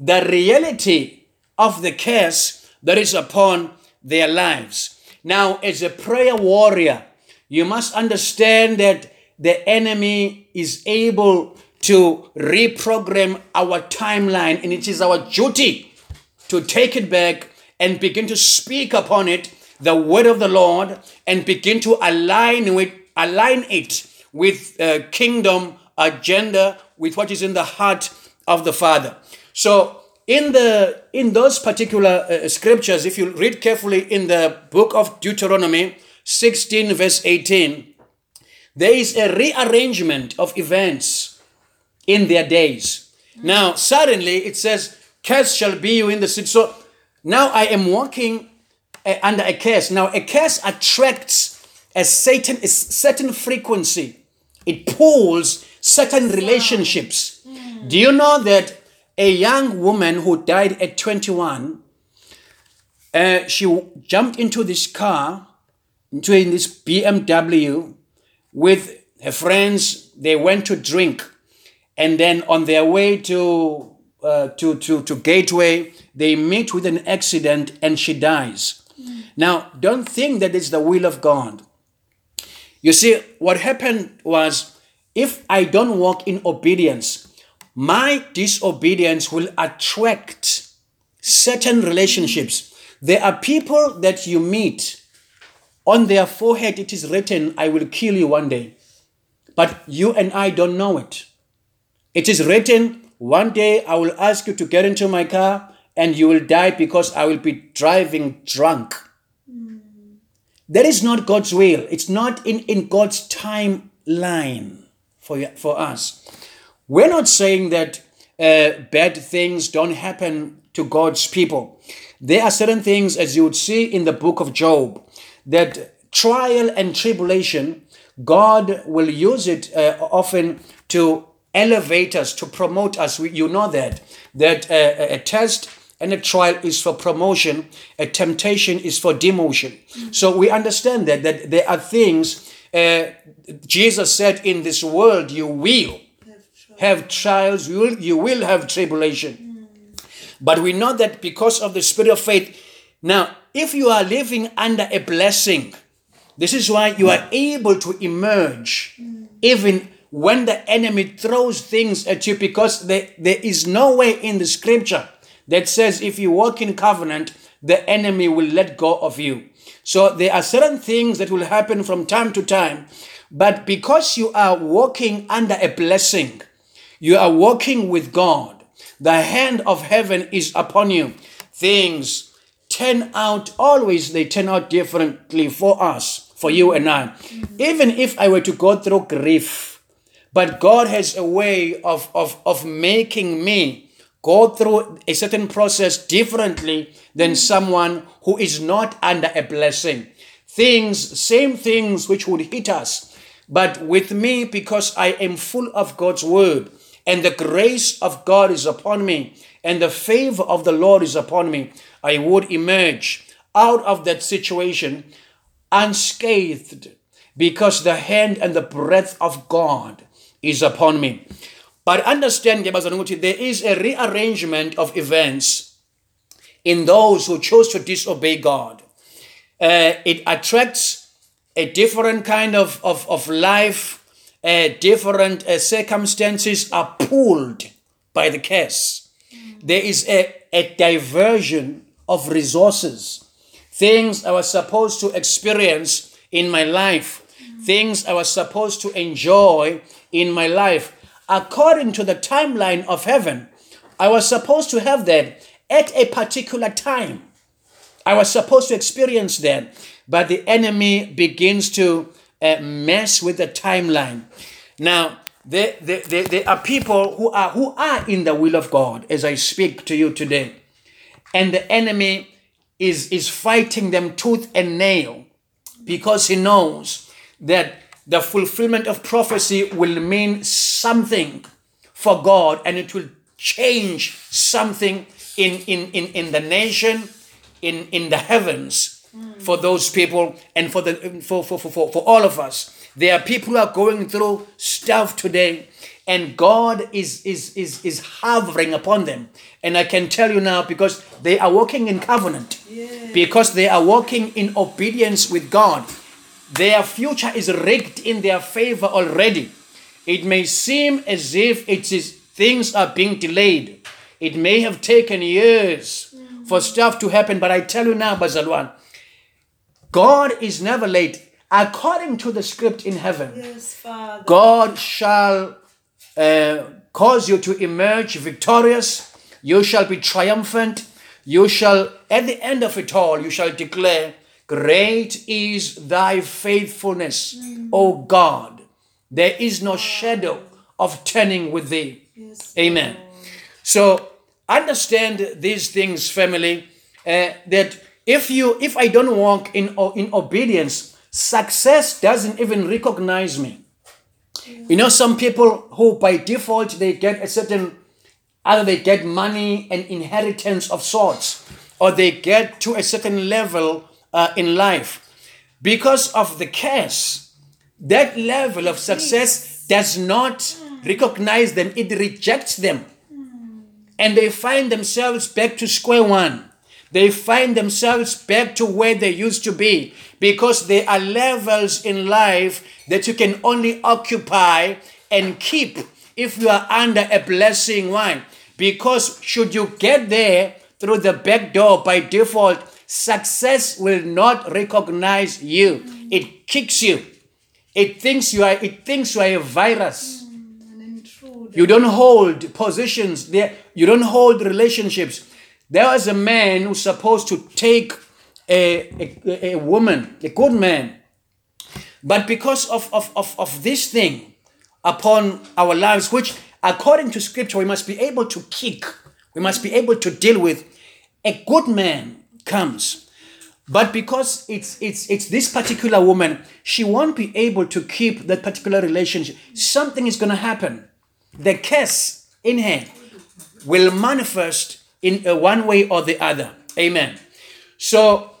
the 0.00 0.26
reality 0.28 1.24
of 1.58 1.82
the 1.82 1.92
curse 1.92 2.70
that 2.82 2.98
is 2.98 3.14
upon 3.14 3.70
their 4.02 4.28
lives. 4.28 4.98
Now, 5.22 5.56
as 5.62 5.82
a 5.82 5.90
prayer 5.90 6.34
warrior, 6.34 7.04
you 7.48 7.64
must 7.64 7.94
understand 7.94 8.78
that 8.78 9.12
the 9.38 9.68
enemy 9.68 10.48
is 10.54 10.82
able 10.86 11.56
to 11.82 12.30
reprogram 12.36 13.40
our 13.54 13.80
timeline, 13.82 14.62
and 14.62 14.72
it 14.72 14.88
is 14.88 15.00
our 15.00 15.18
duty 15.30 15.94
to 16.48 16.60
take 16.60 16.96
it 16.96 17.10
back 17.10 17.50
and 17.78 18.00
begin 18.00 18.26
to 18.28 18.36
speak 18.36 18.94
upon 18.94 19.28
it 19.28 19.52
the 19.80 19.96
word 19.96 20.26
of 20.26 20.38
the 20.38 20.48
Lord 20.48 21.00
and 21.26 21.44
begin 21.44 21.80
to 21.80 21.98
align 22.00 22.74
with 22.74 22.92
align 23.16 23.64
it 23.68 24.06
with 24.32 24.80
uh, 24.80 25.00
kingdom 25.10 25.74
agenda 25.98 26.78
with 26.96 27.16
what 27.16 27.30
is 27.30 27.42
in 27.42 27.54
the 27.54 27.64
heart 27.64 28.10
of 28.46 28.64
the 28.64 28.72
Father. 28.72 29.16
So 29.52 30.00
in 30.26 30.52
the 30.52 31.02
in 31.12 31.32
those 31.32 31.58
particular 31.58 32.26
uh, 32.30 32.48
scriptures, 32.48 33.04
if 33.04 33.18
you 33.18 33.30
read 33.30 33.60
carefully 33.60 34.00
in 34.12 34.28
the 34.28 34.58
book 34.70 34.94
of 34.94 35.20
Deuteronomy 35.20 35.96
16 36.24 36.94
verse 36.94 37.20
18, 37.24 37.94
there 38.76 38.92
is 38.92 39.16
a 39.16 39.34
rearrangement 39.34 40.38
of 40.38 40.56
events 40.56 41.31
in 42.06 42.28
their 42.28 42.46
days. 42.48 43.12
Now, 43.42 43.74
suddenly 43.74 44.44
it 44.44 44.56
says, 44.56 44.96
Curse 45.22 45.54
shall 45.54 45.78
be 45.78 45.98
you 45.98 46.08
in 46.08 46.20
the 46.20 46.28
city. 46.28 46.46
So 46.46 46.74
now 47.22 47.48
I 47.50 47.64
am 47.64 47.86
walking 47.86 48.50
uh, 49.06 49.14
under 49.22 49.44
a 49.44 49.54
curse. 49.54 49.90
Now, 49.90 50.12
a 50.12 50.20
curse 50.20 50.60
attracts 50.64 51.66
a 51.94 52.04
certain, 52.04 52.56
a 52.62 52.68
certain 52.68 53.32
frequency, 53.32 54.24
it 54.64 54.86
pulls 54.86 55.66
certain 55.80 56.30
relationships. 56.30 57.46
Do 57.86 57.98
you 57.98 58.12
know 58.12 58.42
that 58.42 58.80
a 59.18 59.30
young 59.30 59.80
woman 59.80 60.20
who 60.20 60.44
died 60.44 60.80
at 60.80 60.96
21, 60.96 61.82
uh, 63.12 63.46
she 63.46 63.82
jumped 64.00 64.38
into 64.38 64.64
this 64.64 64.86
car, 64.86 65.48
into 66.10 66.36
in 66.36 66.50
this 66.50 66.66
BMW 66.66 67.94
with 68.52 69.04
her 69.22 69.32
friends. 69.32 70.10
They 70.12 70.36
went 70.36 70.66
to 70.66 70.76
drink, 70.76 71.24
and 71.96 72.18
then 72.18 72.42
on 72.48 72.64
their 72.64 72.84
way 72.84 73.16
to 73.18 73.96
uh, 74.22 74.48
to 74.48 74.76
to 74.76 75.02
to 75.02 75.16
Gateway, 75.16 75.92
they 76.14 76.36
meet 76.36 76.72
with 76.72 76.86
an 76.86 77.06
accident, 77.06 77.72
and 77.82 77.98
she 77.98 78.18
dies. 78.18 78.82
Now, 79.36 79.70
don't 79.78 80.08
think 80.08 80.40
that 80.40 80.54
it's 80.54 80.70
the 80.70 80.80
will 80.80 81.04
of 81.04 81.20
God. 81.20 81.62
You 82.82 82.92
see, 82.92 83.20
what 83.38 83.60
happened 83.60 84.18
was 84.24 84.78
if 85.14 85.44
I 85.48 85.64
don't 85.64 85.98
walk 85.98 86.26
in 86.26 86.42
obedience, 86.44 87.28
my 87.74 88.24
disobedience 88.32 89.32
will 89.32 89.48
attract 89.56 90.68
certain 91.20 91.80
relationships. 91.80 92.74
There 93.00 93.22
are 93.22 93.36
people 93.36 94.00
that 94.00 94.26
you 94.26 94.38
meet, 94.38 95.02
on 95.84 96.06
their 96.06 96.26
forehead 96.26 96.78
it 96.78 96.92
is 96.92 97.10
written, 97.10 97.54
I 97.56 97.68
will 97.68 97.86
kill 97.86 98.14
you 98.14 98.28
one 98.28 98.48
day. 98.48 98.76
But 99.56 99.82
you 99.86 100.12
and 100.12 100.32
I 100.32 100.50
don't 100.50 100.76
know 100.76 100.98
it. 100.98 101.26
It 102.14 102.28
is 102.28 102.44
written, 102.44 103.10
one 103.18 103.50
day 103.50 103.84
I 103.84 103.94
will 103.94 104.14
ask 104.18 104.46
you 104.46 104.54
to 104.54 104.66
get 104.66 104.84
into 104.84 105.08
my 105.08 105.24
car 105.24 105.72
and 105.96 106.16
you 106.16 106.28
will 106.28 106.44
die 106.44 106.70
because 106.70 107.14
I 107.14 107.24
will 107.24 107.38
be 107.38 107.70
driving 107.74 108.42
drunk. 108.44 108.94
That 110.68 110.86
is 110.86 111.02
not 111.02 111.26
God's 111.26 111.54
will. 111.54 111.86
It's 111.90 112.08
not 112.08 112.46
in, 112.46 112.60
in 112.60 112.88
God's 112.88 113.28
timeline 113.28 114.84
for, 115.20 115.44
for 115.56 115.78
us. 115.78 116.26
We're 116.88 117.08
not 117.08 117.28
saying 117.28 117.70
that 117.70 118.02
uh, 118.38 118.82
bad 118.90 119.16
things 119.16 119.68
don't 119.68 119.94
happen 119.94 120.62
to 120.72 120.84
God's 120.84 121.26
people. 121.26 121.80
There 122.20 122.42
are 122.42 122.50
certain 122.50 122.82
things, 122.82 123.16
as 123.16 123.36
you 123.36 123.44
would 123.44 123.56
see 123.56 123.84
in 123.84 124.04
the 124.04 124.12
book 124.12 124.40
of 124.40 124.52
Job, 124.52 125.02
that 125.44 126.10
trial 126.10 126.70
and 126.76 126.94
tribulation, 126.94 127.86
God 128.24 128.82
will 128.86 129.10
use 129.10 129.46
it 129.46 129.74
uh, 129.76 129.96
often 130.00 130.60
to 130.88 131.26
elevate 131.54 132.14
us, 132.16 132.34
to 132.34 132.46
promote 132.46 132.98
us. 132.98 133.18
We- 133.18 133.30
You 133.30 133.48
know 133.48 133.68
that. 133.70 134.00
That 134.34 134.70
uh, 134.70 134.74
a 134.74 135.14
a 135.14 135.18
test 135.18 135.68
and 136.00 136.12
a 136.12 136.16
trial 136.20 136.56
is 136.62 136.80
for 136.82 136.94
promotion, 136.94 137.66
a 137.98 138.06
temptation 138.06 138.78
is 138.78 138.98
for 138.98 139.14
demotion. 139.14 139.72
So 140.10 140.36
we 140.36 140.50
understand 140.50 141.06
that, 141.08 141.22
that 141.22 141.50
there 141.50 141.68
are 141.68 141.78
things, 141.78 142.52
uh, 142.74 143.04
Jesus 143.66 144.12
said, 144.14 144.40
in 144.44 144.62
this 144.64 144.82
world 144.82 145.30
you 145.30 145.46
will 145.46 146.00
have 146.78 147.06
trials, 147.08 147.68
you 147.68 147.78
will, 147.78 147.98
you 148.00 148.16
will 148.16 148.42
have 148.44 148.66
tribulation. 148.66 149.68
But 150.40 150.58
we 150.58 150.72
know 150.72 150.92
that 150.96 151.20
because 151.22 151.60
of 151.60 151.72
the 151.74 151.82
spirit 151.82 152.10
of 152.10 152.18
faith. 152.18 152.56
Now, 153.00 153.36
if 153.54 153.74
you 153.74 153.88
are 153.88 154.02
living 154.02 154.50
under 154.56 154.88
a 154.90 154.98
blessing, 154.98 155.74
this 156.36 156.52
is 156.52 156.68
why 156.70 156.88
you 156.98 157.10
are 157.10 157.28
able 157.30 157.78
to 157.78 157.96
emerge 158.00 159.00
even 159.40 159.88
when 160.12 160.44
the 160.44 160.68
enemy 160.70 161.04
throws 161.04 161.62
things 161.62 162.06
at 162.06 162.26
you 162.26 162.36
because 162.36 162.86
there, 162.86 163.08
there 163.16 163.38
is 163.42 163.66
no 163.66 163.96
way 163.96 164.12
in 164.20 164.36
the 164.36 164.44
scripture 164.44 165.08
that 165.48 165.66
says 165.66 166.02
if 166.02 166.18
you 166.18 166.30
walk 166.30 166.60
in 166.60 166.76
covenant, 166.76 167.32
the 167.62 167.88
enemy 167.88 168.28
will 168.28 168.46
let 168.46 168.76
go 168.76 168.98
of 168.98 169.18
you. 169.18 169.48
So 169.84 170.14
there 170.14 170.30
are 170.34 170.42
certain 170.42 170.78
things 170.78 171.16
that 171.16 171.30
will 171.30 171.46
happen 171.46 171.82
from 171.82 172.04
time 172.04 172.34
to 172.34 172.42
time, 172.42 172.88
but 173.30 173.64
because 173.64 174.18
you 174.18 174.30
are 174.34 174.58
walking 174.58 175.24
under 175.30 175.56
a 175.62 175.68
blessing, 175.68 176.42
you 177.00 177.16
are 177.16 177.32
walking 177.32 177.88
with 177.88 178.12
God. 178.12 178.62
The 179.00 179.22
hand 179.22 179.62
of 179.62 179.80
heaven 179.80 180.28
is 180.30 180.52
upon 180.54 180.90
you. 180.90 181.14
Things 181.54 182.36
turn 182.68 183.10
out 183.14 183.54
always, 183.58 184.12
they 184.12 184.26
turn 184.26 184.50
out 184.50 184.68
differently 184.68 185.48
for 185.48 185.82
us, 185.82 186.30
for 186.36 186.50
you 186.50 186.72
and 186.72 186.86
I. 186.86 187.14
Even 187.58 187.90
if 187.90 188.18
I 188.18 188.28
were 188.28 188.42
to 188.42 188.52
go 188.52 188.76
through 188.76 189.06
grief, 189.08 189.71
but 190.32 190.60
God 190.60 190.88
has 190.88 191.16
a 191.16 191.24
way 191.24 191.80
of, 191.82 192.10
of, 192.14 192.40
of 192.46 192.64
making 192.64 193.44
me 193.44 193.90
go 194.22 194.48
through 194.48 194.98
a 195.06 195.14
certain 195.14 195.48
process 195.48 196.06
differently 196.06 196.94
than 197.14 197.36
someone 197.36 198.06
who 198.24 198.38
is 198.38 198.60
not 198.60 198.96
under 199.02 199.30
a 199.34 199.42
blessing. 199.42 200.06
Things, 200.46 201.20
same 201.20 201.56
things 201.56 202.08
which 202.08 202.26
would 202.28 202.40
hit 202.40 202.68
us. 202.68 203.18
But 203.48 203.82
with 203.82 204.12
me, 204.12 204.44
because 204.44 204.96
I 204.96 205.08
am 205.08 205.36
full 205.36 205.70
of 205.74 205.96
God's 205.96 206.22
word, 206.22 206.70
and 207.06 207.24
the 207.24 207.30
grace 207.30 208.00
of 208.00 208.24
God 208.24 208.50
is 208.50 208.64
upon 208.64 209.04
me, 209.04 209.34
and 209.64 209.82
the 209.82 209.90
favor 209.90 210.44
of 210.44 210.64
the 210.64 210.72
Lord 210.72 211.02
is 211.02 211.16
upon 211.16 211.50
me, 211.50 211.72
I 212.02 212.18
would 212.18 212.50
emerge 212.50 213.28
out 213.54 213.84
of 213.84 214.04
that 214.04 214.22
situation 214.22 215.04
unscathed 215.70 216.92
because 217.36 217.82
the 217.82 217.96
hand 217.96 218.38
and 218.38 218.54
the 218.54 218.62
breath 218.62 219.16
of 219.20 219.48
God 219.48 220.04
is 220.42 220.62
upon 220.62 221.00
me. 221.00 221.26
But 221.84 222.00
understand, 222.04 222.64
there 222.64 223.34
is 223.34 223.64
a 223.64 223.80
rearrangement 223.80 224.78
of 224.78 224.96
events 224.96 225.76
in 226.64 226.86
those 226.86 227.26
who 227.26 227.38
chose 227.40 227.68
to 227.68 227.78
disobey 227.78 228.36
God. 228.36 228.82
Uh, 229.60 229.94
it 230.04 230.22
attracts 230.26 231.12
a 231.56 231.70
different 231.70 232.24
kind 232.24 232.54
of, 232.54 232.80
of, 232.84 233.08
of 233.08 233.28
life, 233.28 234.04
uh, 234.44 234.68
different 234.80 235.46
uh, 235.46 235.58
circumstances 235.58 236.70
are 236.72 236.96
pulled 236.98 237.64
by 238.12 238.28
the 238.28 238.38
curse. 238.38 239.08
There 239.62 239.82
is 239.82 240.08
a, 240.08 240.34
a 240.52 240.74
diversion 240.76 241.86
of 242.08 242.28
resources. 242.28 243.24
Things 243.70 244.24
I 244.24 244.32
was 244.32 244.50
supposed 244.50 245.00
to 245.00 245.10
experience 245.10 246.16
in 246.30 246.50
my 246.50 246.64
life, 246.64 247.22
things 247.64 248.06
I 248.06 248.12
was 248.12 248.30
supposed 248.30 248.80
to 248.82 248.90
enjoy 248.98 249.80
in 250.12 250.30
my 250.30 250.46
life, 250.46 250.94
according 251.28 251.92
to 251.92 252.04
the 252.04 252.14
timeline 252.14 252.86
of 252.86 253.04
heaven, 253.04 253.48
I 253.98 254.08
was 254.08 254.28
supposed 254.28 254.70
to 254.70 254.80
have 254.80 255.06
that 255.06 255.48
at 255.70 255.94
a 255.96 256.06
particular 256.06 256.68
time. 256.68 257.22
I 258.04 258.14
was 258.14 258.30
supposed 258.30 258.68
to 258.68 258.74
experience 258.74 259.38
that, 259.38 259.74
but 260.08 260.28
the 260.28 260.46
enemy 260.48 261.06
begins 261.06 261.70
to 261.72 262.12
uh, 262.40 262.56
mess 262.60 263.22
with 263.22 263.38
the 263.38 263.48
timeline. 263.48 264.24
Now, 264.78 265.18
there, 265.44 265.76
there, 265.80 266.02
there, 266.02 266.24
there 266.24 266.48
are 266.48 266.60
people 266.60 267.16
who 267.16 267.30
are 267.30 267.50
who 267.50 267.74
are 267.74 268.08
in 268.08 268.24
the 268.24 268.34
will 268.34 268.54
of 268.54 268.70
God 268.70 269.06
as 269.10 269.24
I 269.24 269.34
speak 269.34 269.84
to 269.86 269.96
you 269.96 270.12
today, 270.12 270.56
and 271.34 271.52
the 271.52 271.70
enemy 271.70 272.28
is 272.78 273.08
is 273.10 273.28
fighting 273.28 273.90
them 273.90 274.14
tooth 274.14 274.48
and 274.54 274.78
nail 274.78 275.24
because 275.84 276.28
he 276.28 276.36
knows 276.36 277.10
that 277.40 277.74
the 278.06 278.20
fulfillment 278.20 278.86
of 278.86 279.02
prophecy 279.02 279.64
will 279.72 280.00
mean 280.00 280.42
something 280.44 281.44
for 281.92 282.22
God 282.22 282.60
and 282.64 282.76
it 282.76 282.94
will 282.94 283.08
change 283.36 284.16
something 284.30 285.06
in, 285.36 285.60
in, 285.66 285.90
in, 285.92 286.06
in 286.12 286.32
the 286.32 286.40
nation, 286.40 287.08
in, 287.60 287.88
in 287.92 288.10
the 288.10 288.16
heavens 288.18 289.06
for 289.38 289.56
those 289.56 289.90
people 289.90 290.34
and 290.56 290.72
for, 290.72 290.80
the, 290.82 290.94
for, 291.20 291.44
for, 291.44 291.58
for, 291.58 291.70
for, 291.70 291.92
for 291.92 292.02
all 292.02 292.22
of 292.22 292.38
us. 292.38 292.88
There 292.96 293.14
are 293.14 293.20
people 293.22 293.54
who 293.54 293.58
are 293.58 293.72
going 293.72 294.08
through 294.08 294.46
stuff 294.56 295.16
today 295.16 295.68
and 296.06 296.36
God 296.36 296.88
is, 296.92 297.24
is, 297.24 297.56
is, 297.56 297.84
is 297.84 298.00
hovering 298.00 298.74
upon 298.74 299.04
them. 299.04 299.28
And 299.62 299.78
I 299.78 299.84
can 299.84 300.08
tell 300.08 300.32
you 300.32 300.40
now 300.40 300.62
because 300.62 301.04
they 301.22 301.38
are 301.38 301.52
walking 301.52 301.88
in 301.88 302.00
covenant, 302.00 302.60
because 303.14 303.54
they 303.54 303.68
are 303.68 303.82
walking 303.82 304.28
in 304.30 304.52
obedience 304.56 305.30
with 305.30 305.50
God. 305.50 305.84
Their 306.52 306.82
future 306.82 307.32
is 307.34 307.52
rigged 307.52 308.00
in 308.00 308.20
their 308.20 308.40
favor 308.40 308.86
already. 308.86 309.50
It 310.06 310.24
may 310.24 310.44
seem 310.44 311.02
as 311.06 311.34
if 311.34 311.68
it 311.68 311.92
is 311.92 312.12
things 312.12 312.74
are 312.74 312.92
being 312.94 313.18
delayed. 313.18 313.86
It 314.20 314.36
may 314.36 314.60
have 314.60 314.80
taken 314.80 315.22
years 315.22 316.14
for 316.46 316.60
stuff 316.60 316.98
to 317.00 317.08
happen, 317.08 317.38
but 317.38 317.50
I 317.50 317.60
tell 317.60 317.86
you 317.86 317.94
now, 317.94 318.16
Bazalwan, 318.16 318.70
God 319.90 320.42
is 320.42 320.62
never 320.62 320.86
late. 320.86 321.28
According 321.50 322.16
to 322.18 322.32
the 322.32 322.42
script 322.42 322.86
in 322.86 322.96
heaven, 322.96 323.32
Yes, 323.36 323.74
Father. 323.74 324.24
God 324.24 324.78
shall 324.78 325.58
uh, 326.16 326.64
cause 326.92 327.28
you 327.28 327.38
to 327.38 327.56
emerge 327.58 328.16
victorious. 328.16 329.14
You 329.42 329.62
shall 329.62 329.84
be 329.84 329.98
triumphant. 329.98 330.86
You 331.24 331.48
shall, 331.48 331.92
at 332.10 332.26
the 332.26 332.42
end 332.42 332.62
of 332.62 332.78
it 332.78 332.94
all, 332.94 333.20
you 333.20 333.28
shall 333.30 333.52
declare, 333.52 334.14
Great 334.52 335.24
is 335.26 335.88
thy 335.88 336.20
faithfulness, 336.20 337.40
O 337.72 338.04
God. 338.04 338.60
There 339.10 339.34
is 339.38 339.62
no 339.62 339.76
shadow 339.76 340.42
of 340.78 341.04
turning 341.04 341.52
with 341.52 341.70
thee. 341.70 342.02
Yes, 342.14 342.52
Amen. 342.58 342.96
So 343.62 344.08
understand 344.46 345.16
these 345.40 345.70
things, 345.70 346.10
family. 346.10 346.68
uh, 347.06 347.32
that 347.46 347.80
if 348.04 348.30
you, 348.30 348.58
if 348.60 348.76
I 348.76 348.88
don't 348.88 349.16
walk 349.16 349.54
in 349.54 349.74
in 349.96 350.12
obedience, 350.12 350.96
success 351.10 352.00
doesn't 352.00 352.38
even 352.38 352.68
recognize 352.68 353.38
me. 353.38 353.64
You 354.68 354.76
know, 354.76 354.90
some 354.90 355.16
people 355.16 355.50
who 355.76 355.98
by 355.98 356.18
default 356.18 356.78
they 356.78 356.92
get 356.92 357.22
a 357.22 357.26
certain, 357.26 357.76
either 358.44 358.64
they 358.64 358.78
get 358.78 359.04
money 359.04 359.66
and 359.70 359.86
inheritance 359.86 360.70
of 360.70 360.82
sorts, 360.82 361.48
or 361.80 361.90
they 361.90 362.10
get 362.10 362.60
to 362.60 362.74
a 362.74 362.82
certain 362.82 363.28
level 363.28 363.88
uh, 364.12 364.32
in 364.36 364.54
life 364.54 365.08
because 365.60 366.12
of 366.12 366.38
the 366.38 366.46
curse. 366.46 367.34
That 367.84 368.16
level 368.16 368.68
of 368.68 368.78
success 368.78 369.66
does 369.66 369.98
not 369.98 370.56
recognize 370.86 371.54
them; 371.54 371.72
it 371.74 371.90
rejects 371.98 372.56
them 372.56 372.86
and 374.02 374.16
they 374.16 374.28
find 374.28 374.72
themselves 374.72 375.28
back 375.28 375.56
to 375.58 375.68
square 375.68 376.02
one. 376.02 376.50
They 376.90 377.10
find 377.10 377.56
themselves 377.56 378.20
back 378.20 378.56
to 378.56 378.66
where 378.66 378.96
they 378.96 379.10
used 379.10 379.44
to 379.44 379.52
be 379.52 379.94
because 380.18 380.66
there 380.66 380.88
are 380.90 380.98
levels 380.98 381.84
in 381.84 382.06
life 382.06 382.66
that 382.88 383.06
you 383.06 383.14
can 383.14 383.40
only 383.44 383.80
occupy 383.82 384.74
and 385.08 385.38
keep 385.38 385.78
if 386.16 386.36
you 386.38 386.48
are 386.48 386.66
under 386.68 387.08
a 387.12 387.20
blessing. 387.20 387.90
Why? 387.90 388.22
Because 388.56 389.22
should 389.22 389.54
you 389.54 389.72
get 389.78 390.10
there 390.10 390.56
through 390.80 390.98
the 390.98 391.12
back 391.12 391.54
door 391.54 391.82
by 391.84 392.00
default, 392.00 392.58
success 392.92 393.78
will 393.78 394.02
not 394.02 394.52
recognize 394.52 395.42
you. 395.42 395.82
It 396.10 396.46
kicks 396.46 396.82
you. 396.82 397.02
It 397.74 398.02
thinks 398.02 398.34
you 398.34 398.44
are. 398.44 398.58
It 398.62 398.84
thinks 398.84 399.14
you 399.14 399.22
are 399.22 399.36
a 399.36 399.38
virus 399.38 400.22
An. 400.22 401.50
You 401.52 401.66
don't 401.66 401.84
hold 401.84 402.52
positions 402.52 403.30
there. 403.30 403.54
You 403.74 403.86
don't 403.86 404.02
hold 404.02 404.42
relationships. 404.42 405.26
There 405.70 405.86
was 405.86 406.06
a 406.06 406.12
man 406.12 406.62
who's 406.62 406.82
supposed 406.82 407.28
to 407.28 407.48
take 407.54 407.94
a, 408.46 408.60
a, 409.00 409.52
a 409.52 409.58
woman, 409.58 410.16
a 410.22 410.28
good 410.28 410.52
man. 410.52 410.96
But 412.04 412.26
because 412.26 412.68
of, 412.68 412.92
of, 412.92 413.10
of, 413.16 413.34
of 413.38 413.62
this 413.62 413.90
thing 413.90 414.34
upon 414.84 415.40
our 415.56 415.74
lives, 415.74 416.12
which 416.12 416.34
according 416.62 417.10
to 417.12 417.20
scripture 417.22 417.56
we 417.56 417.64
must 417.64 417.86
be 417.86 417.98
able 418.00 418.26
to 418.26 418.40
kick, 418.50 418.84
we 419.34 419.40
must 419.40 419.62
be 419.62 419.72
able 419.72 419.96
to 419.96 420.10
deal 420.10 420.38
with, 420.38 420.64
a 421.24 421.42
good 421.46 421.68
man 421.68 422.21
comes. 422.44 423.10
But 423.68 423.92
because 423.92 424.44
it's 424.48 424.80
it's 424.82 425.08
it's 425.08 425.28
this 425.28 425.52
particular 425.52 426.04
woman, 426.04 426.42
she 426.62 426.84
won't 426.84 427.16
be 427.16 427.34
able 427.36 427.66
to 427.66 427.80
keep 427.80 428.26
that 428.26 428.42
particular 428.42 428.80
relationship. 428.80 429.36
Something 429.54 430.06
is 430.06 430.16
gonna 430.16 430.36
happen. 430.36 430.88
The 431.38 431.54
curse 431.54 432.26
in 432.42 432.58
her 432.58 432.84
will 433.64 433.90
manifest 433.90 434.82
in 435.00 435.22
one 435.40 435.66
way 435.66 435.88
or 435.88 436.02
the 436.02 436.20
other. 436.20 436.52
Amen. 436.78 437.18
So 437.78 438.32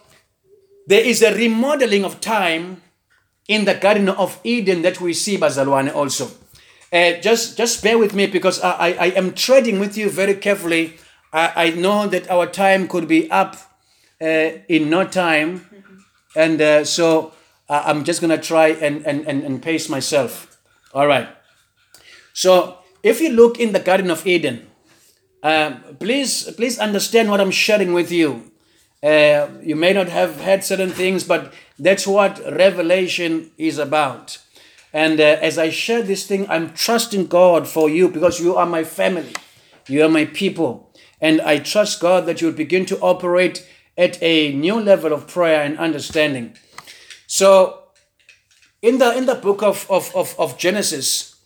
there 0.86 1.04
is 1.04 1.22
a 1.22 1.34
remodeling 1.34 2.04
of 2.04 2.20
time 2.20 2.82
in 3.48 3.64
the 3.64 3.74
Garden 3.74 4.08
of 4.08 4.38
Eden 4.44 4.82
that 4.82 5.00
we 5.00 5.12
see, 5.12 5.36
Bazalwane, 5.36 5.94
also. 5.94 6.30
Uh, 6.92 7.14
just, 7.20 7.56
just 7.56 7.82
bear 7.82 7.98
with 7.98 8.14
me 8.14 8.26
because 8.26 8.60
I, 8.60 8.70
I, 8.70 8.88
I 8.88 9.06
am 9.16 9.32
treading 9.32 9.80
with 9.80 9.96
you 9.96 10.10
very 10.10 10.34
carefully. 10.34 10.94
I, 11.32 11.52
I 11.56 11.70
know 11.70 12.06
that 12.06 12.30
our 12.30 12.46
time 12.46 12.86
could 12.86 13.08
be 13.08 13.30
up 13.30 13.56
in 14.22 14.90
no 14.90 15.04
time. 15.04 15.66
And 16.34 16.60
uh, 16.60 16.84
so 16.84 17.32
uh, 17.68 17.82
I'm 17.86 18.04
just 18.04 18.20
going 18.20 18.30
to 18.30 18.42
try 18.42 18.68
and, 18.68 19.04
and, 19.06 19.26
and, 19.26 19.42
and 19.42 19.62
pace 19.62 19.88
myself. 19.88 20.58
All 20.94 21.06
right. 21.06 21.28
So 22.32 22.78
if 23.02 23.20
you 23.20 23.30
look 23.30 23.58
in 23.58 23.72
the 23.72 23.80
Garden 23.80 24.10
of 24.10 24.26
Eden, 24.26 24.66
uh, 25.42 25.76
please, 25.98 26.50
please 26.52 26.78
understand 26.78 27.30
what 27.30 27.40
I'm 27.40 27.50
sharing 27.50 27.92
with 27.92 28.12
you. 28.12 28.50
Uh, 29.02 29.48
you 29.60 29.74
may 29.74 29.92
not 29.92 30.08
have 30.08 30.40
had 30.40 30.62
certain 30.62 30.90
things, 30.90 31.24
but 31.24 31.52
that's 31.78 32.06
what 32.06 32.38
revelation 32.52 33.50
is 33.58 33.78
about. 33.78 34.38
And 34.92 35.18
uh, 35.18 35.38
as 35.40 35.58
I 35.58 35.70
share 35.70 36.02
this 36.02 36.26
thing, 36.26 36.48
I'm 36.48 36.72
trusting 36.74 37.26
God 37.26 37.66
for 37.66 37.90
you 37.90 38.08
because 38.08 38.40
you 38.40 38.54
are 38.54 38.66
my 38.66 38.84
family, 38.84 39.34
you 39.88 40.04
are 40.04 40.08
my 40.08 40.26
people. 40.26 40.92
And 41.20 41.40
I 41.40 41.58
trust 41.58 42.00
God 42.00 42.26
that 42.26 42.40
you'll 42.40 42.52
begin 42.52 42.84
to 42.86 42.98
operate 42.98 43.66
at 43.96 44.22
a 44.22 44.52
new 44.52 44.80
level 44.80 45.12
of 45.12 45.28
prayer 45.28 45.62
and 45.62 45.78
understanding. 45.78 46.56
So, 47.26 47.78
in 48.80 48.98
the 48.98 49.16
in 49.16 49.26
the 49.26 49.34
book 49.34 49.62
of 49.62 49.90
of 49.90 50.14
of, 50.14 50.34
of 50.38 50.58
Genesis, 50.58 51.36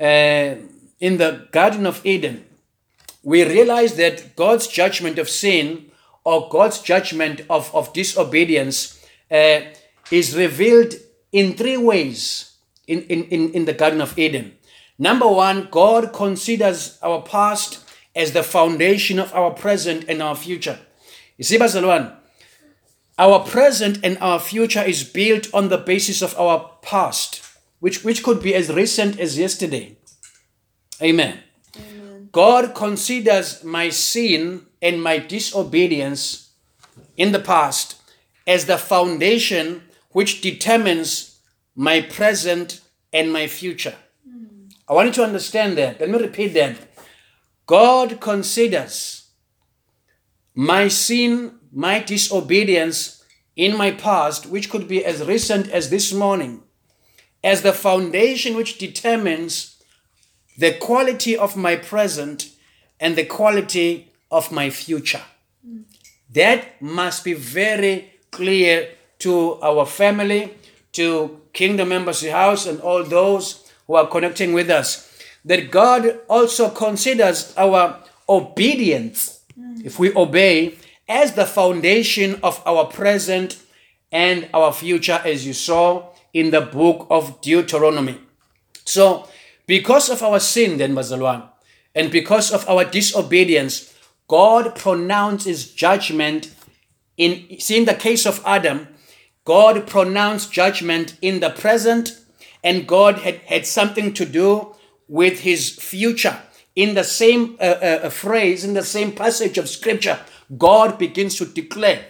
uh, 0.00 0.56
in 1.00 1.18
the 1.18 1.48
Garden 1.52 1.86
of 1.86 2.04
Eden, 2.04 2.44
we 3.22 3.44
realize 3.44 3.96
that 3.96 4.36
God's 4.36 4.66
judgment 4.66 5.18
of 5.18 5.28
sin 5.28 5.90
or 6.24 6.48
God's 6.48 6.80
judgment 6.80 7.42
of, 7.50 7.74
of 7.74 7.92
disobedience 7.92 9.04
uh, 9.30 9.60
is 10.10 10.36
revealed 10.36 10.94
in 11.32 11.54
three 11.54 11.76
ways 11.76 12.52
in, 12.86 13.02
in, 13.02 13.24
in, 13.24 13.52
in 13.52 13.64
the 13.64 13.72
Garden 13.72 14.00
of 14.00 14.18
Eden. 14.18 14.56
Number 14.98 15.26
one, 15.26 15.68
God 15.70 16.12
considers 16.12 16.98
our 17.02 17.22
past 17.22 17.84
as 18.14 18.32
the 18.32 18.42
foundation 18.42 19.18
of 19.18 19.32
our 19.34 19.50
present 19.50 20.04
and 20.08 20.22
our 20.22 20.36
future. 20.36 20.78
You 21.42 21.44
see, 21.44 21.58
Bazalwan, 21.58 22.14
our 23.18 23.40
present 23.40 23.98
and 24.04 24.16
our 24.18 24.38
future 24.38 24.84
is 24.84 25.02
built 25.02 25.52
on 25.52 25.70
the 25.70 25.76
basis 25.76 26.22
of 26.22 26.38
our 26.38 26.70
past, 26.82 27.42
which, 27.80 28.04
which 28.04 28.22
could 28.22 28.40
be 28.40 28.54
as 28.54 28.72
recent 28.72 29.18
as 29.18 29.36
yesterday. 29.36 29.96
Amen. 31.02 31.40
God 32.30 32.76
considers 32.76 33.64
my 33.64 33.88
sin 33.88 34.66
and 34.80 35.02
my 35.02 35.18
disobedience 35.18 36.52
in 37.16 37.32
the 37.32 37.40
past 37.40 38.00
as 38.46 38.66
the 38.66 38.78
foundation 38.78 39.82
which 40.10 40.42
determines 40.42 41.40
my 41.74 42.02
present 42.02 42.82
and 43.12 43.32
my 43.32 43.48
future. 43.48 43.96
Hmm. 44.24 44.68
I 44.88 44.92
want 44.92 45.08
you 45.08 45.14
to 45.14 45.24
understand 45.24 45.76
that. 45.76 45.98
Let 45.98 46.08
me 46.08 46.20
repeat 46.20 46.54
that. 46.54 46.76
God 47.66 48.20
considers 48.20 49.21
my 50.54 50.88
sin, 50.88 51.58
my 51.72 52.00
disobedience 52.00 53.24
in 53.56 53.76
my 53.76 53.90
past, 53.90 54.46
which 54.46 54.70
could 54.70 54.88
be 54.88 55.04
as 55.04 55.24
recent 55.24 55.68
as 55.70 55.90
this 55.90 56.12
morning, 56.12 56.62
as 57.42 57.62
the 57.62 57.72
foundation 57.72 58.56
which 58.56 58.78
determines 58.78 59.82
the 60.58 60.74
quality 60.74 61.36
of 61.36 61.56
my 61.56 61.76
present 61.76 62.50
and 63.00 63.16
the 63.16 63.24
quality 63.24 64.12
of 64.30 64.52
my 64.52 64.70
future. 64.70 65.22
That 66.32 66.80
must 66.80 67.24
be 67.24 67.34
very 67.34 68.12
clear 68.30 68.88
to 69.20 69.60
our 69.60 69.86
family, 69.86 70.54
to 70.92 71.40
Kingdom 71.52 71.92
Embassy 71.92 72.28
House, 72.28 72.66
and 72.66 72.80
all 72.80 73.04
those 73.04 73.70
who 73.86 73.94
are 73.94 74.06
connecting 74.06 74.52
with 74.52 74.70
us. 74.70 75.08
That 75.44 75.70
God 75.70 76.20
also 76.28 76.70
considers 76.70 77.52
our 77.56 78.02
obedience, 78.28 79.41
if 79.84 79.98
we 79.98 80.14
obey, 80.14 80.76
as 81.08 81.34
the 81.34 81.46
foundation 81.46 82.38
of 82.42 82.62
our 82.66 82.86
present 82.86 83.58
and 84.10 84.48
our 84.54 84.72
future, 84.72 85.20
as 85.24 85.46
you 85.46 85.52
saw 85.52 86.08
in 86.32 86.50
the 86.50 86.60
book 86.60 87.06
of 87.10 87.40
Deuteronomy. 87.40 88.18
So, 88.84 89.28
because 89.66 90.10
of 90.10 90.22
our 90.22 90.40
sin, 90.40 90.78
then, 90.78 90.94
Bazalwan, 90.94 91.48
and 91.94 92.10
because 92.10 92.52
of 92.52 92.68
our 92.68 92.84
disobedience, 92.84 93.94
God 94.28 94.74
pronounces 94.74 95.70
judgment 95.72 96.54
in, 97.16 97.60
see, 97.60 97.76
in 97.76 97.84
the 97.84 97.94
case 97.94 98.26
of 98.26 98.42
Adam, 98.46 98.88
God 99.44 99.86
pronounced 99.86 100.52
judgment 100.52 101.16
in 101.20 101.40
the 101.40 101.50
present, 101.50 102.18
and 102.64 102.86
God 102.86 103.18
had, 103.18 103.36
had 103.46 103.66
something 103.66 104.14
to 104.14 104.24
do 104.24 104.74
with 105.08 105.40
his 105.40 105.70
future. 105.70 106.40
In 106.74 106.94
the 106.94 107.04
same 107.04 107.56
uh, 107.60 107.64
uh, 107.64 108.08
phrase, 108.10 108.64
in 108.64 108.74
the 108.74 108.84
same 108.84 109.12
passage 109.12 109.58
of 109.58 109.68
scripture, 109.68 110.18
God 110.56 110.98
begins 110.98 111.36
to 111.36 111.44
declare. 111.44 112.06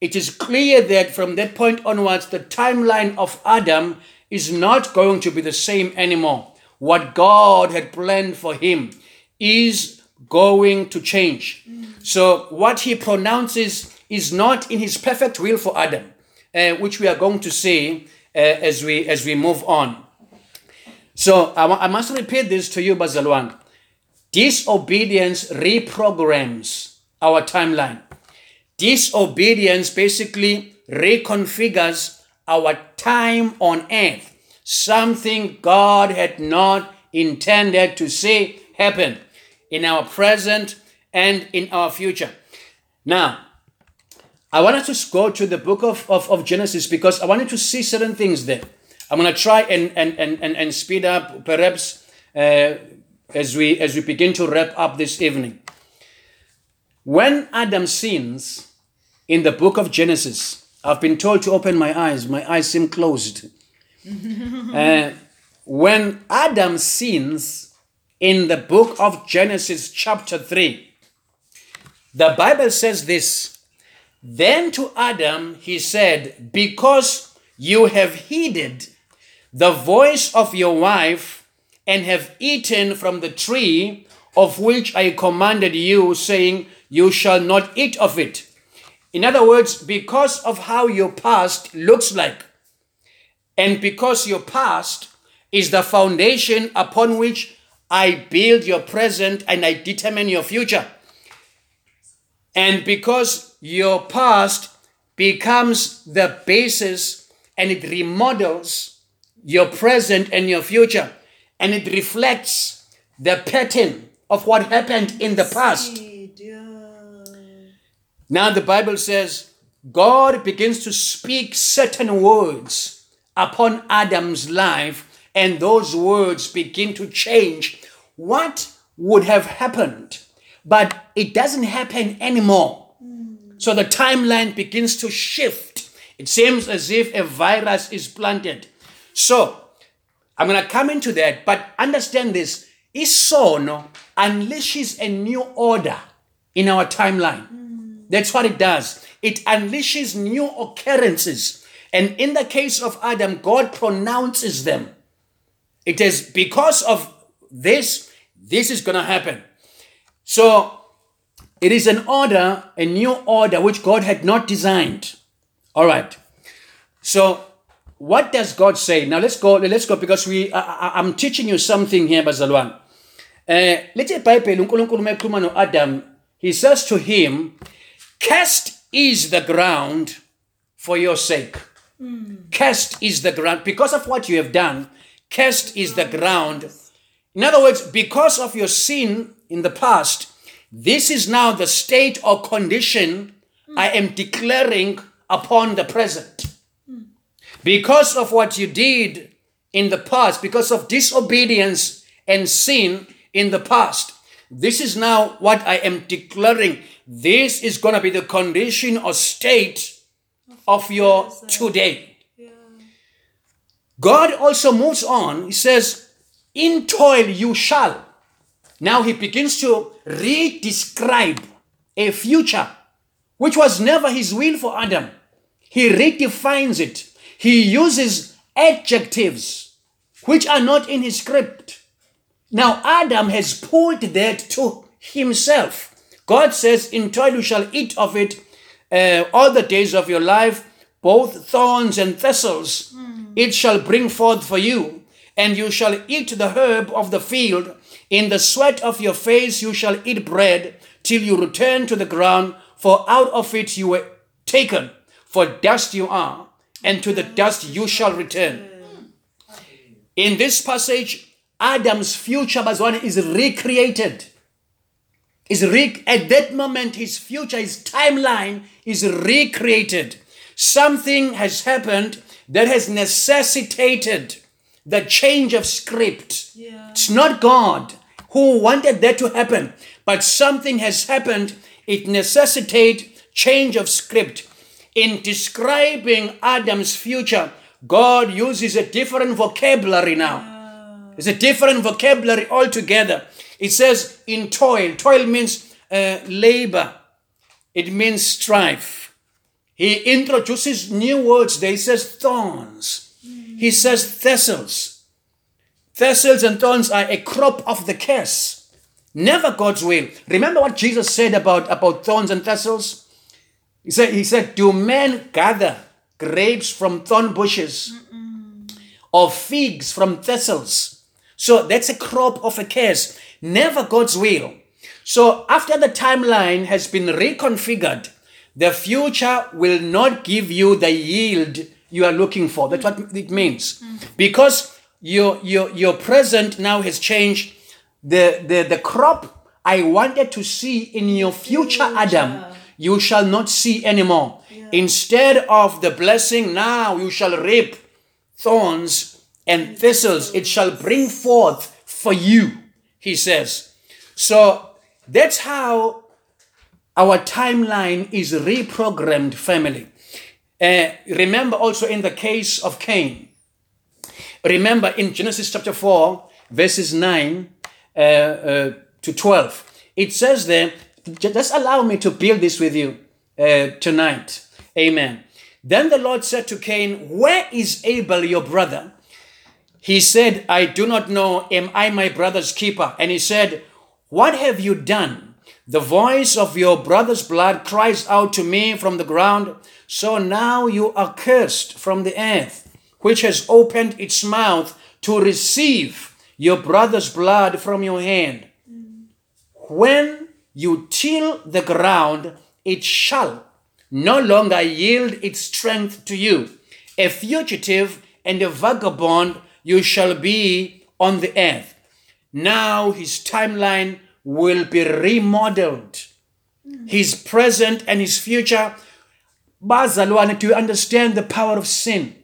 It 0.00 0.14
is 0.14 0.30
clear 0.30 0.82
that 0.82 1.14
from 1.14 1.36
that 1.36 1.54
point 1.54 1.84
onwards, 1.86 2.26
the 2.26 2.40
timeline 2.40 3.16
of 3.16 3.40
Adam 3.44 4.00
is 4.30 4.52
not 4.52 4.92
going 4.92 5.20
to 5.20 5.30
be 5.30 5.40
the 5.40 5.52
same 5.52 5.92
anymore 5.96 6.54
what 6.84 7.14
God 7.14 7.70
had 7.70 7.92
planned 7.92 8.36
for 8.36 8.54
him 8.54 8.90
is 9.40 10.02
going 10.28 10.90
to 10.90 11.00
change. 11.00 11.66
So, 12.02 12.46
what 12.50 12.80
he 12.80 12.94
pronounces 12.94 13.98
is 14.10 14.32
not 14.32 14.70
in 14.70 14.78
his 14.80 14.98
perfect 14.98 15.40
will 15.40 15.56
for 15.56 15.76
Adam, 15.78 16.12
uh, 16.54 16.74
which 16.74 17.00
we 17.00 17.08
are 17.08 17.16
going 17.16 17.40
to 17.40 17.50
see 17.50 18.06
uh, 18.34 18.38
as, 18.38 18.84
we, 18.84 19.08
as 19.08 19.24
we 19.24 19.34
move 19.34 19.64
on. 19.64 20.04
So, 21.14 21.54
I, 21.56 21.84
I 21.84 21.86
must 21.86 22.14
repeat 22.14 22.50
this 22.50 22.68
to 22.70 22.82
you, 22.82 22.96
Bazalwan. 22.96 23.58
Disobedience 24.34 25.52
reprograms 25.52 26.96
our 27.22 27.40
timeline. 27.42 28.02
Disobedience 28.76 29.90
basically 29.90 30.74
reconfigures 30.90 32.20
our 32.48 32.76
time 32.96 33.54
on 33.60 33.86
earth 33.92 34.34
something 34.64 35.58
God 35.62 36.10
had 36.10 36.40
not 36.40 36.92
intended 37.12 37.96
to 37.98 38.08
see 38.08 38.60
happen 38.76 39.18
in 39.70 39.84
our 39.84 40.04
present 40.04 40.80
and 41.12 41.46
in 41.52 41.68
our 41.70 41.90
future. 41.90 42.30
Now, 43.04 43.38
I 44.52 44.60
wanted 44.62 44.84
to 44.86 45.10
go 45.12 45.30
to 45.30 45.46
the 45.46 45.58
book 45.58 45.84
of, 45.84 46.10
of, 46.10 46.28
of 46.30 46.44
Genesis 46.44 46.86
because 46.86 47.20
I 47.20 47.26
wanted 47.26 47.48
to 47.50 47.58
see 47.58 47.82
certain 47.82 48.14
things 48.14 48.46
there. 48.46 48.62
I'm 49.10 49.20
going 49.20 49.32
to 49.32 49.40
try 49.40 49.62
and, 49.62 49.92
and, 49.94 50.18
and, 50.18 50.42
and, 50.42 50.56
and 50.56 50.74
speed 50.74 51.04
up 51.04 51.44
perhaps 51.44 52.04
uh, 52.34 52.74
as, 53.34 53.56
we, 53.56 53.78
as 53.78 53.94
we 53.94 54.00
begin 54.00 54.32
to 54.34 54.46
wrap 54.46 54.72
up 54.76 54.98
this 54.98 55.20
evening. 55.20 55.60
When 57.04 57.48
Adam 57.52 57.86
sins 57.86 58.72
in 59.28 59.42
the 59.42 59.52
book 59.52 59.76
of 59.76 59.90
Genesis, 59.90 60.66
I've 60.82 61.00
been 61.00 61.18
told 61.18 61.42
to 61.42 61.52
open 61.52 61.76
my 61.76 61.98
eyes. 61.98 62.28
My 62.28 62.50
eyes 62.50 62.70
seem 62.70 62.88
closed. 62.88 63.46
uh, 64.74 65.10
when 65.64 66.24
Adam 66.28 66.78
sins 66.78 67.74
in 68.20 68.48
the 68.48 68.56
book 68.56 68.96
of 68.98 69.26
Genesis, 69.26 69.90
chapter 69.90 70.38
3, 70.38 70.94
the 72.14 72.34
Bible 72.36 72.70
says 72.70 73.06
this 73.06 73.58
Then 74.22 74.70
to 74.72 74.90
Adam 74.96 75.56
he 75.56 75.78
said, 75.78 76.52
Because 76.52 77.36
you 77.56 77.86
have 77.86 78.14
heeded 78.14 78.88
the 79.52 79.72
voice 79.72 80.34
of 80.34 80.54
your 80.54 80.78
wife 80.78 81.43
and 81.86 82.04
have 82.04 82.34
eaten 82.38 82.94
from 82.94 83.20
the 83.20 83.30
tree 83.30 84.06
of 84.36 84.58
which 84.58 84.94
I 84.94 85.10
commanded 85.10 85.74
you, 85.74 86.14
saying, 86.14 86.66
You 86.88 87.10
shall 87.10 87.40
not 87.40 87.76
eat 87.76 87.96
of 87.98 88.18
it. 88.18 88.46
In 89.12 89.24
other 89.24 89.46
words, 89.46 89.82
because 89.82 90.40
of 90.40 90.58
how 90.58 90.88
your 90.88 91.12
past 91.12 91.74
looks 91.74 92.14
like, 92.14 92.44
and 93.56 93.80
because 93.80 94.26
your 94.26 94.40
past 94.40 95.08
is 95.52 95.70
the 95.70 95.82
foundation 95.82 96.70
upon 96.74 97.16
which 97.18 97.56
I 97.90 98.26
build 98.28 98.64
your 98.64 98.80
present 98.80 99.44
and 99.46 99.64
I 99.64 99.74
determine 99.74 100.28
your 100.28 100.42
future. 100.42 100.84
And 102.56 102.84
because 102.84 103.56
your 103.60 104.02
past 104.02 104.70
becomes 105.14 106.04
the 106.04 106.40
basis 106.44 107.32
and 107.56 107.70
it 107.70 107.84
remodels 107.84 109.00
your 109.44 109.66
present 109.66 110.30
and 110.32 110.48
your 110.48 110.62
future, 110.62 111.12
and 111.58 111.72
it 111.72 111.86
reflects 111.92 112.88
the 113.18 113.42
pattern 113.46 114.08
of 114.28 114.46
what 114.46 114.66
happened 114.66 115.14
in 115.20 115.36
the 115.36 115.44
past. 115.44 116.00
Now 118.28 118.50
the 118.50 118.60
Bible 118.60 118.96
says 118.96 119.52
God 119.92 120.44
begins 120.44 120.82
to 120.84 120.92
speak 120.92 121.54
certain 121.54 122.22
words 122.22 123.06
upon 123.36 123.84
Adam's 123.90 124.48
life, 124.48 125.10
and 125.34 125.60
those 125.60 125.94
words 125.94 126.50
begin 126.50 126.94
to 126.94 127.08
change 127.08 127.82
what 128.16 128.72
would 128.96 129.24
have 129.24 129.46
happened, 129.46 130.20
but 130.64 131.10
it 131.14 131.34
doesn't 131.34 131.64
happen 131.64 132.16
anymore. 132.20 132.94
So 133.58 133.74
the 133.74 133.84
timeline 133.84 134.54
begins 134.54 134.96
to 134.98 135.10
shift. 135.10 135.90
It 136.18 136.28
seems 136.28 136.68
as 136.68 136.90
if 136.90 137.12
a 137.14 137.24
virus 137.24 137.90
is 137.92 138.08
planted. 138.08 138.68
So 139.12 139.63
I'm 140.36 140.48
going 140.48 140.62
to 140.62 140.68
come 140.68 140.90
into 140.90 141.12
that, 141.12 141.44
but 141.44 141.66
understand 141.78 142.34
this. 142.34 142.68
Isono 142.94 143.86
unleashes 144.16 144.98
a 145.00 145.08
new 145.08 145.42
order 145.42 145.96
in 146.54 146.68
our 146.68 146.86
timeline. 146.86 148.06
That's 148.08 148.32
what 148.32 148.44
it 148.44 148.58
does. 148.58 149.04
It 149.22 149.44
unleashes 149.44 150.14
new 150.16 150.48
occurrences. 150.48 151.66
And 151.92 152.10
in 152.18 152.34
the 152.34 152.44
case 152.44 152.82
of 152.82 152.98
Adam, 153.02 153.38
God 153.38 153.72
pronounces 153.72 154.64
them. 154.64 154.94
It 155.86 156.00
is 156.00 156.30
because 156.30 156.82
of 156.82 157.12
this, 157.50 158.12
this 158.36 158.70
is 158.70 158.80
going 158.80 158.96
to 158.96 159.02
happen. 159.02 159.42
So 160.24 160.80
it 161.60 161.72
is 161.72 161.86
an 161.86 162.06
order, 162.06 162.64
a 162.76 162.84
new 162.84 163.12
order 163.26 163.60
which 163.60 163.82
God 163.82 164.02
had 164.02 164.24
not 164.24 164.46
designed. 164.46 165.16
All 165.74 165.86
right. 165.86 166.16
So 167.00 167.44
what 167.98 168.32
does 168.32 168.52
God 168.52 168.76
say? 168.76 169.06
Now 169.06 169.18
let's 169.18 169.38
go. 169.38 169.56
Let's 169.56 169.86
go 169.86 169.96
because 169.96 170.26
we. 170.26 170.52
I, 170.52 170.98
I'm 170.98 171.14
teaching 171.14 171.48
you 171.48 171.58
something 171.58 172.08
here, 172.08 172.22
bazalwane. 172.22 172.80
Eh, 173.46 173.90
lethe 173.94 174.20
iBhayibheli 174.22 174.60
uNkulunkulu 174.60 174.98
uma 174.98 175.14
ekhuluma 175.14 175.40
no-Adam, 175.42 176.02
he 176.38 176.52
says 176.52 176.84
to 176.86 176.96
him, 176.96 177.56
"Cast 178.18 178.78
is 178.92 179.30
the 179.30 179.40
ground 179.40 180.16
for 180.76 180.96
your 180.96 181.16
sake. 181.16 181.56
Cast 182.50 183.02
is 183.02 183.22
the 183.22 183.32
ground 183.32 183.64
because 183.64 183.92
of 183.92 184.06
what 184.06 184.28
you 184.28 184.36
have 184.36 184.52
done. 184.52 184.88
Cast 185.30 185.76
is 185.76 185.94
the 185.94 186.04
ground. 186.04 186.70
In 187.34 187.42
other 187.42 187.60
words, 187.60 187.82
because 187.82 188.38
of 188.38 188.54
your 188.54 188.68
sin 188.68 189.34
in 189.48 189.62
the 189.62 189.70
past, 189.70 190.30
this 190.70 191.10
is 191.10 191.28
now 191.28 191.52
the 191.52 191.66
state 191.66 192.18
or 192.22 192.42
condition 192.42 193.34
I 193.76 193.88
am 193.90 194.14
declaring 194.14 194.98
upon 195.28 195.74
the 195.74 195.84
present. 195.84 196.53
Because 197.64 198.16
of 198.16 198.30
what 198.30 198.58
you 198.58 198.66
did 198.66 199.34
in 199.72 199.88
the 199.88 199.98
past, 199.98 200.42
because 200.42 200.70
of 200.70 200.86
disobedience 200.86 202.04
and 202.28 202.48
sin 202.48 203.06
in 203.32 203.50
the 203.50 203.58
past, 203.58 204.12
this 204.50 204.80
is 204.80 204.96
now 204.96 205.36
what 205.40 205.60
I 205.66 205.76
am 205.76 206.04
declaring. 206.06 206.82
This 207.06 207.62
is 207.62 207.78
going 207.78 207.94
to 207.94 208.00
be 208.00 208.10
the 208.10 208.22
condition 208.22 208.98
or 208.98 209.14
state 209.14 209.98
of 210.68 210.90
your 210.90 211.30
today. 211.48 212.16
God 213.98 214.34
also 214.34 214.72
moves 214.72 215.02
on. 215.02 215.46
He 215.46 215.52
says, 215.52 216.10
In 216.52 216.86
toil 216.86 217.26
you 217.26 217.54
shall. 217.54 218.04
Now 218.80 219.02
he 219.02 219.12
begins 219.12 219.60
to 219.60 219.92
re-describe 220.04 221.40
a 221.96 222.10
future 222.10 222.68
which 223.38 223.56
was 223.56 223.80
never 223.80 224.10
his 224.10 224.34
will 224.34 224.58
for 224.58 224.78
Adam. 224.78 225.10
He 225.58 225.88
redefines 225.88 226.80
it. 226.80 227.10
He 227.38 227.62
uses 227.62 228.36
adjectives 228.56 229.76
which 230.24 230.46
are 230.46 230.60
not 230.60 230.88
in 230.88 231.02
his 231.02 231.18
script. 231.18 231.82
Now 232.50 232.80
Adam 232.84 233.28
has 233.28 233.58
pulled 233.58 234.00
that 234.00 234.38
to 234.50 234.84
himself. 234.98 235.94
God 236.26 236.54
says, 236.54 236.88
In 236.88 237.10
toil 237.10 237.34
you 237.34 237.42
shall 237.42 237.68
eat 237.72 237.96
of 237.98 238.16
it 238.16 238.40
uh, 238.90 239.24
all 239.32 239.52
the 239.52 239.62
days 239.62 239.94
of 239.94 240.08
your 240.08 240.20
life, 240.20 240.70
both 241.02 241.48
thorns 241.48 241.98
and 241.98 242.18
thistles 242.18 242.94
it 243.36 243.54
shall 243.54 243.80
bring 243.80 244.08
forth 244.08 244.46
for 244.46 244.58
you, 244.58 245.02
and 245.36 245.56
you 245.56 245.70
shall 245.70 246.00
eat 246.06 246.30
the 246.30 246.50
herb 246.50 246.90
of 246.94 247.10
the 247.10 247.20
field. 247.20 247.74
In 248.10 248.28
the 248.28 248.38
sweat 248.38 248.80
of 248.82 249.00
your 249.00 249.14
face 249.14 249.60
you 249.60 249.74
shall 249.74 250.00
eat 250.04 250.24
bread 250.24 250.76
till 251.02 251.20
you 251.20 251.36
return 251.36 251.86
to 251.88 251.96
the 251.96 252.06
ground, 252.06 252.54
for 252.76 253.04
out 253.08 253.30
of 253.32 253.54
it 253.54 253.76
you 253.76 253.88
were 253.88 254.06
taken. 254.46 254.90
For 255.24 255.46
dust 255.46 255.94
you 255.94 256.06
are, 256.08 256.43
and 256.84 257.02
to 257.02 257.12
the 257.12 257.22
dust 257.22 257.68
you 257.68 257.88
shall 257.88 258.12
return. 258.12 258.70
In 260.14 260.38
this 260.38 260.60
passage, 260.60 261.34
Adam's 261.58 262.14
future 262.14 262.62
Bazwana 262.62 263.02
is 263.02 263.26
recreated. 263.26 264.26
Is 265.50 265.66
re- 265.66 266.02
at 266.06 266.28
that 266.28 266.54
moment, 266.54 266.96
his 266.96 267.18
future, 267.18 267.58
his 267.58 267.82
timeline 267.82 268.62
is 268.84 269.06
recreated. 269.06 270.16
Something 270.54 271.34
has 271.34 271.64
happened 271.64 272.22
that 272.48 272.68
has 272.68 272.88
necessitated 272.88 274.36
the 274.86 275.00
change 275.00 275.54
of 275.54 275.66
script. 275.66 276.50
Yeah. 276.54 276.90
It's 276.90 277.10
not 277.10 277.40
God 277.40 277.94
who 278.30 278.60
wanted 278.60 279.00
that 279.00 279.18
to 279.18 279.28
happen, 279.30 279.72
but 280.04 280.22
something 280.22 280.78
has 280.78 281.06
happened. 281.06 281.56
It 281.86 282.06
necessitates 282.06 283.22
change 283.32 283.76
of 283.76 283.88
script. 283.88 284.48
In 284.94 285.22
describing 285.22 286.36
Adam's 286.42 286.94
future, 286.94 287.52
God 287.86 288.32
uses 288.32 288.76
a 288.76 288.86
different 288.86 289.34
vocabulary 289.34 290.14
now. 290.14 291.12
It's 291.16 291.26
a 291.26 291.34
different 291.34 291.82
vocabulary 291.82 292.48
altogether. 292.48 293.26
It 293.58 293.70
says 293.70 294.22
in 294.26 294.50
toil. 294.50 294.94
Toil 294.96 295.26
means 295.26 295.74
uh, 295.90 296.18
labor. 296.26 296.94
It 297.74 297.92
means 297.92 298.24
strife. 298.24 299.16
He 299.74 299.96
introduces 300.04 300.90
new 300.90 301.22
words 301.22 301.58
there. 301.58 301.72
He 301.72 301.76
says 301.76 302.16
thorns. 302.16 303.16
He 303.58 303.70
says 303.70 304.18
thistles. 304.18 305.04
Thistles 305.92 306.42
and 306.42 306.60
thorns 306.60 306.90
are 306.90 307.06
a 307.08 307.18
crop 307.18 307.66
of 307.66 307.86
the 307.86 307.94
curse. 307.94 308.72
Never 309.12 309.52
God's 309.52 309.84
will. 309.84 310.08
Remember 310.28 310.60
what 310.60 310.76
Jesus 310.76 311.10
said 311.10 311.34
about, 311.34 311.70
about 311.70 312.04
thorns 312.04 312.30
and 312.30 312.44
thistles? 312.44 313.03
He 313.84 313.90
said, 313.90 314.14
he 314.14 314.24
said, 314.24 314.54
Do 314.54 314.72
men 314.72 315.28
gather 315.32 315.76
grapes 316.18 316.70
from 316.70 317.04
thorn 317.04 317.34
bushes 317.34 317.92
or 319.12 319.30
figs 319.30 319.92
from 319.92 320.22
thistles? 320.22 321.02
So 321.36 321.66
that's 321.66 321.90
a 321.90 321.96
crop 321.96 322.42
of 322.44 322.58
a 322.58 322.64
curse. 322.64 323.18
Never 323.42 323.84
God's 323.84 324.16
will. 324.16 324.54
So 325.04 325.44
after 325.48 325.78
the 325.78 325.88
timeline 325.88 326.64
has 326.64 326.86
been 326.88 327.06
reconfigured, 327.06 328.10
the 328.56 328.70
future 328.70 329.46
will 329.52 329.80
not 329.80 330.24
give 330.24 330.50
you 330.50 330.76
the 330.76 330.90
yield 330.90 331.58
you 331.90 332.04
are 332.04 332.12
looking 332.12 332.48
for. 332.48 332.68
That's 332.68 332.84
what 332.84 332.98
it 333.14 333.30
means. 333.30 333.82
Because 334.16 334.78
your, 335.00 335.38
your, 335.42 335.70
your 335.70 335.92
present 335.92 336.58
now 336.58 336.80
has 336.80 336.98
changed. 336.98 337.54
The, 338.02 338.42
the, 338.46 338.62
the 338.62 338.78
crop 338.78 339.50
I 339.64 339.82
wanted 339.82 340.30
to 340.32 340.44
see 340.44 340.82
in 340.82 341.08
your 341.08 341.32
future, 341.32 341.82
Adam, 341.82 342.44
you 342.76 343.00
shall 343.00 343.24
not 343.24 343.48
see 343.48 343.84
anymore. 343.84 344.40
Instead 344.72 345.38
of 345.48 345.80
the 345.80 345.90
blessing, 345.90 346.52
now 346.52 346.96
you 346.96 347.10
shall 347.10 347.36
reap 347.40 347.76
thorns 348.36 349.24
and 349.46 349.78
thistles. 349.78 350.34
It 350.34 350.46
shall 350.46 350.70
bring 350.70 351.08
forth 351.08 351.82
for 351.84 352.12
you, 352.12 352.52
he 352.98 353.14
says. 353.14 353.74
So 354.14 354.70
that's 355.06 355.38
how 355.38 356.04
our 356.96 357.18
timeline 357.18 358.12
is 358.12 358.32
reprogrammed, 358.32 359.34
family. 359.34 359.88
Uh, 360.60 360.90
remember 361.06 361.56
also 361.56 361.86
in 361.86 362.02
the 362.02 362.10
case 362.10 362.62
of 362.62 362.78
Cain. 362.78 363.28
Remember 364.44 364.88
in 364.88 365.14
Genesis 365.14 365.50
chapter 365.50 365.72
4, 365.72 366.28
verses 366.50 366.94
9 366.94 367.48
uh, 367.96 368.00
uh, 368.00 368.72
to 369.02 369.12
12, 369.12 369.72
it 369.96 370.12
says 370.12 370.46
there, 370.46 370.72
just 371.18 371.54
allow 371.54 371.82
me 371.82 371.96
to 371.98 372.10
build 372.10 372.40
this 372.40 372.60
with 372.60 372.74
you 372.74 372.98
uh, 373.38 373.68
tonight. 373.80 374.46
Amen. 374.76 375.24
Then 375.62 375.88
the 375.88 375.98
Lord 375.98 376.24
said 376.24 376.46
to 376.48 376.56
Cain, 376.56 377.08
Where 377.08 377.46
is 377.52 377.84
Abel, 377.84 378.24
your 378.24 378.42
brother? 378.42 378.92
He 379.80 380.00
said, 380.00 380.44
I 380.48 380.66
do 380.66 380.86
not 380.86 381.10
know. 381.10 381.46
Am 381.50 381.70
I 381.74 381.90
my 381.90 382.08
brother's 382.08 382.52
keeper? 382.52 382.94
And 382.98 383.10
he 383.10 383.18
said, 383.18 383.62
What 384.08 384.34
have 384.34 384.60
you 384.60 384.74
done? 384.74 385.34
The 385.66 385.80
voice 385.80 386.36
of 386.36 386.58
your 386.58 386.82
brother's 386.82 387.26
blood 387.26 387.64
cries 387.64 388.06
out 388.08 388.32
to 388.34 388.44
me 388.44 388.76
from 388.76 388.98
the 388.98 389.04
ground. 389.04 389.54
So 389.86 390.18
now 390.18 390.66
you 390.66 390.92
are 390.92 391.14
cursed 391.14 391.78
from 391.78 392.04
the 392.04 392.18
earth, 392.20 392.70
which 393.00 393.22
has 393.22 393.46
opened 393.48 393.94
its 393.98 394.22
mouth 394.22 394.78
to 395.02 395.20
receive 395.20 396.14
your 396.36 396.56
brother's 396.56 397.12
blood 397.12 397.60
from 397.60 397.82
your 397.82 398.00
hand. 398.00 398.46
When 399.68 400.23
you 400.54 400.86
till 400.90 401.38
the 401.44 401.62
ground, 401.62 402.32
it 402.64 402.82
shall 402.84 403.44
no 403.90 404.18
longer 404.20 404.62
yield 404.62 405.14
its 405.22 405.40
strength 405.40 406.04
to 406.06 406.16
you. 406.16 406.48
A 406.96 407.08
fugitive 407.08 408.04
and 408.24 408.40
a 408.40 408.48
vagabond 408.48 409.36
you 409.62 409.82
shall 409.82 410.14
be 410.14 410.86
on 410.98 411.20
the 411.20 411.32
earth. 411.38 411.74
Now 412.32 412.92
his 412.92 413.18
timeline 413.18 413.98
will 414.24 414.64
be 414.64 414.84
remodeled. 414.88 416.06
His 416.86 417.14
present 417.14 417.84
and 417.86 418.00
his 418.00 418.18
future. 418.18 418.74
Bazalwane, 419.62 420.38
do 420.38 420.48
you 420.48 420.54
understand 420.54 421.14
the 421.14 421.22
power 421.22 421.58
of 421.58 421.66
sin? 421.66 422.16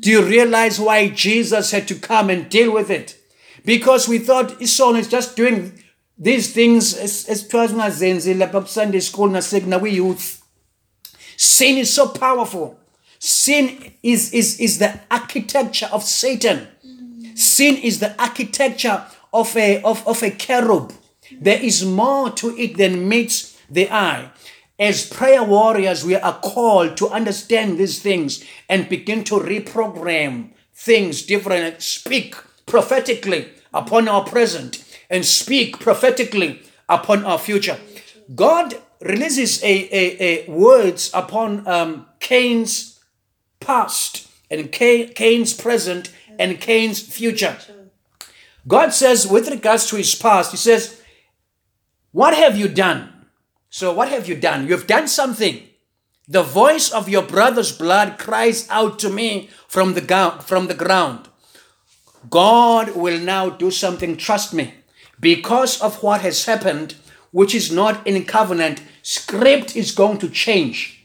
Do 0.00 0.10
you 0.10 0.22
realize 0.22 0.78
why 0.78 1.08
Jesus 1.08 1.72
had 1.72 1.88
to 1.88 1.94
come 1.94 2.30
and 2.30 2.48
deal 2.48 2.72
with 2.72 2.90
it? 2.90 3.16
Because 3.64 4.08
we 4.08 4.18
thought 4.18 4.60
Esau 4.62 4.94
is 4.94 5.08
just 5.08 5.36
doing 5.36 5.82
these 6.18 6.52
things 6.52 6.94
kuthiwa 6.94 7.68
singazenzile 7.68 8.34
lapha 8.34 8.60
ku-Sunday 8.60 9.00
school 9.00 9.30
nasekuna 9.30 9.80
we-youth. 9.80 10.42
Sin 11.36 11.78
is 11.78 11.94
so 11.94 12.08
powerful. 12.08 12.76
Sin 13.20 13.92
is, 14.02 14.32
is, 14.32 14.60
is 14.60 14.78
the 14.78 15.00
architecture 15.10 15.88
of 15.92 16.02
Satan. 16.02 16.66
Sin 17.34 17.76
is 17.76 18.00
the 18.00 18.20
architecture 18.20 19.04
of 19.32 19.56
a, 19.56 19.80
of, 19.82 20.06
of 20.06 20.22
a 20.22 20.30
cherub. 20.30 20.92
There 21.30 21.62
is 21.62 21.84
more 21.84 22.30
to 22.30 22.56
it 22.56 22.76
than 22.76 23.08
meets 23.08 23.56
the 23.70 23.90
eye. 23.90 24.30
As 24.78 25.06
prayer 25.06 25.44
warriors, 25.44 26.04
we 26.04 26.16
are 26.16 26.38
called 26.40 26.96
to 26.96 27.08
understand 27.08 27.78
these 27.78 28.00
things 28.00 28.44
and 28.68 28.88
begin 28.88 29.24
to 29.24 29.34
reprogram 29.34 30.50
things 30.74 31.22
different, 31.22 31.82
speak 31.82 32.34
prophetically 32.66 33.48
upon 33.72 34.08
our 34.08 34.24
present 34.24 34.84
and 35.10 35.24
speak 35.24 35.78
prophetically 35.78 36.62
upon 36.88 37.24
our 37.24 37.38
future. 37.38 37.78
God 38.34 38.74
releases 39.00 39.62
a, 39.62 39.66
a, 39.66 40.46
a 40.46 40.50
words 40.50 41.10
upon 41.14 41.66
um, 41.66 42.06
Cain's 42.20 43.00
past 43.60 44.28
and 44.50 44.70
Cain, 44.72 45.12
Cain's 45.14 45.54
present 45.54 46.12
and 46.38 46.60
Cain's 46.60 47.00
future. 47.00 47.56
God 48.66 48.92
says, 48.92 49.26
with 49.26 49.48
regards 49.48 49.88
to 49.88 49.96
his 49.96 50.14
past, 50.14 50.50
he 50.50 50.56
says, 50.56 51.00
What 52.12 52.34
have 52.34 52.56
you 52.56 52.68
done? 52.68 53.26
So, 53.70 53.92
what 53.92 54.08
have 54.08 54.28
you 54.28 54.34
done? 54.34 54.66
You 54.66 54.72
have 54.72 54.86
done 54.86 55.08
something. 55.08 55.62
The 56.26 56.42
voice 56.42 56.90
of 56.90 57.08
your 57.08 57.22
brother's 57.22 57.72
blood 57.72 58.18
cries 58.18 58.68
out 58.68 58.98
to 58.98 59.08
me 59.08 59.48
from 59.66 59.94
the, 59.94 60.02
from 60.44 60.66
the 60.66 60.74
ground. 60.74 61.28
God 62.28 62.94
will 62.94 63.18
now 63.18 63.48
do 63.48 63.70
something, 63.70 64.16
trust 64.16 64.52
me. 64.52 64.74
Because 65.20 65.80
of 65.80 66.02
what 66.02 66.20
has 66.20 66.44
happened, 66.44 66.94
which 67.30 67.54
is 67.54 67.72
not 67.72 68.06
in 68.06 68.24
covenant, 68.24 68.82
script 69.02 69.76
is 69.76 69.92
going 69.92 70.18
to 70.18 70.28
change. 70.28 71.04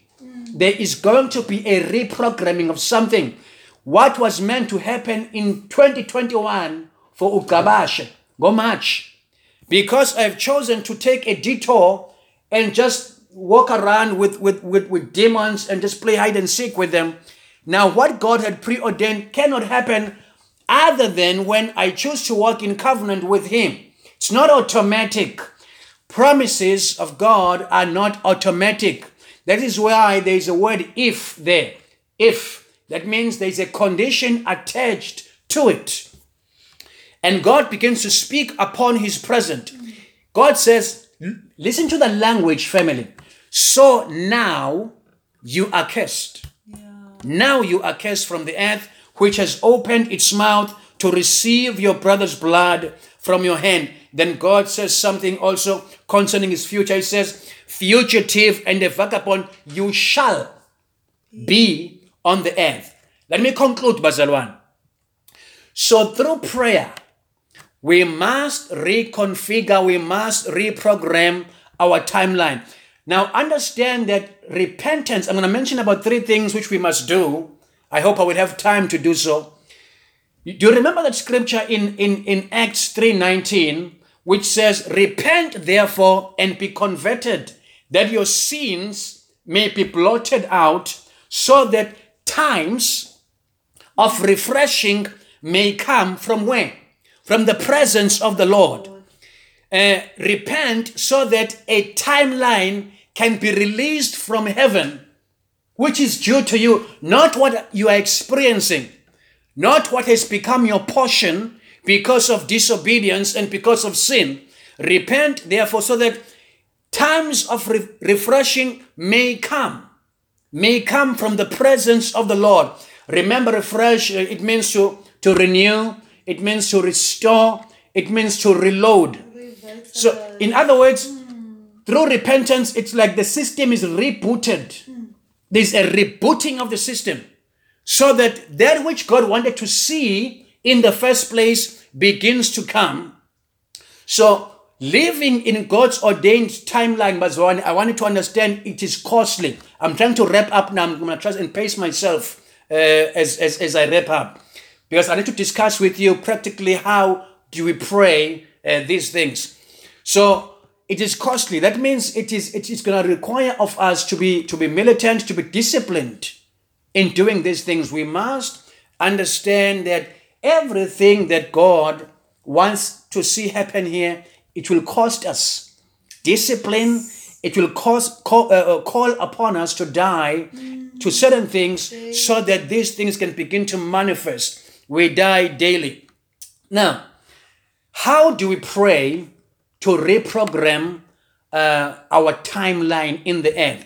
There 0.53 0.71
is 0.71 0.95
going 0.95 1.29
to 1.29 1.41
be 1.41 1.65
a 1.67 1.83
reprogramming 1.83 2.69
of 2.69 2.79
something. 2.79 3.35
What 3.83 4.19
was 4.19 4.39
meant 4.39 4.69
to 4.69 4.77
happen 4.77 5.29
in 5.33 5.67
2021 5.67 6.89
for 7.13 7.41
Ukabashe, 7.41 8.09
go 8.39 8.51
March. 8.51 9.17
Because 9.67 10.15
I've 10.15 10.37
chosen 10.37 10.83
to 10.83 10.95
take 10.95 11.27
a 11.27 11.35
detour 11.35 12.13
and 12.51 12.75
just 12.75 13.19
walk 13.31 13.71
around 13.71 14.17
with, 14.19 14.39
with, 14.39 14.63
with, 14.63 14.87
with 14.89 15.11
demons 15.11 15.67
and 15.67 15.81
just 15.81 16.01
play 16.01 16.15
hide 16.15 16.35
and 16.35 16.49
seek 16.49 16.77
with 16.77 16.91
them. 16.91 17.17
Now, 17.65 17.89
what 17.89 18.19
God 18.19 18.41
had 18.41 18.61
preordained 18.61 19.33
cannot 19.33 19.63
happen 19.63 20.15
other 20.69 21.07
than 21.07 21.45
when 21.45 21.73
I 21.75 21.91
choose 21.91 22.27
to 22.27 22.35
walk 22.35 22.61
in 22.61 22.75
covenant 22.75 23.23
with 23.23 23.47
Him. 23.47 23.79
It's 24.23 24.31
not 24.31 24.49
automatic. 24.49 25.41
Promises 26.07 26.97
of 26.97 27.17
God 27.17 27.67
are 27.69 27.85
not 27.85 28.23
automatic. 28.23 29.05
That 29.47 29.59
is 29.59 29.77
why 29.77 30.21
there 30.21 30.37
is 30.37 30.47
a 30.47 30.53
word 30.53 30.87
if 30.95 31.35
there. 31.35 31.73
If. 32.17 32.65
That 32.87 33.05
means 33.05 33.37
there's 33.37 33.59
a 33.59 33.65
condition 33.65 34.45
attached 34.47 35.27
to 35.49 35.67
it. 35.67 36.09
And 37.21 37.43
God 37.43 37.69
begins 37.69 38.01
to 38.03 38.09
speak 38.09 38.53
upon 38.57 38.99
His 38.99 39.17
present. 39.17 39.73
God 40.31 40.57
says, 40.57 41.09
listen 41.57 41.89
to 41.89 41.97
the 41.97 42.07
language, 42.07 42.67
family. 42.67 43.09
So 43.49 44.07
now 44.07 44.93
you 45.43 45.69
are 45.73 45.85
cursed. 45.85 46.45
Now 47.25 47.59
you 47.59 47.81
are 47.81 47.93
cursed 47.93 48.25
from 48.25 48.45
the 48.45 48.57
earth, 48.57 48.87
which 49.15 49.35
has 49.35 49.59
opened 49.61 50.13
its 50.13 50.31
mouth 50.31 50.73
to 50.99 51.11
receive 51.11 51.77
your 51.77 51.95
brother's 51.95 52.39
blood 52.39 52.93
from 53.19 53.43
your 53.43 53.57
hand. 53.57 53.91
Then 54.13 54.37
God 54.37 54.69
says 54.69 54.95
something 54.95 55.37
also 55.39 55.83
concerning 56.07 56.51
his 56.51 56.65
future. 56.65 56.95
He 56.95 57.01
says, 57.01 57.51
Fugitive 57.65 58.61
and 58.67 58.81
a 58.83 58.89
vagabond, 58.89 59.47
you 59.65 59.91
shall 59.91 60.53
be 61.45 62.11
on 62.23 62.43
the 62.43 62.57
earth. 62.59 62.93
Let 63.29 63.41
me 63.41 63.51
conclude, 63.51 63.97
Bazalwan. 63.97 64.55
So 65.73 66.11
through 66.13 66.39
prayer, 66.39 66.93
we 67.81 68.03
must 68.03 68.69
reconfigure, 68.69 69.83
we 69.83 69.97
must 69.97 70.47
reprogram 70.47 71.45
our 71.79 71.99
timeline. 71.99 72.61
Now, 73.05 73.25
understand 73.33 74.07
that 74.07 74.39
repentance, 74.49 75.27
I'm 75.27 75.33
going 75.33 75.43
to 75.43 75.49
mention 75.49 75.79
about 75.79 76.03
three 76.03 76.19
things 76.19 76.53
which 76.53 76.69
we 76.69 76.77
must 76.77 77.07
do. 77.07 77.51
I 77.91 78.01
hope 78.01 78.19
I 78.19 78.23
will 78.23 78.35
have 78.35 78.55
time 78.57 78.87
to 78.89 78.97
do 78.97 79.13
so. 79.13 79.53
Do 80.45 80.53
you 80.53 80.75
remember 80.75 81.03
that 81.03 81.15
scripture 81.15 81.65
in, 81.67 81.97
in, 81.97 82.23
in 82.25 82.47
Acts 82.51 82.93
3.19, 82.93 83.93
which 84.23 84.45
says, 84.45 84.87
Repent 84.89 85.65
therefore 85.65 86.33
and 86.39 86.57
be 86.57 86.69
converted, 86.69 87.53
that 87.91 88.11
your 88.11 88.25
sins 88.25 89.25
may 89.45 89.69
be 89.69 89.83
blotted 89.83 90.45
out, 90.49 90.99
so 91.29 91.65
that 91.65 91.95
times 92.25 93.21
of 93.97 94.21
refreshing 94.21 95.07
may 95.41 95.73
come 95.73 96.15
from 96.15 96.45
where? 96.45 96.73
From 97.23 97.45
the 97.45 97.53
presence 97.53 98.21
of 98.21 98.37
the 98.37 98.45
Lord. 98.45 98.89
Uh, 99.71 100.01
repent 100.19 100.99
so 100.99 101.25
that 101.25 101.61
a 101.67 101.93
timeline 101.93 102.91
can 103.15 103.39
be 103.39 103.51
released 103.51 104.15
from 104.15 104.45
heaven, 104.45 105.05
which 105.75 105.99
is 105.99 106.21
due 106.21 106.43
to 106.43 106.57
you, 106.57 106.85
not 107.01 107.35
what 107.35 107.69
you 107.73 107.89
are 107.89 107.97
experiencing, 107.97 108.89
not 109.55 109.91
what 109.91 110.05
has 110.05 110.25
become 110.25 110.65
your 110.65 110.79
portion 110.79 111.59
because 111.85 112.29
of 112.29 112.47
disobedience 112.47 113.35
and 113.35 113.49
because 113.49 113.83
of 113.83 113.97
sin. 113.97 114.41
Repent, 114.79 115.49
therefore, 115.49 115.81
so 115.81 115.95
that 115.97 116.19
times 116.91 117.47
of 117.47 117.67
re- 117.67 117.87
refreshing 118.01 118.83
may 118.95 119.35
come, 119.35 119.89
may 120.51 120.81
come 120.81 121.15
from 121.15 121.35
the 121.35 121.45
presence 121.45 122.13
of 122.15 122.27
the 122.27 122.35
Lord. 122.35 122.69
Remember, 123.07 123.51
refresh, 123.51 124.11
uh, 124.11 124.19
it 124.19 124.41
means 124.41 124.71
to, 124.71 124.99
to 125.21 125.33
renew, 125.35 125.95
it 126.25 126.41
means 126.41 126.69
to 126.71 126.81
restore, 126.81 127.65
it 127.93 128.09
means 128.09 128.41
to 128.41 128.53
reload. 128.53 129.19
So, 129.91 130.37
in 130.39 130.53
other 130.53 130.77
words, 130.77 131.11
through 131.85 132.07
repentance, 132.07 132.75
it's 132.75 132.93
like 132.93 133.15
the 133.15 133.23
system 133.23 133.73
is 133.73 133.83
rebooted. 133.83 134.89
There's 135.51 135.73
a 135.73 135.91
rebooting 135.91 136.59
of 136.59 136.69
the 136.69 136.77
system 136.77 137.23
so 137.83 138.13
that 138.13 138.57
that 138.57 138.85
which 138.85 139.07
God 139.07 139.29
wanted 139.29 139.57
to 139.57 139.67
see 139.67 140.42
in 140.63 140.81
the 140.81 140.91
first 140.91 141.29
place 141.29 141.83
begins 141.97 142.51
to 142.51 142.63
come. 142.63 143.17
So, 144.05 144.51
living 144.79 145.45
in 145.45 145.67
God's 145.67 146.03
ordained 146.03 146.49
timeline, 146.49 147.19
Bazwan, 147.19 147.63
I 147.63 147.71
wanted 147.71 147.97
to 147.97 148.05
understand 148.05 148.61
it 148.65 148.83
is 148.83 148.97
costly. 148.97 149.59
I'm 149.79 149.95
trying 149.95 150.15
to 150.15 150.25
wrap 150.25 150.51
up 150.51 150.73
now. 150.73 150.83
I'm 150.83 150.99
going 150.99 151.17
to 151.17 151.21
try 151.21 151.31
and 151.39 151.53
pace 151.53 151.77
myself 151.77 152.41
uh, 152.69 152.73
as, 152.73 153.37
as, 153.37 153.59
as 153.59 153.75
I 153.75 153.87
wrap 153.87 154.09
up 154.09 154.39
because 154.89 155.09
I 155.09 155.15
need 155.15 155.25
to 155.25 155.31
discuss 155.31 155.79
with 155.79 155.99
you 155.99 156.15
practically 156.15 156.75
how 156.75 157.27
do 157.51 157.65
we 157.65 157.73
pray 157.73 158.47
uh, 158.65 158.81
these 158.83 159.11
things. 159.11 159.57
So, 160.03 160.49
it 160.89 160.99
is 161.01 161.15
costly. 161.15 161.59
That 161.59 161.79
means 161.79 162.15
it 162.15 162.31
is 162.31 162.53
it 162.53 162.69
is 162.69 162.81
going 162.81 163.01
to 163.01 163.09
require 163.09 163.55
of 163.59 163.79
us 163.79 164.05
to 164.05 164.15
be 164.15 164.43
to 164.43 164.57
be 164.57 164.67
militant, 164.67 165.27
to 165.27 165.33
be 165.33 165.43
disciplined 165.43 166.33
in 166.93 167.13
doing 167.13 167.43
these 167.43 167.63
things. 167.63 167.91
We 167.91 168.03
must 168.03 168.71
understand 168.99 169.87
that 169.87 170.09
everything 170.43 171.29
that 171.29 171.51
God 171.51 172.09
wants 172.45 173.03
to 173.11 173.23
see 173.23 173.47
happen 173.47 173.85
here, 173.85 174.25
it 174.53 174.69
will 174.69 174.81
cost 174.81 175.25
us 175.25 175.73
discipline. 176.23 177.05
It 177.41 177.57
will 177.57 177.71
cause, 177.71 178.21
call, 178.23 178.53
uh, 178.53 178.55
uh, 178.55 178.81
call 178.81 179.11
upon 179.19 179.57
us 179.57 179.73
to 179.75 179.85
die 179.85 180.47
to 180.99 181.11
certain 181.11 181.47
things 181.47 181.93
so 182.25 182.41
that 182.41 182.69
these 182.69 182.95
things 182.95 183.17
can 183.17 183.33
begin 183.33 183.65
to 183.67 183.77
manifest. 183.77 184.61
We 184.87 185.09
die 185.09 185.49
daily. 185.49 186.07
Now, 186.69 187.03
how 187.91 188.33
do 188.33 188.47
we 188.47 188.55
pray 188.55 189.27
to 189.81 189.89
reprogram 189.89 191.01
uh, 191.51 191.97
our 192.09 192.33
timeline 192.33 193.21
in 193.25 193.41
the 193.41 193.57
earth? 193.59 193.85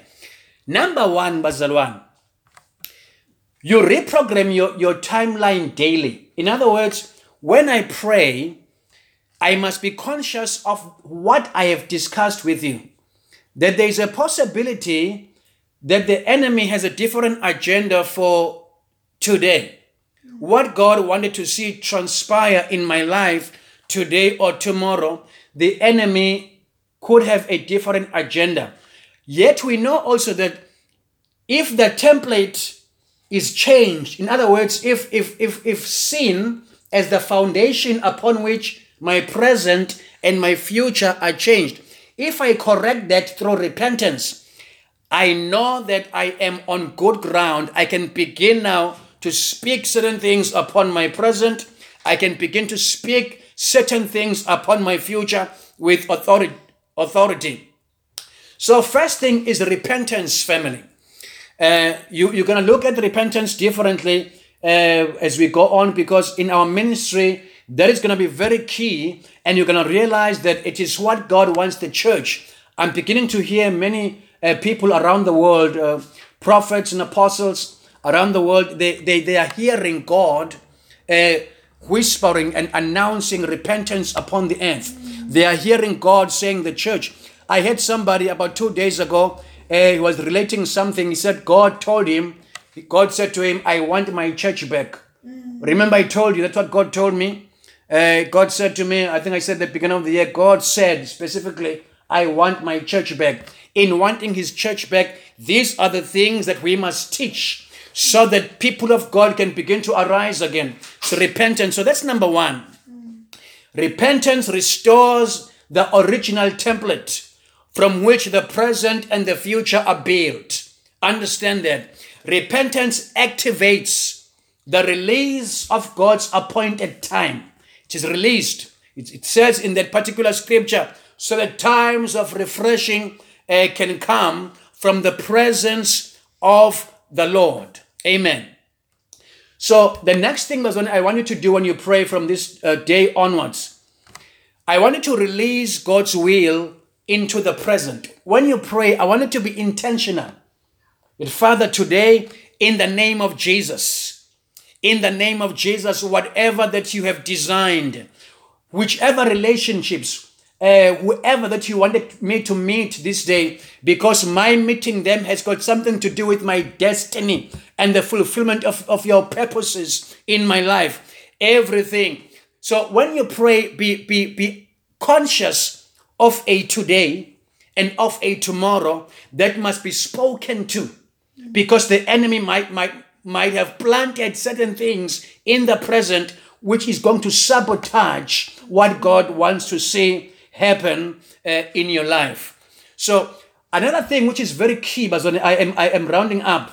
Number 0.68 1.08
one, 1.08 1.42
Bazalwan, 1.42 2.02
you 3.64 3.80
reprogram 3.80 4.54
your, 4.54 4.78
your 4.78 4.96
timeline 4.96 5.74
daily. 5.74 6.27
In 6.38 6.48
other 6.48 6.72
words, 6.72 7.14
when 7.42 7.68
I 7.68 7.84
pray, 7.84 8.60
I 9.42 9.56
must 9.56 9.82
be 9.82 9.92
conscious 9.92 10.66
of 10.66 10.80
what 11.04 11.50
I 11.54 11.66
have 11.66 11.88
discussed 11.88 12.46
with 12.46 12.64
you. 12.64 12.90
That 13.56 13.78
there 13.78 13.88
is 13.88 14.00
a 14.00 14.08
possibility 14.08 15.36
that 15.82 16.08
the 16.08 16.28
enemy 16.28 16.68
has 16.68 16.84
a 16.84 16.90
different 16.90 17.40
agenda 17.44 18.04
for 18.04 18.68
today. 19.20 19.80
What 20.40 20.76
God 20.76 21.06
wanted 21.06 21.34
to 21.36 21.46
see 21.46 21.78
transpire 21.78 22.68
in 22.70 22.86
my 22.86 23.02
life 23.02 23.52
today 23.88 24.38
or 24.38 24.54
tomorrow, 24.54 25.26
the 25.56 25.82
enemy 25.82 26.62
could 27.02 27.24
have 27.24 27.46
a 27.50 27.58
different 27.58 28.10
agenda. 28.14 28.74
Yet 29.26 29.64
we 29.64 29.78
know 29.78 29.98
also 29.98 30.34
that 30.34 30.68
if 31.48 31.76
the 31.76 31.86
template 31.86 32.77
is 33.30 33.54
changed, 33.54 34.20
in 34.20 34.30
other 34.30 34.50
words, 34.50 34.84
if 34.84 35.12
if 35.14 35.40
if 35.40 35.66
if 35.66 35.86
sin 35.88 36.64
as 36.92 37.10
the 37.10 37.20
foundation 37.20 38.00
upon 38.04 38.44
which 38.44 38.86
my 39.00 39.22
present 39.22 40.02
and 40.24 40.40
my 40.40 40.56
future 40.56 41.18
are 41.22 41.34
changed, 41.34 41.82
if 42.18 42.42
I 42.42 42.54
correct 42.54 43.10
that 43.10 43.38
through 43.38 43.58
repentance, 43.58 44.48
I 45.12 45.34
know 45.34 45.84
that 45.84 46.08
I 46.14 46.36
am 46.40 46.62
on 46.68 46.96
good 46.96 47.22
ground. 47.22 47.70
I 47.74 47.86
can 47.86 48.08
begin 48.08 48.64
now 48.64 48.98
to 49.22 49.32
speak 49.32 49.86
certain 49.86 50.20
things 50.20 50.54
upon 50.54 50.92
my 50.92 51.08
present. 51.08 51.68
I 52.06 52.16
can 52.16 52.36
begin 52.36 52.68
to 52.68 52.78
speak 52.78 53.44
certain 53.56 54.08
things 54.08 54.46
upon 54.48 54.84
my 54.84 54.98
future 54.98 55.50
with 55.78 56.10
authority. 56.10 56.56
authority. 56.98 57.74
So, 58.58 58.82
first 58.82 59.20
thing 59.20 59.46
is 59.46 59.62
repentance, 59.62 60.42
family. 60.42 60.84
Uh, 61.60 61.94
you, 62.10 62.32
you're 62.32 62.46
going 62.46 62.64
to 62.64 62.72
look 62.72 62.86
at 62.86 62.98
repentance 62.98 63.56
differently 63.56 64.32
uh, 64.64 64.68
as 64.68 65.38
we 65.38 65.48
go 65.48 65.68
on 65.70 65.94
because 65.94 66.38
in 66.38 66.50
our 66.50 66.66
ministry, 66.66 67.44
that 67.70 67.90
is 67.90 68.00
going 68.00 68.12
to 68.12 68.16
be 68.16 68.28
very 68.28 68.60
key, 68.60 69.24
and 69.44 69.58
you're 69.58 69.66
going 69.66 69.84
to 69.84 69.90
realize 69.90 70.40
that 70.42 70.66
it 70.66 70.80
is 70.80 71.00
what 71.00 71.28
God 71.28 71.56
wants 71.58 71.78
the 71.78 71.90
church. 71.90 72.54
I'm 72.78 72.94
beginning 72.94 73.28
to 73.30 73.42
hear 73.42 73.72
many 73.72 74.24
uh, 74.42 74.56
people 74.62 74.94
around 74.94 75.26
the 75.26 75.34
world, 75.34 75.76
uh, 75.76 76.00
prophets 76.40 76.92
and 76.92 77.02
apostles 77.02 77.78
around 78.08 78.32
the 78.32 78.42
world, 78.42 78.80
they, 78.80 79.02
they, 79.02 79.20
they 79.22 79.38
are 79.38 79.52
hearing 79.54 80.04
God 80.04 80.56
uh, 81.10 81.34
whispering 81.82 82.56
and 82.56 82.70
announcing 82.74 83.42
repentance 83.42 84.16
upon 84.16 84.48
the 84.48 84.62
earth. 84.62 84.98
They 85.30 85.46
are 85.46 85.56
hearing 85.56 86.00
God 86.00 86.32
saying 86.32 86.64
the 86.64 86.74
church. 86.74 87.14
I 87.50 87.62
had 87.62 87.80
somebody 87.80 88.28
about 88.28 88.56
two 88.56 88.74
days 88.74 89.00
ago, 89.00 89.42
uh, 89.70 89.92
he 89.92 90.00
was 90.00 90.20
relating 90.20 90.66
something. 90.66 91.10
He 91.10 91.16
said, 91.16 91.44
God 91.46 91.82
told 91.82 92.08
him, 92.08 92.36
God 92.88 93.14
said 93.14 93.34
to 93.34 93.42
him, 93.42 93.62
I 93.66 93.80
want 93.82 94.14
my 94.14 94.32
church 94.32 94.70
back. 94.70 95.00
Remember, 95.60 95.96
I 95.96 96.04
told 96.04 96.36
you, 96.36 96.44
that's 96.44 96.56
what 96.56 96.72
God 96.72 96.94
told 96.94 97.14
me. 97.14 97.50
Uh, 97.90 98.24
God 98.24 98.52
said 98.52 98.76
to 98.76 98.86
me, 98.86 99.08
I 99.08 99.20
think 99.20 99.36
I 99.36 99.40
said 99.40 99.62
at 99.62 99.68
the 99.68 99.74
beginning 99.74 99.98
of 99.98 100.04
the 100.04 100.12
year, 100.12 100.32
God 100.32 100.64
said 100.64 101.08
specifically, 101.08 101.84
I 102.10 102.28
want 102.28 102.64
my 102.64 102.80
church 102.80 103.18
back. 103.18 103.48
In 103.74 104.00
wanting 104.00 104.34
his 104.34 104.54
church 104.54 104.90
back, 104.90 105.20
these 105.38 105.78
are 105.78 105.90
the 105.90 106.02
things 106.02 106.46
that 106.46 106.62
we 106.62 106.76
must 106.76 107.14
teach 107.14 107.70
so 107.94 108.26
that 108.28 108.60
people 108.60 108.92
of 108.92 109.10
God 109.12 109.38
can 109.38 109.52
begin 109.52 109.82
to 109.84 109.94
arise 109.94 110.42
again. 110.42 110.76
So 111.02 111.18
repentance. 111.18 111.76
So 111.76 111.84
that's 111.84 112.04
number 112.04 112.28
one. 112.28 112.64
Repentance 113.74 114.50
restores 114.50 115.52
the 115.70 115.96
original 115.96 116.52
template 116.52 117.27
from 117.78 118.04
which 118.04 118.26
the 118.26 118.42
present 118.42 119.06
and 119.12 119.28
the 119.28 119.36
future 119.36 119.84
are 119.86 120.02
built. 120.02 120.68
Understand 121.04 121.64
that. 121.64 121.92
Repentance 122.26 123.14
activates 123.14 124.30
the 124.66 124.84
release 124.84 125.70
of 125.70 125.94
God's 125.94 126.28
appointed 126.34 127.04
time. 127.04 127.52
It 127.86 127.94
is 127.94 128.08
released. 128.08 128.72
It, 128.96 129.14
it 129.14 129.26
says 129.26 129.60
in 129.60 129.76
that 129.76 129.92
particular 129.92 130.34
scripture, 130.34 130.92
so 131.18 131.38
that 131.38 131.60
times 131.60 132.16
of 132.16 132.34
refreshing 132.34 133.20
uh, 133.48 133.68
can 133.76 134.00
come 134.00 134.54
from 134.74 135.04
the 135.04 135.12
presence 135.12 136.18
of 136.42 136.92
the 137.12 137.28
Lord. 137.28 137.82
Amen. 138.08 138.48
So 139.60 140.00
the 140.04 140.16
next 140.16 140.48
thing 140.48 140.64
when 140.64 140.88
I 140.88 141.02
want 141.02 141.18
you 141.18 141.24
to 141.26 141.36
do 141.36 141.52
when 141.52 141.64
you 141.64 141.76
pray 141.76 142.06
from 142.06 142.26
this 142.26 142.60
uh, 142.64 142.74
day 142.74 143.14
onwards, 143.14 143.80
I 144.68 144.80
want 144.80 144.96
you 144.96 145.02
to 145.04 145.16
release 145.16 145.78
God's 145.78 146.16
will 146.16 146.77
into 147.08 147.42
the 147.42 147.54
present. 147.54 148.10
When 148.24 148.48
you 148.48 148.58
pray, 148.58 148.98
I 148.98 149.06
want 149.06 149.24
it 149.24 149.32
to 149.34 149.40
be 149.40 149.58
intentional. 149.58 150.32
That 151.18 151.30
Father, 151.30 151.68
today, 151.68 152.30
in 152.60 152.78
the 152.78 152.88
name 152.88 153.22
of 153.22 153.38
Jesus, 153.38 154.28
in 154.82 155.02
the 155.02 155.12
name 155.12 155.42
of 155.42 155.56
Jesus, 155.56 156.04
whatever 156.04 156.68
that 156.68 156.94
you 156.94 157.04
have 157.04 157.24
designed, 157.24 158.08
whichever 158.72 159.24
relationships, 159.24 160.32
uh, 160.60 160.96
whoever 160.96 161.48
that 161.48 161.70
you 161.70 161.78
wanted 161.78 162.22
me 162.22 162.42
to 162.44 162.56
meet 162.56 163.00
this 163.04 163.26
day, 163.26 163.60
because 163.84 164.26
my 164.26 164.56
meeting 164.56 165.04
them 165.04 165.24
has 165.24 165.42
got 165.42 165.62
something 165.62 166.00
to 166.00 166.10
do 166.10 166.26
with 166.26 166.44
my 166.44 166.62
destiny 166.62 167.52
and 167.78 167.96
the 167.96 168.02
fulfillment 168.02 168.64
of, 168.64 168.88
of 168.90 169.06
your 169.06 169.26
purposes 169.26 170.16
in 170.26 170.46
my 170.46 170.62
life. 170.62 171.26
Everything. 171.40 172.24
So 172.60 172.92
when 172.92 173.16
you 173.16 173.26
pray, 173.26 173.74
be, 173.74 174.04
be, 174.04 174.34
be 174.34 174.70
conscious 175.00 175.77
of 176.20 176.44
a 176.48 176.64
today 176.64 177.38
and 177.76 177.94
of 177.98 178.18
a 178.22 178.36
tomorrow 178.36 179.08
that 179.34 179.60
must 179.60 179.84
be 179.84 179.92
spoken 179.92 180.66
to 180.68 180.90
because 181.52 181.88
the 181.88 182.08
enemy 182.10 182.40
might, 182.40 182.72
might, 182.74 182.94
might 183.24 183.54
have 183.54 183.78
planted 183.78 184.36
certain 184.36 184.76
things 184.76 185.26
in 185.46 185.66
the 185.66 185.76
present 185.78 186.36
which 186.62 186.88
is 186.88 187.00
going 187.00 187.22
to 187.22 187.32
sabotage 187.32 188.50
what 188.68 189.00
God 189.00 189.32
wants 189.32 189.70
to 189.70 189.80
see 189.80 190.34
happen 190.52 191.20
uh, 191.46 191.64
in 191.74 191.90
your 191.90 192.04
life. 192.04 192.58
So 192.96 193.30
another 193.72 194.02
thing 194.02 194.28
which 194.28 194.40
is 194.40 194.52
very 194.52 194.78
key, 194.78 195.08
but 195.08 195.26
I 195.26 195.54
am 195.54 195.74
I 195.78 195.90
am 195.90 196.08
rounding 196.08 196.42
up. 196.42 196.72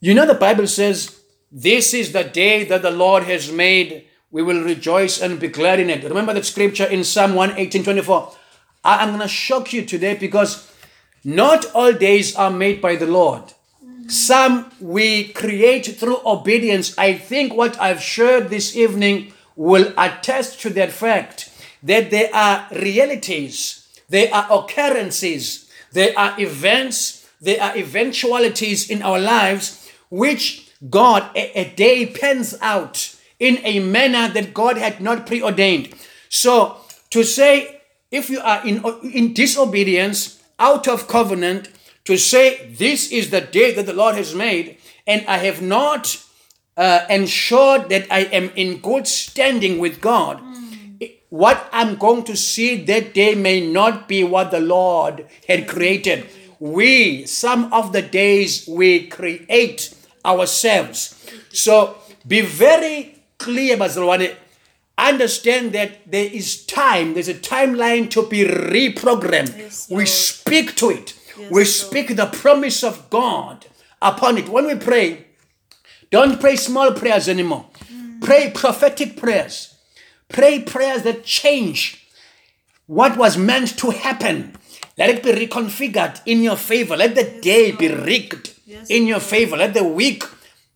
You 0.00 0.14
know 0.14 0.26
the 0.26 0.34
Bible 0.34 0.66
says, 0.66 1.20
"This 1.50 1.94
is 1.94 2.12
the 2.12 2.24
day 2.24 2.64
that 2.64 2.82
the 2.82 2.90
Lord 2.90 3.24
has 3.24 3.50
made; 3.50 4.04
we 4.32 4.42
will 4.42 4.64
rejoice 4.64 5.20
and 5.20 5.38
be 5.38 5.48
glad 5.48 5.78
in 5.78 5.90
it." 5.90 6.02
Remember 6.02 6.34
that 6.34 6.46
scripture 6.46 6.86
in 6.86 7.04
Psalm 7.04 7.34
118, 7.34 7.84
24. 7.84 8.34
I 8.84 9.02
am 9.02 9.10
going 9.10 9.20
to 9.20 9.28
shock 9.28 9.72
you 9.72 9.84
today 9.84 10.14
because 10.14 10.66
not 11.22 11.66
all 11.72 11.92
days 11.92 12.34
are 12.34 12.50
made 12.50 12.80
by 12.80 12.96
the 12.96 13.06
Lord. 13.06 13.44
Some 14.08 14.72
we 14.80 15.28
create 15.28 15.86
through 15.86 16.18
obedience. 16.26 16.98
I 16.98 17.14
think 17.14 17.54
what 17.54 17.80
I've 17.80 18.02
shared 18.02 18.50
this 18.50 18.74
evening 18.76 19.32
will 19.54 19.92
attest 19.96 20.60
to 20.62 20.70
that 20.70 20.90
fact 20.90 21.50
that 21.82 22.10
there 22.10 22.34
are 22.34 22.66
realities, 22.72 23.86
there 24.08 24.32
are 24.34 24.46
occurrences, 24.50 25.70
there 25.92 26.12
are 26.18 26.34
events, 26.40 27.28
there 27.40 27.62
are 27.62 27.76
eventualities 27.76 28.90
in 28.90 29.02
our 29.02 29.18
lives 29.20 29.90
which 30.10 30.70
God 30.90 31.30
a, 31.36 31.60
a 31.60 31.74
day 31.74 32.06
pens 32.06 32.56
out 32.60 33.16
in 33.42 33.58
a 33.64 33.80
manner 33.80 34.32
that 34.32 34.54
God 34.54 34.78
had 34.78 35.00
not 35.00 35.26
preordained. 35.26 35.92
So 36.28 36.76
to 37.10 37.24
say 37.24 37.82
if 38.12 38.30
you 38.30 38.40
are 38.40 38.64
in, 38.64 38.84
in 39.02 39.34
disobedience, 39.34 40.40
out 40.60 40.86
of 40.86 41.08
covenant, 41.08 41.68
to 42.04 42.16
say 42.16 42.72
this 42.78 43.10
is 43.10 43.30
the 43.30 43.40
day 43.40 43.74
that 43.74 43.86
the 43.86 43.92
Lord 43.92 44.14
has 44.14 44.32
made, 44.34 44.78
and 45.06 45.26
I 45.26 45.38
have 45.38 45.60
not 45.60 46.22
uh, 46.76 47.04
ensured 47.10 47.88
that 47.88 48.06
I 48.12 48.20
am 48.20 48.50
in 48.54 48.78
good 48.78 49.08
standing 49.08 49.78
with 49.80 50.00
God, 50.00 50.40
what 51.30 51.68
I'm 51.72 51.96
going 51.96 52.24
to 52.24 52.36
see 52.36 52.76
that 52.84 53.14
day 53.14 53.34
may 53.34 53.66
not 53.66 54.06
be 54.06 54.22
what 54.22 54.50
the 54.50 54.60
Lord 54.60 55.26
had 55.48 55.66
created. 55.66 56.28
We, 56.60 57.24
some 57.24 57.72
of 57.72 57.92
the 57.92 58.02
days, 58.02 58.68
we 58.68 59.08
create 59.08 59.94
ourselves. 60.24 61.18
So 61.50 61.96
be 62.28 62.42
very 62.42 63.21
clear, 63.42 63.76
Bazalwane. 63.76 64.34
Understand 64.98 65.72
that 65.72 66.10
there 66.10 66.26
is 66.26 66.64
time, 66.66 67.14
there's 67.14 67.28
a 67.28 67.34
timeline 67.34 68.08
to 68.10 68.26
be 68.28 68.44
reprogrammed. 68.44 69.56
Yes, 69.58 69.88
we 69.90 70.06
speak 70.06 70.76
to 70.76 70.90
it, 70.90 71.14
Yes, 71.38 71.50
we 71.50 71.60
Lord. 71.60 71.66
speak 71.66 72.16
the 72.16 72.26
promise 72.26 72.84
of 72.84 73.08
God 73.10 73.66
upon 74.00 74.38
it. 74.38 74.48
When 74.48 74.66
we 74.66 74.74
pray, 74.76 75.26
don't 76.10 76.38
pray 76.40 76.56
small 76.56 76.92
prayers 76.92 77.26
anymore. 77.28 77.66
Pray 78.20 78.50
prophetic 78.54 79.16
prayers. 79.16 79.74
Pray 80.28 80.60
prayers 80.60 81.02
that 81.02 81.24
change 81.24 82.06
what 82.86 83.16
was 83.16 83.36
meant 83.36 83.76
to 83.78 83.90
happen. 83.90 84.54
Let 84.98 85.08
it 85.10 85.22
be 85.22 85.32
reconfigured 85.32 86.20
in 86.26 86.42
your 86.42 86.56
favor. 86.56 86.96
Let 86.96 87.14
the 87.14 87.24
day 87.40 87.72
be 87.72 87.88
rigged 87.88 88.52
Yes, 88.66 88.88
in 88.90 89.06
your 89.06 89.20
favor. 89.20 89.56
Let 89.56 89.72
the 89.74 89.84
week 89.84 90.22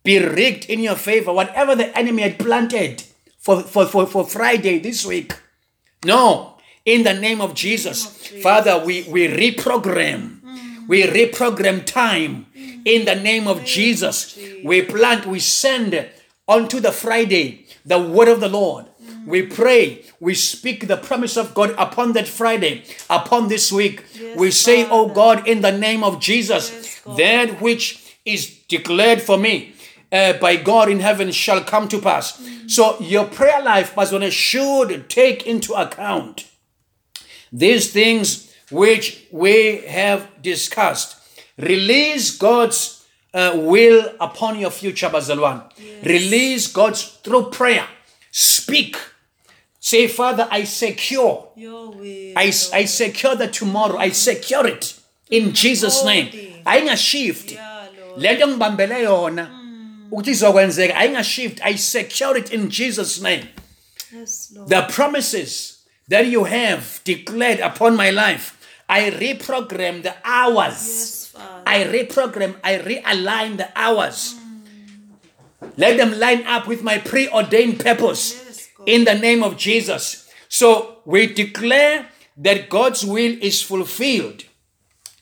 be 0.07 0.19
rigged 0.19 0.69
in 0.69 0.79
your 0.79 0.95
favor. 0.95 1.33
Whatever 1.33 1.75
the 1.75 1.95
enemy 1.97 2.21
had 2.21 2.39
planted 2.39 3.03
for, 3.39 3.61
for, 3.61 3.85
for, 3.85 4.07
for 4.07 4.25
Friday 4.25 4.79
this 4.79 5.05
week. 5.05 5.33
No, 6.05 6.55
in 6.85 7.03
the 7.03 7.13
name 7.13 7.41
of 7.41 7.53
Jesus. 7.53 8.17
Jesus. 8.23 8.41
Father, 8.41 8.81
we, 8.85 9.03
we 9.03 9.27
reprogram. 9.27 10.39
We 10.87 11.03
reprogram 11.03 11.83
time 11.85 12.45
in 12.85 13.03
the 13.03 13.15
name 13.15 13.49
of 13.49 13.65
Jesus. 13.65 14.39
We 14.63 14.81
plant, 14.83 15.25
we 15.25 15.41
send 15.41 16.07
onto 16.47 16.79
the 16.79 16.93
Friday 16.93 17.65
the 17.85 17.99
word 17.99 18.29
of 18.29 18.39
the 18.39 18.47
Lord. 18.47 18.85
We 19.25 19.41
pray, 19.41 20.05
we 20.21 20.35
speak 20.35 20.87
the 20.87 20.95
promise 20.95 21.35
of 21.35 21.53
God 21.53 21.75
upon 21.77 22.13
that 22.13 22.29
Friday, 22.29 22.85
upon 23.09 23.49
this 23.49 23.73
week. 23.73 24.05
Yes, 24.13 24.37
we 24.37 24.51
say, 24.51 24.87
Oh 24.89 25.09
God, 25.09 25.45
in 25.45 25.59
the 25.59 25.77
name 25.77 26.01
of 26.01 26.21
Jesus, 26.21 26.71
Yes, 26.71 27.01
that 27.17 27.61
which 27.61 28.15
is 28.23 28.57
declared 28.69 29.21
for 29.21 29.37
me 29.37 29.73
uh, 30.11 30.33
by 30.33 30.55
God 30.55 30.89
in 30.89 30.99
heaven 30.99 31.31
shall 31.31 31.63
come 31.63 31.87
to 31.89 31.99
pass. 31.99 32.41
So 32.67 32.99
your 32.99 33.25
prayer 33.25 33.61
life, 33.61 33.93
Pastor, 33.95 34.29
should 34.31 35.09
take 35.09 35.45
into 35.45 35.73
account 35.73 36.47
these 37.51 37.91
things 37.91 38.53
which 38.71 39.25
we 39.31 39.77
have 39.87 40.27
discussed. 40.41 41.15
Release 41.57 42.37
God's 42.37 43.05
uh, 43.33 43.53
will 43.55 44.13
upon 44.19 44.59
your 44.59 44.71
future, 44.71 45.09
Bazalwan. 45.09 45.63
Release 46.03 46.67
God's 46.67 47.03
through 47.03 47.49
prayer. 47.51 47.87
Speak. 48.31 48.97
Say, 49.79 50.07
Father, 50.07 50.47
I 50.51 50.65
secure. 50.65 51.49
Your 51.55 51.91
will. 51.91 52.33
I, 52.35 52.53
I 52.73 52.85
secure 52.85 53.35
the 53.35 53.47
tomorrow. 53.47 53.97
I 53.97 54.09
secure 54.09 54.67
it 54.67 54.99
in 55.29 55.53
Jesus' 55.53 56.03
name. 56.03 56.27
Ayingashift. 56.65 57.57
Le 58.17 58.33
nto 58.35 58.47
ngibambele 58.47 59.03
yona 59.03 59.56
ukuthi 60.11 60.31
izokwenzeka 60.31 60.95
ayingashift. 60.95 61.59
I 61.63 61.75
secure 61.75 62.37
it 62.37 62.51
in 62.51 62.69
Jesus' 62.69 63.21
name. 63.21 63.47
Yes, 64.11 64.51
Lord. 64.55 64.69
The 64.69 64.81
promises 64.89 65.79
that 66.07 66.27
you 66.27 66.45
have 66.45 67.01
declared 67.03 67.59
upon 67.59 67.95
my 67.95 68.09
life, 68.09 68.57
I 68.89 69.11
reprogram 69.11 70.03
the 70.03 70.15
hours. 70.23 71.33
Yes, 71.35 71.35
I 71.65 71.83
reprogram, 71.83 72.55
I 72.63 72.77
realign 72.77 73.57
the 73.57 73.69
hours. 73.75 74.35
Let 75.75 75.97
them 75.97 76.17
line 76.17 76.45
up 76.47 76.67
with 76.67 76.83
my 76.83 76.97
preordained 76.97 77.79
purpose 77.79 78.33
Yes, 78.45 78.69
in 78.85 79.03
the 79.03 79.15
name 79.15 79.43
of 79.43 79.57
Jesus. 79.57 80.29
So 80.47 80.99
we 81.05 81.27
declare 81.27 82.07
that 82.37 82.69
God's 82.69 83.05
will 83.05 83.37
is 83.41 83.61
fulfilled 83.61 84.45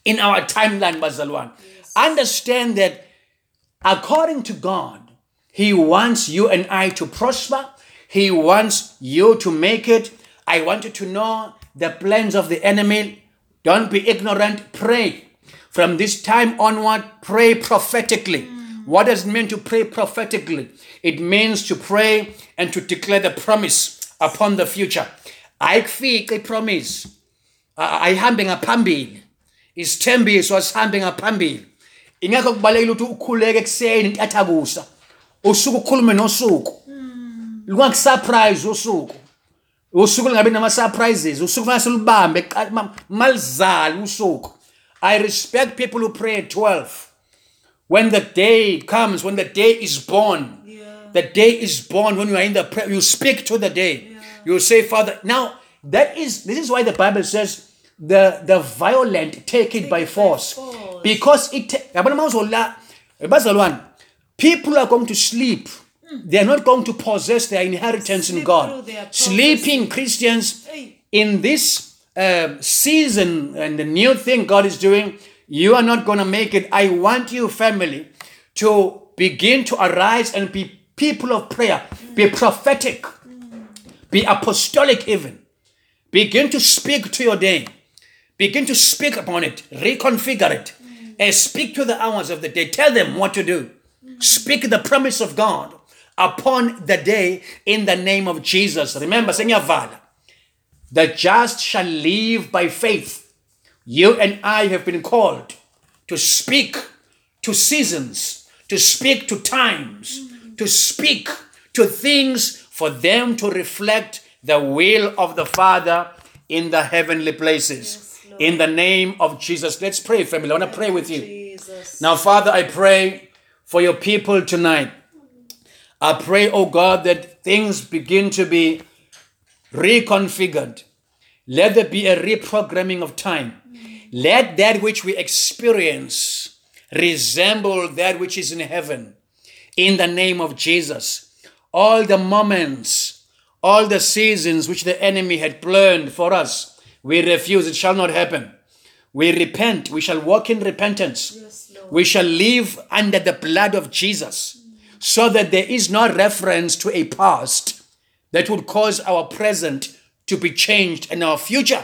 in 0.03 0.19
our 0.19 0.41
timeline, 0.41 0.99
Bazalwan. 0.99 1.51
Understand 1.95 2.77
that 2.77 3.04
according 3.85 4.43
to 4.43 4.53
God, 4.53 5.11
He 5.51 5.71
wants 5.71 6.27
you 6.27 6.49
and 6.49 6.67
I 6.69 6.89
to 6.89 7.05
prosper. 7.05 7.69
He 8.07 8.31
wants 8.31 8.97
you 8.99 9.37
to 9.37 9.51
make 9.51 9.87
it. 9.87 10.11
I 10.47 10.61
want 10.61 10.83
you 10.83 10.89
to 10.91 11.05
know 11.05 11.53
the 11.75 11.91
plans 11.91 12.35
of 12.35 12.49
the 12.49 12.63
enemy. 12.63 13.23
Don't 13.63 13.89
be 13.89 14.07
ignorant. 14.07 14.73
Pray. 14.73 15.25
From 15.69 15.97
this 15.97 16.21
time 16.21 16.59
onward, 16.59 17.03
pray 17.21 17.55
prophetically. 17.55 18.47
What 18.85 19.05
does 19.07 19.25
it 19.25 19.31
mean 19.31 19.47
to 19.49 19.57
pray 19.57 19.83
prophetically? 19.83 20.69
It 21.01 21.19
means 21.19 21.67
to 21.67 21.75
pray 21.75 22.35
and 22.57 22.71
to 22.73 22.81
declare 22.81 23.19
the 23.19 23.31
promise 23.31 24.13
upon 24.19 24.57
the 24.57 24.65
future. 24.65 25.07
Ayikufike 25.61 26.43
promise. 26.43 27.07
ayihambe 27.77 28.45
ngaphambili 28.45 29.23
isithembiso 29.75 30.57
asihambe 30.57 30.99
ngaphambili 30.99 31.65
ingakho 32.21 32.53
kubalekile 32.53 32.91
ukuthi 32.91 33.03
ukhuleke 33.11 33.57
ekuseni 33.59 34.09
intathakusa 34.09 34.85
usuku 35.43 35.77
ukhulume 35.77 36.13
nosuku. 36.13 36.81
Hmm. 36.85 37.63
Lungakusurprise 37.67 38.67
usuku. 38.67 39.15
Usuku 39.93 40.29
lingabi 40.29 40.49
nama-surprises 40.49 41.41
usuku 41.41 41.65
mase 41.67 41.89
lubambe 41.89 42.41
qa- 42.41 42.69
ma- 42.71 42.95
malizale 43.09 44.01
usuku. 44.03 44.51
I 45.01 45.17
respect 45.19 45.75
people 45.77 45.99
who 45.99 46.09
pray 46.09 46.35
at 46.37 46.49
12 46.49 46.87
when 47.87 48.09
the 48.09 48.21
day 48.21 48.79
comes 48.81 49.23
when 49.23 49.35
the 49.35 49.45
day 49.45 49.71
is 49.81 49.99
born. 49.99 50.57
Yeah. 50.65 51.11
the 51.13 51.21
day 51.21 51.51
is 51.61 51.79
born 51.87 52.17
when 52.17 52.27
you 52.27 52.35
are 52.35 52.41
in 52.45 52.53
the 52.53 52.63
prayer 52.63 52.89
you 52.89 53.01
speak 53.01 53.45
to 53.45 53.57
the 53.57 53.69
day. 53.69 54.07
You 54.45 54.59
say 54.59 54.81
father 54.81 55.19
now 55.23 55.53
that 55.83 56.17
is 56.17 56.43
this 56.43 56.57
is 56.57 56.69
why 56.71 56.83
the 56.83 56.91
bible 56.91 57.23
says 57.23 57.71
the 57.99 58.41
the 58.45 58.59
violent 58.59 59.45
take 59.47 59.75
it 59.75 59.89
by 59.89 60.05
force. 60.05 60.59
because 61.03 61.53
it 61.53 61.73
bazalwane 63.21 63.79
people 64.37 64.77
are 64.77 64.87
going 64.87 65.05
to 65.05 65.15
sleep. 65.15 65.69
Hmm. 66.07 66.19
They 66.25 66.39
are 66.39 66.45
not 66.45 66.65
going 66.65 66.83
to 66.83 66.93
possess 66.93 67.47
their 67.47 67.63
inheritance 67.63 68.29
in 68.29 68.43
god. 68.43 68.85
sleeping 69.11 69.87
christians 69.87 70.67
in 71.11 71.41
this 71.41 71.95
uh, 72.15 72.55
season 72.61 73.55
and 73.57 73.77
the 73.77 73.83
new 73.83 74.13
thing 74.15 74.45
God 74.45 74.65
is 74.65 74.77
doing, 74.77 75.17
you 75.47 75.75
are 75.75 75.83
not 75.83 76.05
going 76.05 76.19
to 76.19 76.25
make 76.25 76.53
it. 76.53 76.67
I 76.71 76.89
want 76.89 77.31
you, 77.31 77.47
family, 77.49 78.07
to 78.55 79.01
begin 79.17 79.65
to 79.65 79.75
arise 79.75 80.33
and 80.33 80.51
be 80.51 80.79
people 80.95 81.33
of 81.33 81.49
prayer, 81.49 81.83
be 82.15 82.29
hmm. 82.29 82.35
prophetic, 82.35 83.05
hmm. 83.05 83.63
be 84.11 84.23
apostolic, 84.23 85.07
even. 85.07 85.39
Begin 86.11 86.49
to 86.51 86.59
speak 86.59 87.11
to 87.11 87.23
your 87.23 87.35
day, 87.35 87.67
begin 88.37 88.65
to 88.65 88.75
speak 88.75 89.17
upon 89.17 89.43
it, 89.43 89.63
reconfigure 89.71 90.51
it, 90.51 90.73
and 91.19 91.33
speak 91.33 91.75
to 91.75 91.85
the 91.85 91.99
hours 92.01 92.29
of 92.29 92.41
the 92.41 92.49
day. 92.49 92.69
Tell 92.69 92.93
them 92.93 93.15
what 93.15 93.33
to 93.33 93.43
do. 93.43 93.71
Speak 94.19 94.69
the 94.69 94.79
promise 94.79 95.21
of 95.21 95.35
God 95.35 95.73
upon 96.17 96.85
the 96.85 96.97
day 96.97 97.43
in 97.65 97.85
the 97.85 97.95
name 97.95 98.27
of 98.27 98.41
Jesus. 98.41 98.95
Remember, 98.95 99.31
Senyavala. 99.31 99.99
The 100.91 101.07
just 101.07 101.59
shall 101.59 101.85
live 101.85 102.51
by 102.51 102.69
faith. 102.69 103.33
You 103.85 104.19
and 104.19 104.39
I 104.43 104.67
have 104.67 104.85
been 104.85 105.01
called 105.01 105.55
to 106.07 106.17
speak 106.17 106.77
to 107.41 107.53
seasons, 107.53 108.49
to 108.69 108.77
speak 108.77 109.27
to 109.27 109.39
times, 109.39 110.31
to 110.57 110.67
speak 110.67 111.29
to 111.73 111.85
things 111.85 112.57
for 112.57 112.89
them 112.89 113.35
to 113.37 113.49
reflect 113.49 114.21
the 114.43 114.59
will 114.59 115.13
of 115.17 115.35
the 115.35 115.45
Father 115.45 116.09
in 116.47 116.71
the 116.71 116.83
heavenly 116.83 117.31
places. 117.31 117.95
Yes. 117.95 118.14
In 118.39 118.57
the 118.57 118.67
name 118.67 119.15
of 119.19 119.39
Jesus. 119.39 119.81
Let's 119.81 119.99
pray, 119.99 120.23
family. 120.23 120.51
I 120.51 120.57
want 120.57 120.71
to 120.71 120.77
pray 120.77 120.91
with 120.91 121.09
you. 121.09 121.21
Jesus. 121.21 122.01
Now, 122.01 122.15
Father, 122.15 122.51
I 122.51 122.63
pray 122.63 123.29
for 123.63 123.81
your 123.81 123.93
people 123.93 124.45
tonight. 124.45 124.91
I 126.01 126.13
pray, 126.13 126.51
oh 126.51 126.65
God, 126.65 127.03
that 127.05 127.43
things 127.43 127.83
begin 127.83 128.29
to 128.31 128.45
be 128.45 128.81
reconfigured. 129.71 130.83
Let 131.47 131.75
there 131.75 131.85
be 131.85 132.07
a 132.07 132.21
reprogramming 132.21 133.01
of 133.01 133.15
time. 133.15 133.61
Let 134.11 134.57
that 134.57 134.81
which 134.81 135.03
we 135.03 135.15
experience 135.15 136.57
resemble 136.93 137.87
that 137.89 138.19
which 138.19 138.37
is 138.37 138.51
in 138.51 138.59
heaven. 138.59 139.15
In 139.75 139.97
the 139.97 140.07
name 140.07 140.41
of 140.41 140.55
Jesus. 140.55 141.33
All 141.73 142.03
the 142.03 142.17
moments, 142.17 143.25
all 143.61 143.87
the 143.87 143.99
seasons 143.99 144.69
which 144.69 144.83
the 144.83 145.01
enemy 145.01 145.37
had 145.37 145.61
planned 145.61 146.11
for 146.13 146.31
us, 146.31 146.74
we 147.05 147.21
refuse. 147.21 147.67
It 147.67 147.75
shall 147.75 147.93
not 147.93 148.09
happen. 148.09 148.51
We 149.13 149.31
repent. 149.31 149.91
We 149.91 150.01
shall 150.01 150.19
walk 150.19 150.49
in 150.49 150.59
repentance. 150.61 151.37
Yes. 151.39 151.77
We 151.91 152.03
shall 152.03 152.25
live 152.25 152.79
under 152.89 153.19
the 153.19 153.33
blood 153.33 153.75
of 153.75 153.91
Jesus 153.91 154.59
so 154.97 155.29
that 155.29 155.51
there 155.51 155.65
is 155.65 155.91
no 155.91 156.11
reference 156.11 156.75
to 156.77 156.89
a 156.97 157.03
past 157.03 157.83
that 158.31 158.49
would 158.49 158.65
cause 158.65 158.99
our 159.01 159.25
present 159.25 159.95
to 160.25 160.35
be 160.35 160.49
changed 160.49 161.11
and 161.11 161.23
our 161.23 161.37
future 161.37 161.83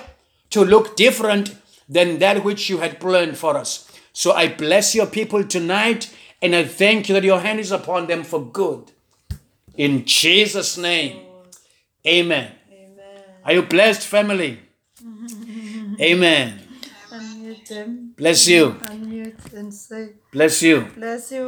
to 0.50 0.66
look 0.66 0.96
different 0.96 1.56
than 1.88 2.18
that 2.18 2.44
which 2.44 2.68
you 2.68 2.80
had 2.80 3.00
planned 3.00 3.38
for 3.38 3.56
us. 3.56 3.88
So 4.14 4.32
I 4.32 4.48
bless 4.48 4.96
your 4.96 5.06
people 5.06 5.44
tonight 5.44 6.12
and 6.42 6.56
I 6.56 6.64
thank 6.64 7.10
you 7.10 7.14
that 7.14 7.24
your 7.24 7.42
hand 7.42 7.60
is 7.60 7.72
upon 7.72 8.08
them 8.08 8.24
for 8.24 8.44
good. 8.44 8.92
In 9.78 10.04
Jesus' 10.04 10.80
name, 10.80 11.22
amen. 12.08 12.54
Amen. 12.74 13.24
Are 13.46 13.54
you 13.54 13.62
blessed, 13.62 14.02
family? 14.08 14.62
Amen. 16.02 16.60
Bless 18.18 18.48
you. 18.48 18.72
Unmute 18.86 19.54
and 19.54 19.74
say, 19.74 20.14
Bless 20.32 20.64
you. 20.64 20.82
bless 20.96 21.32
you. 21.32 21.48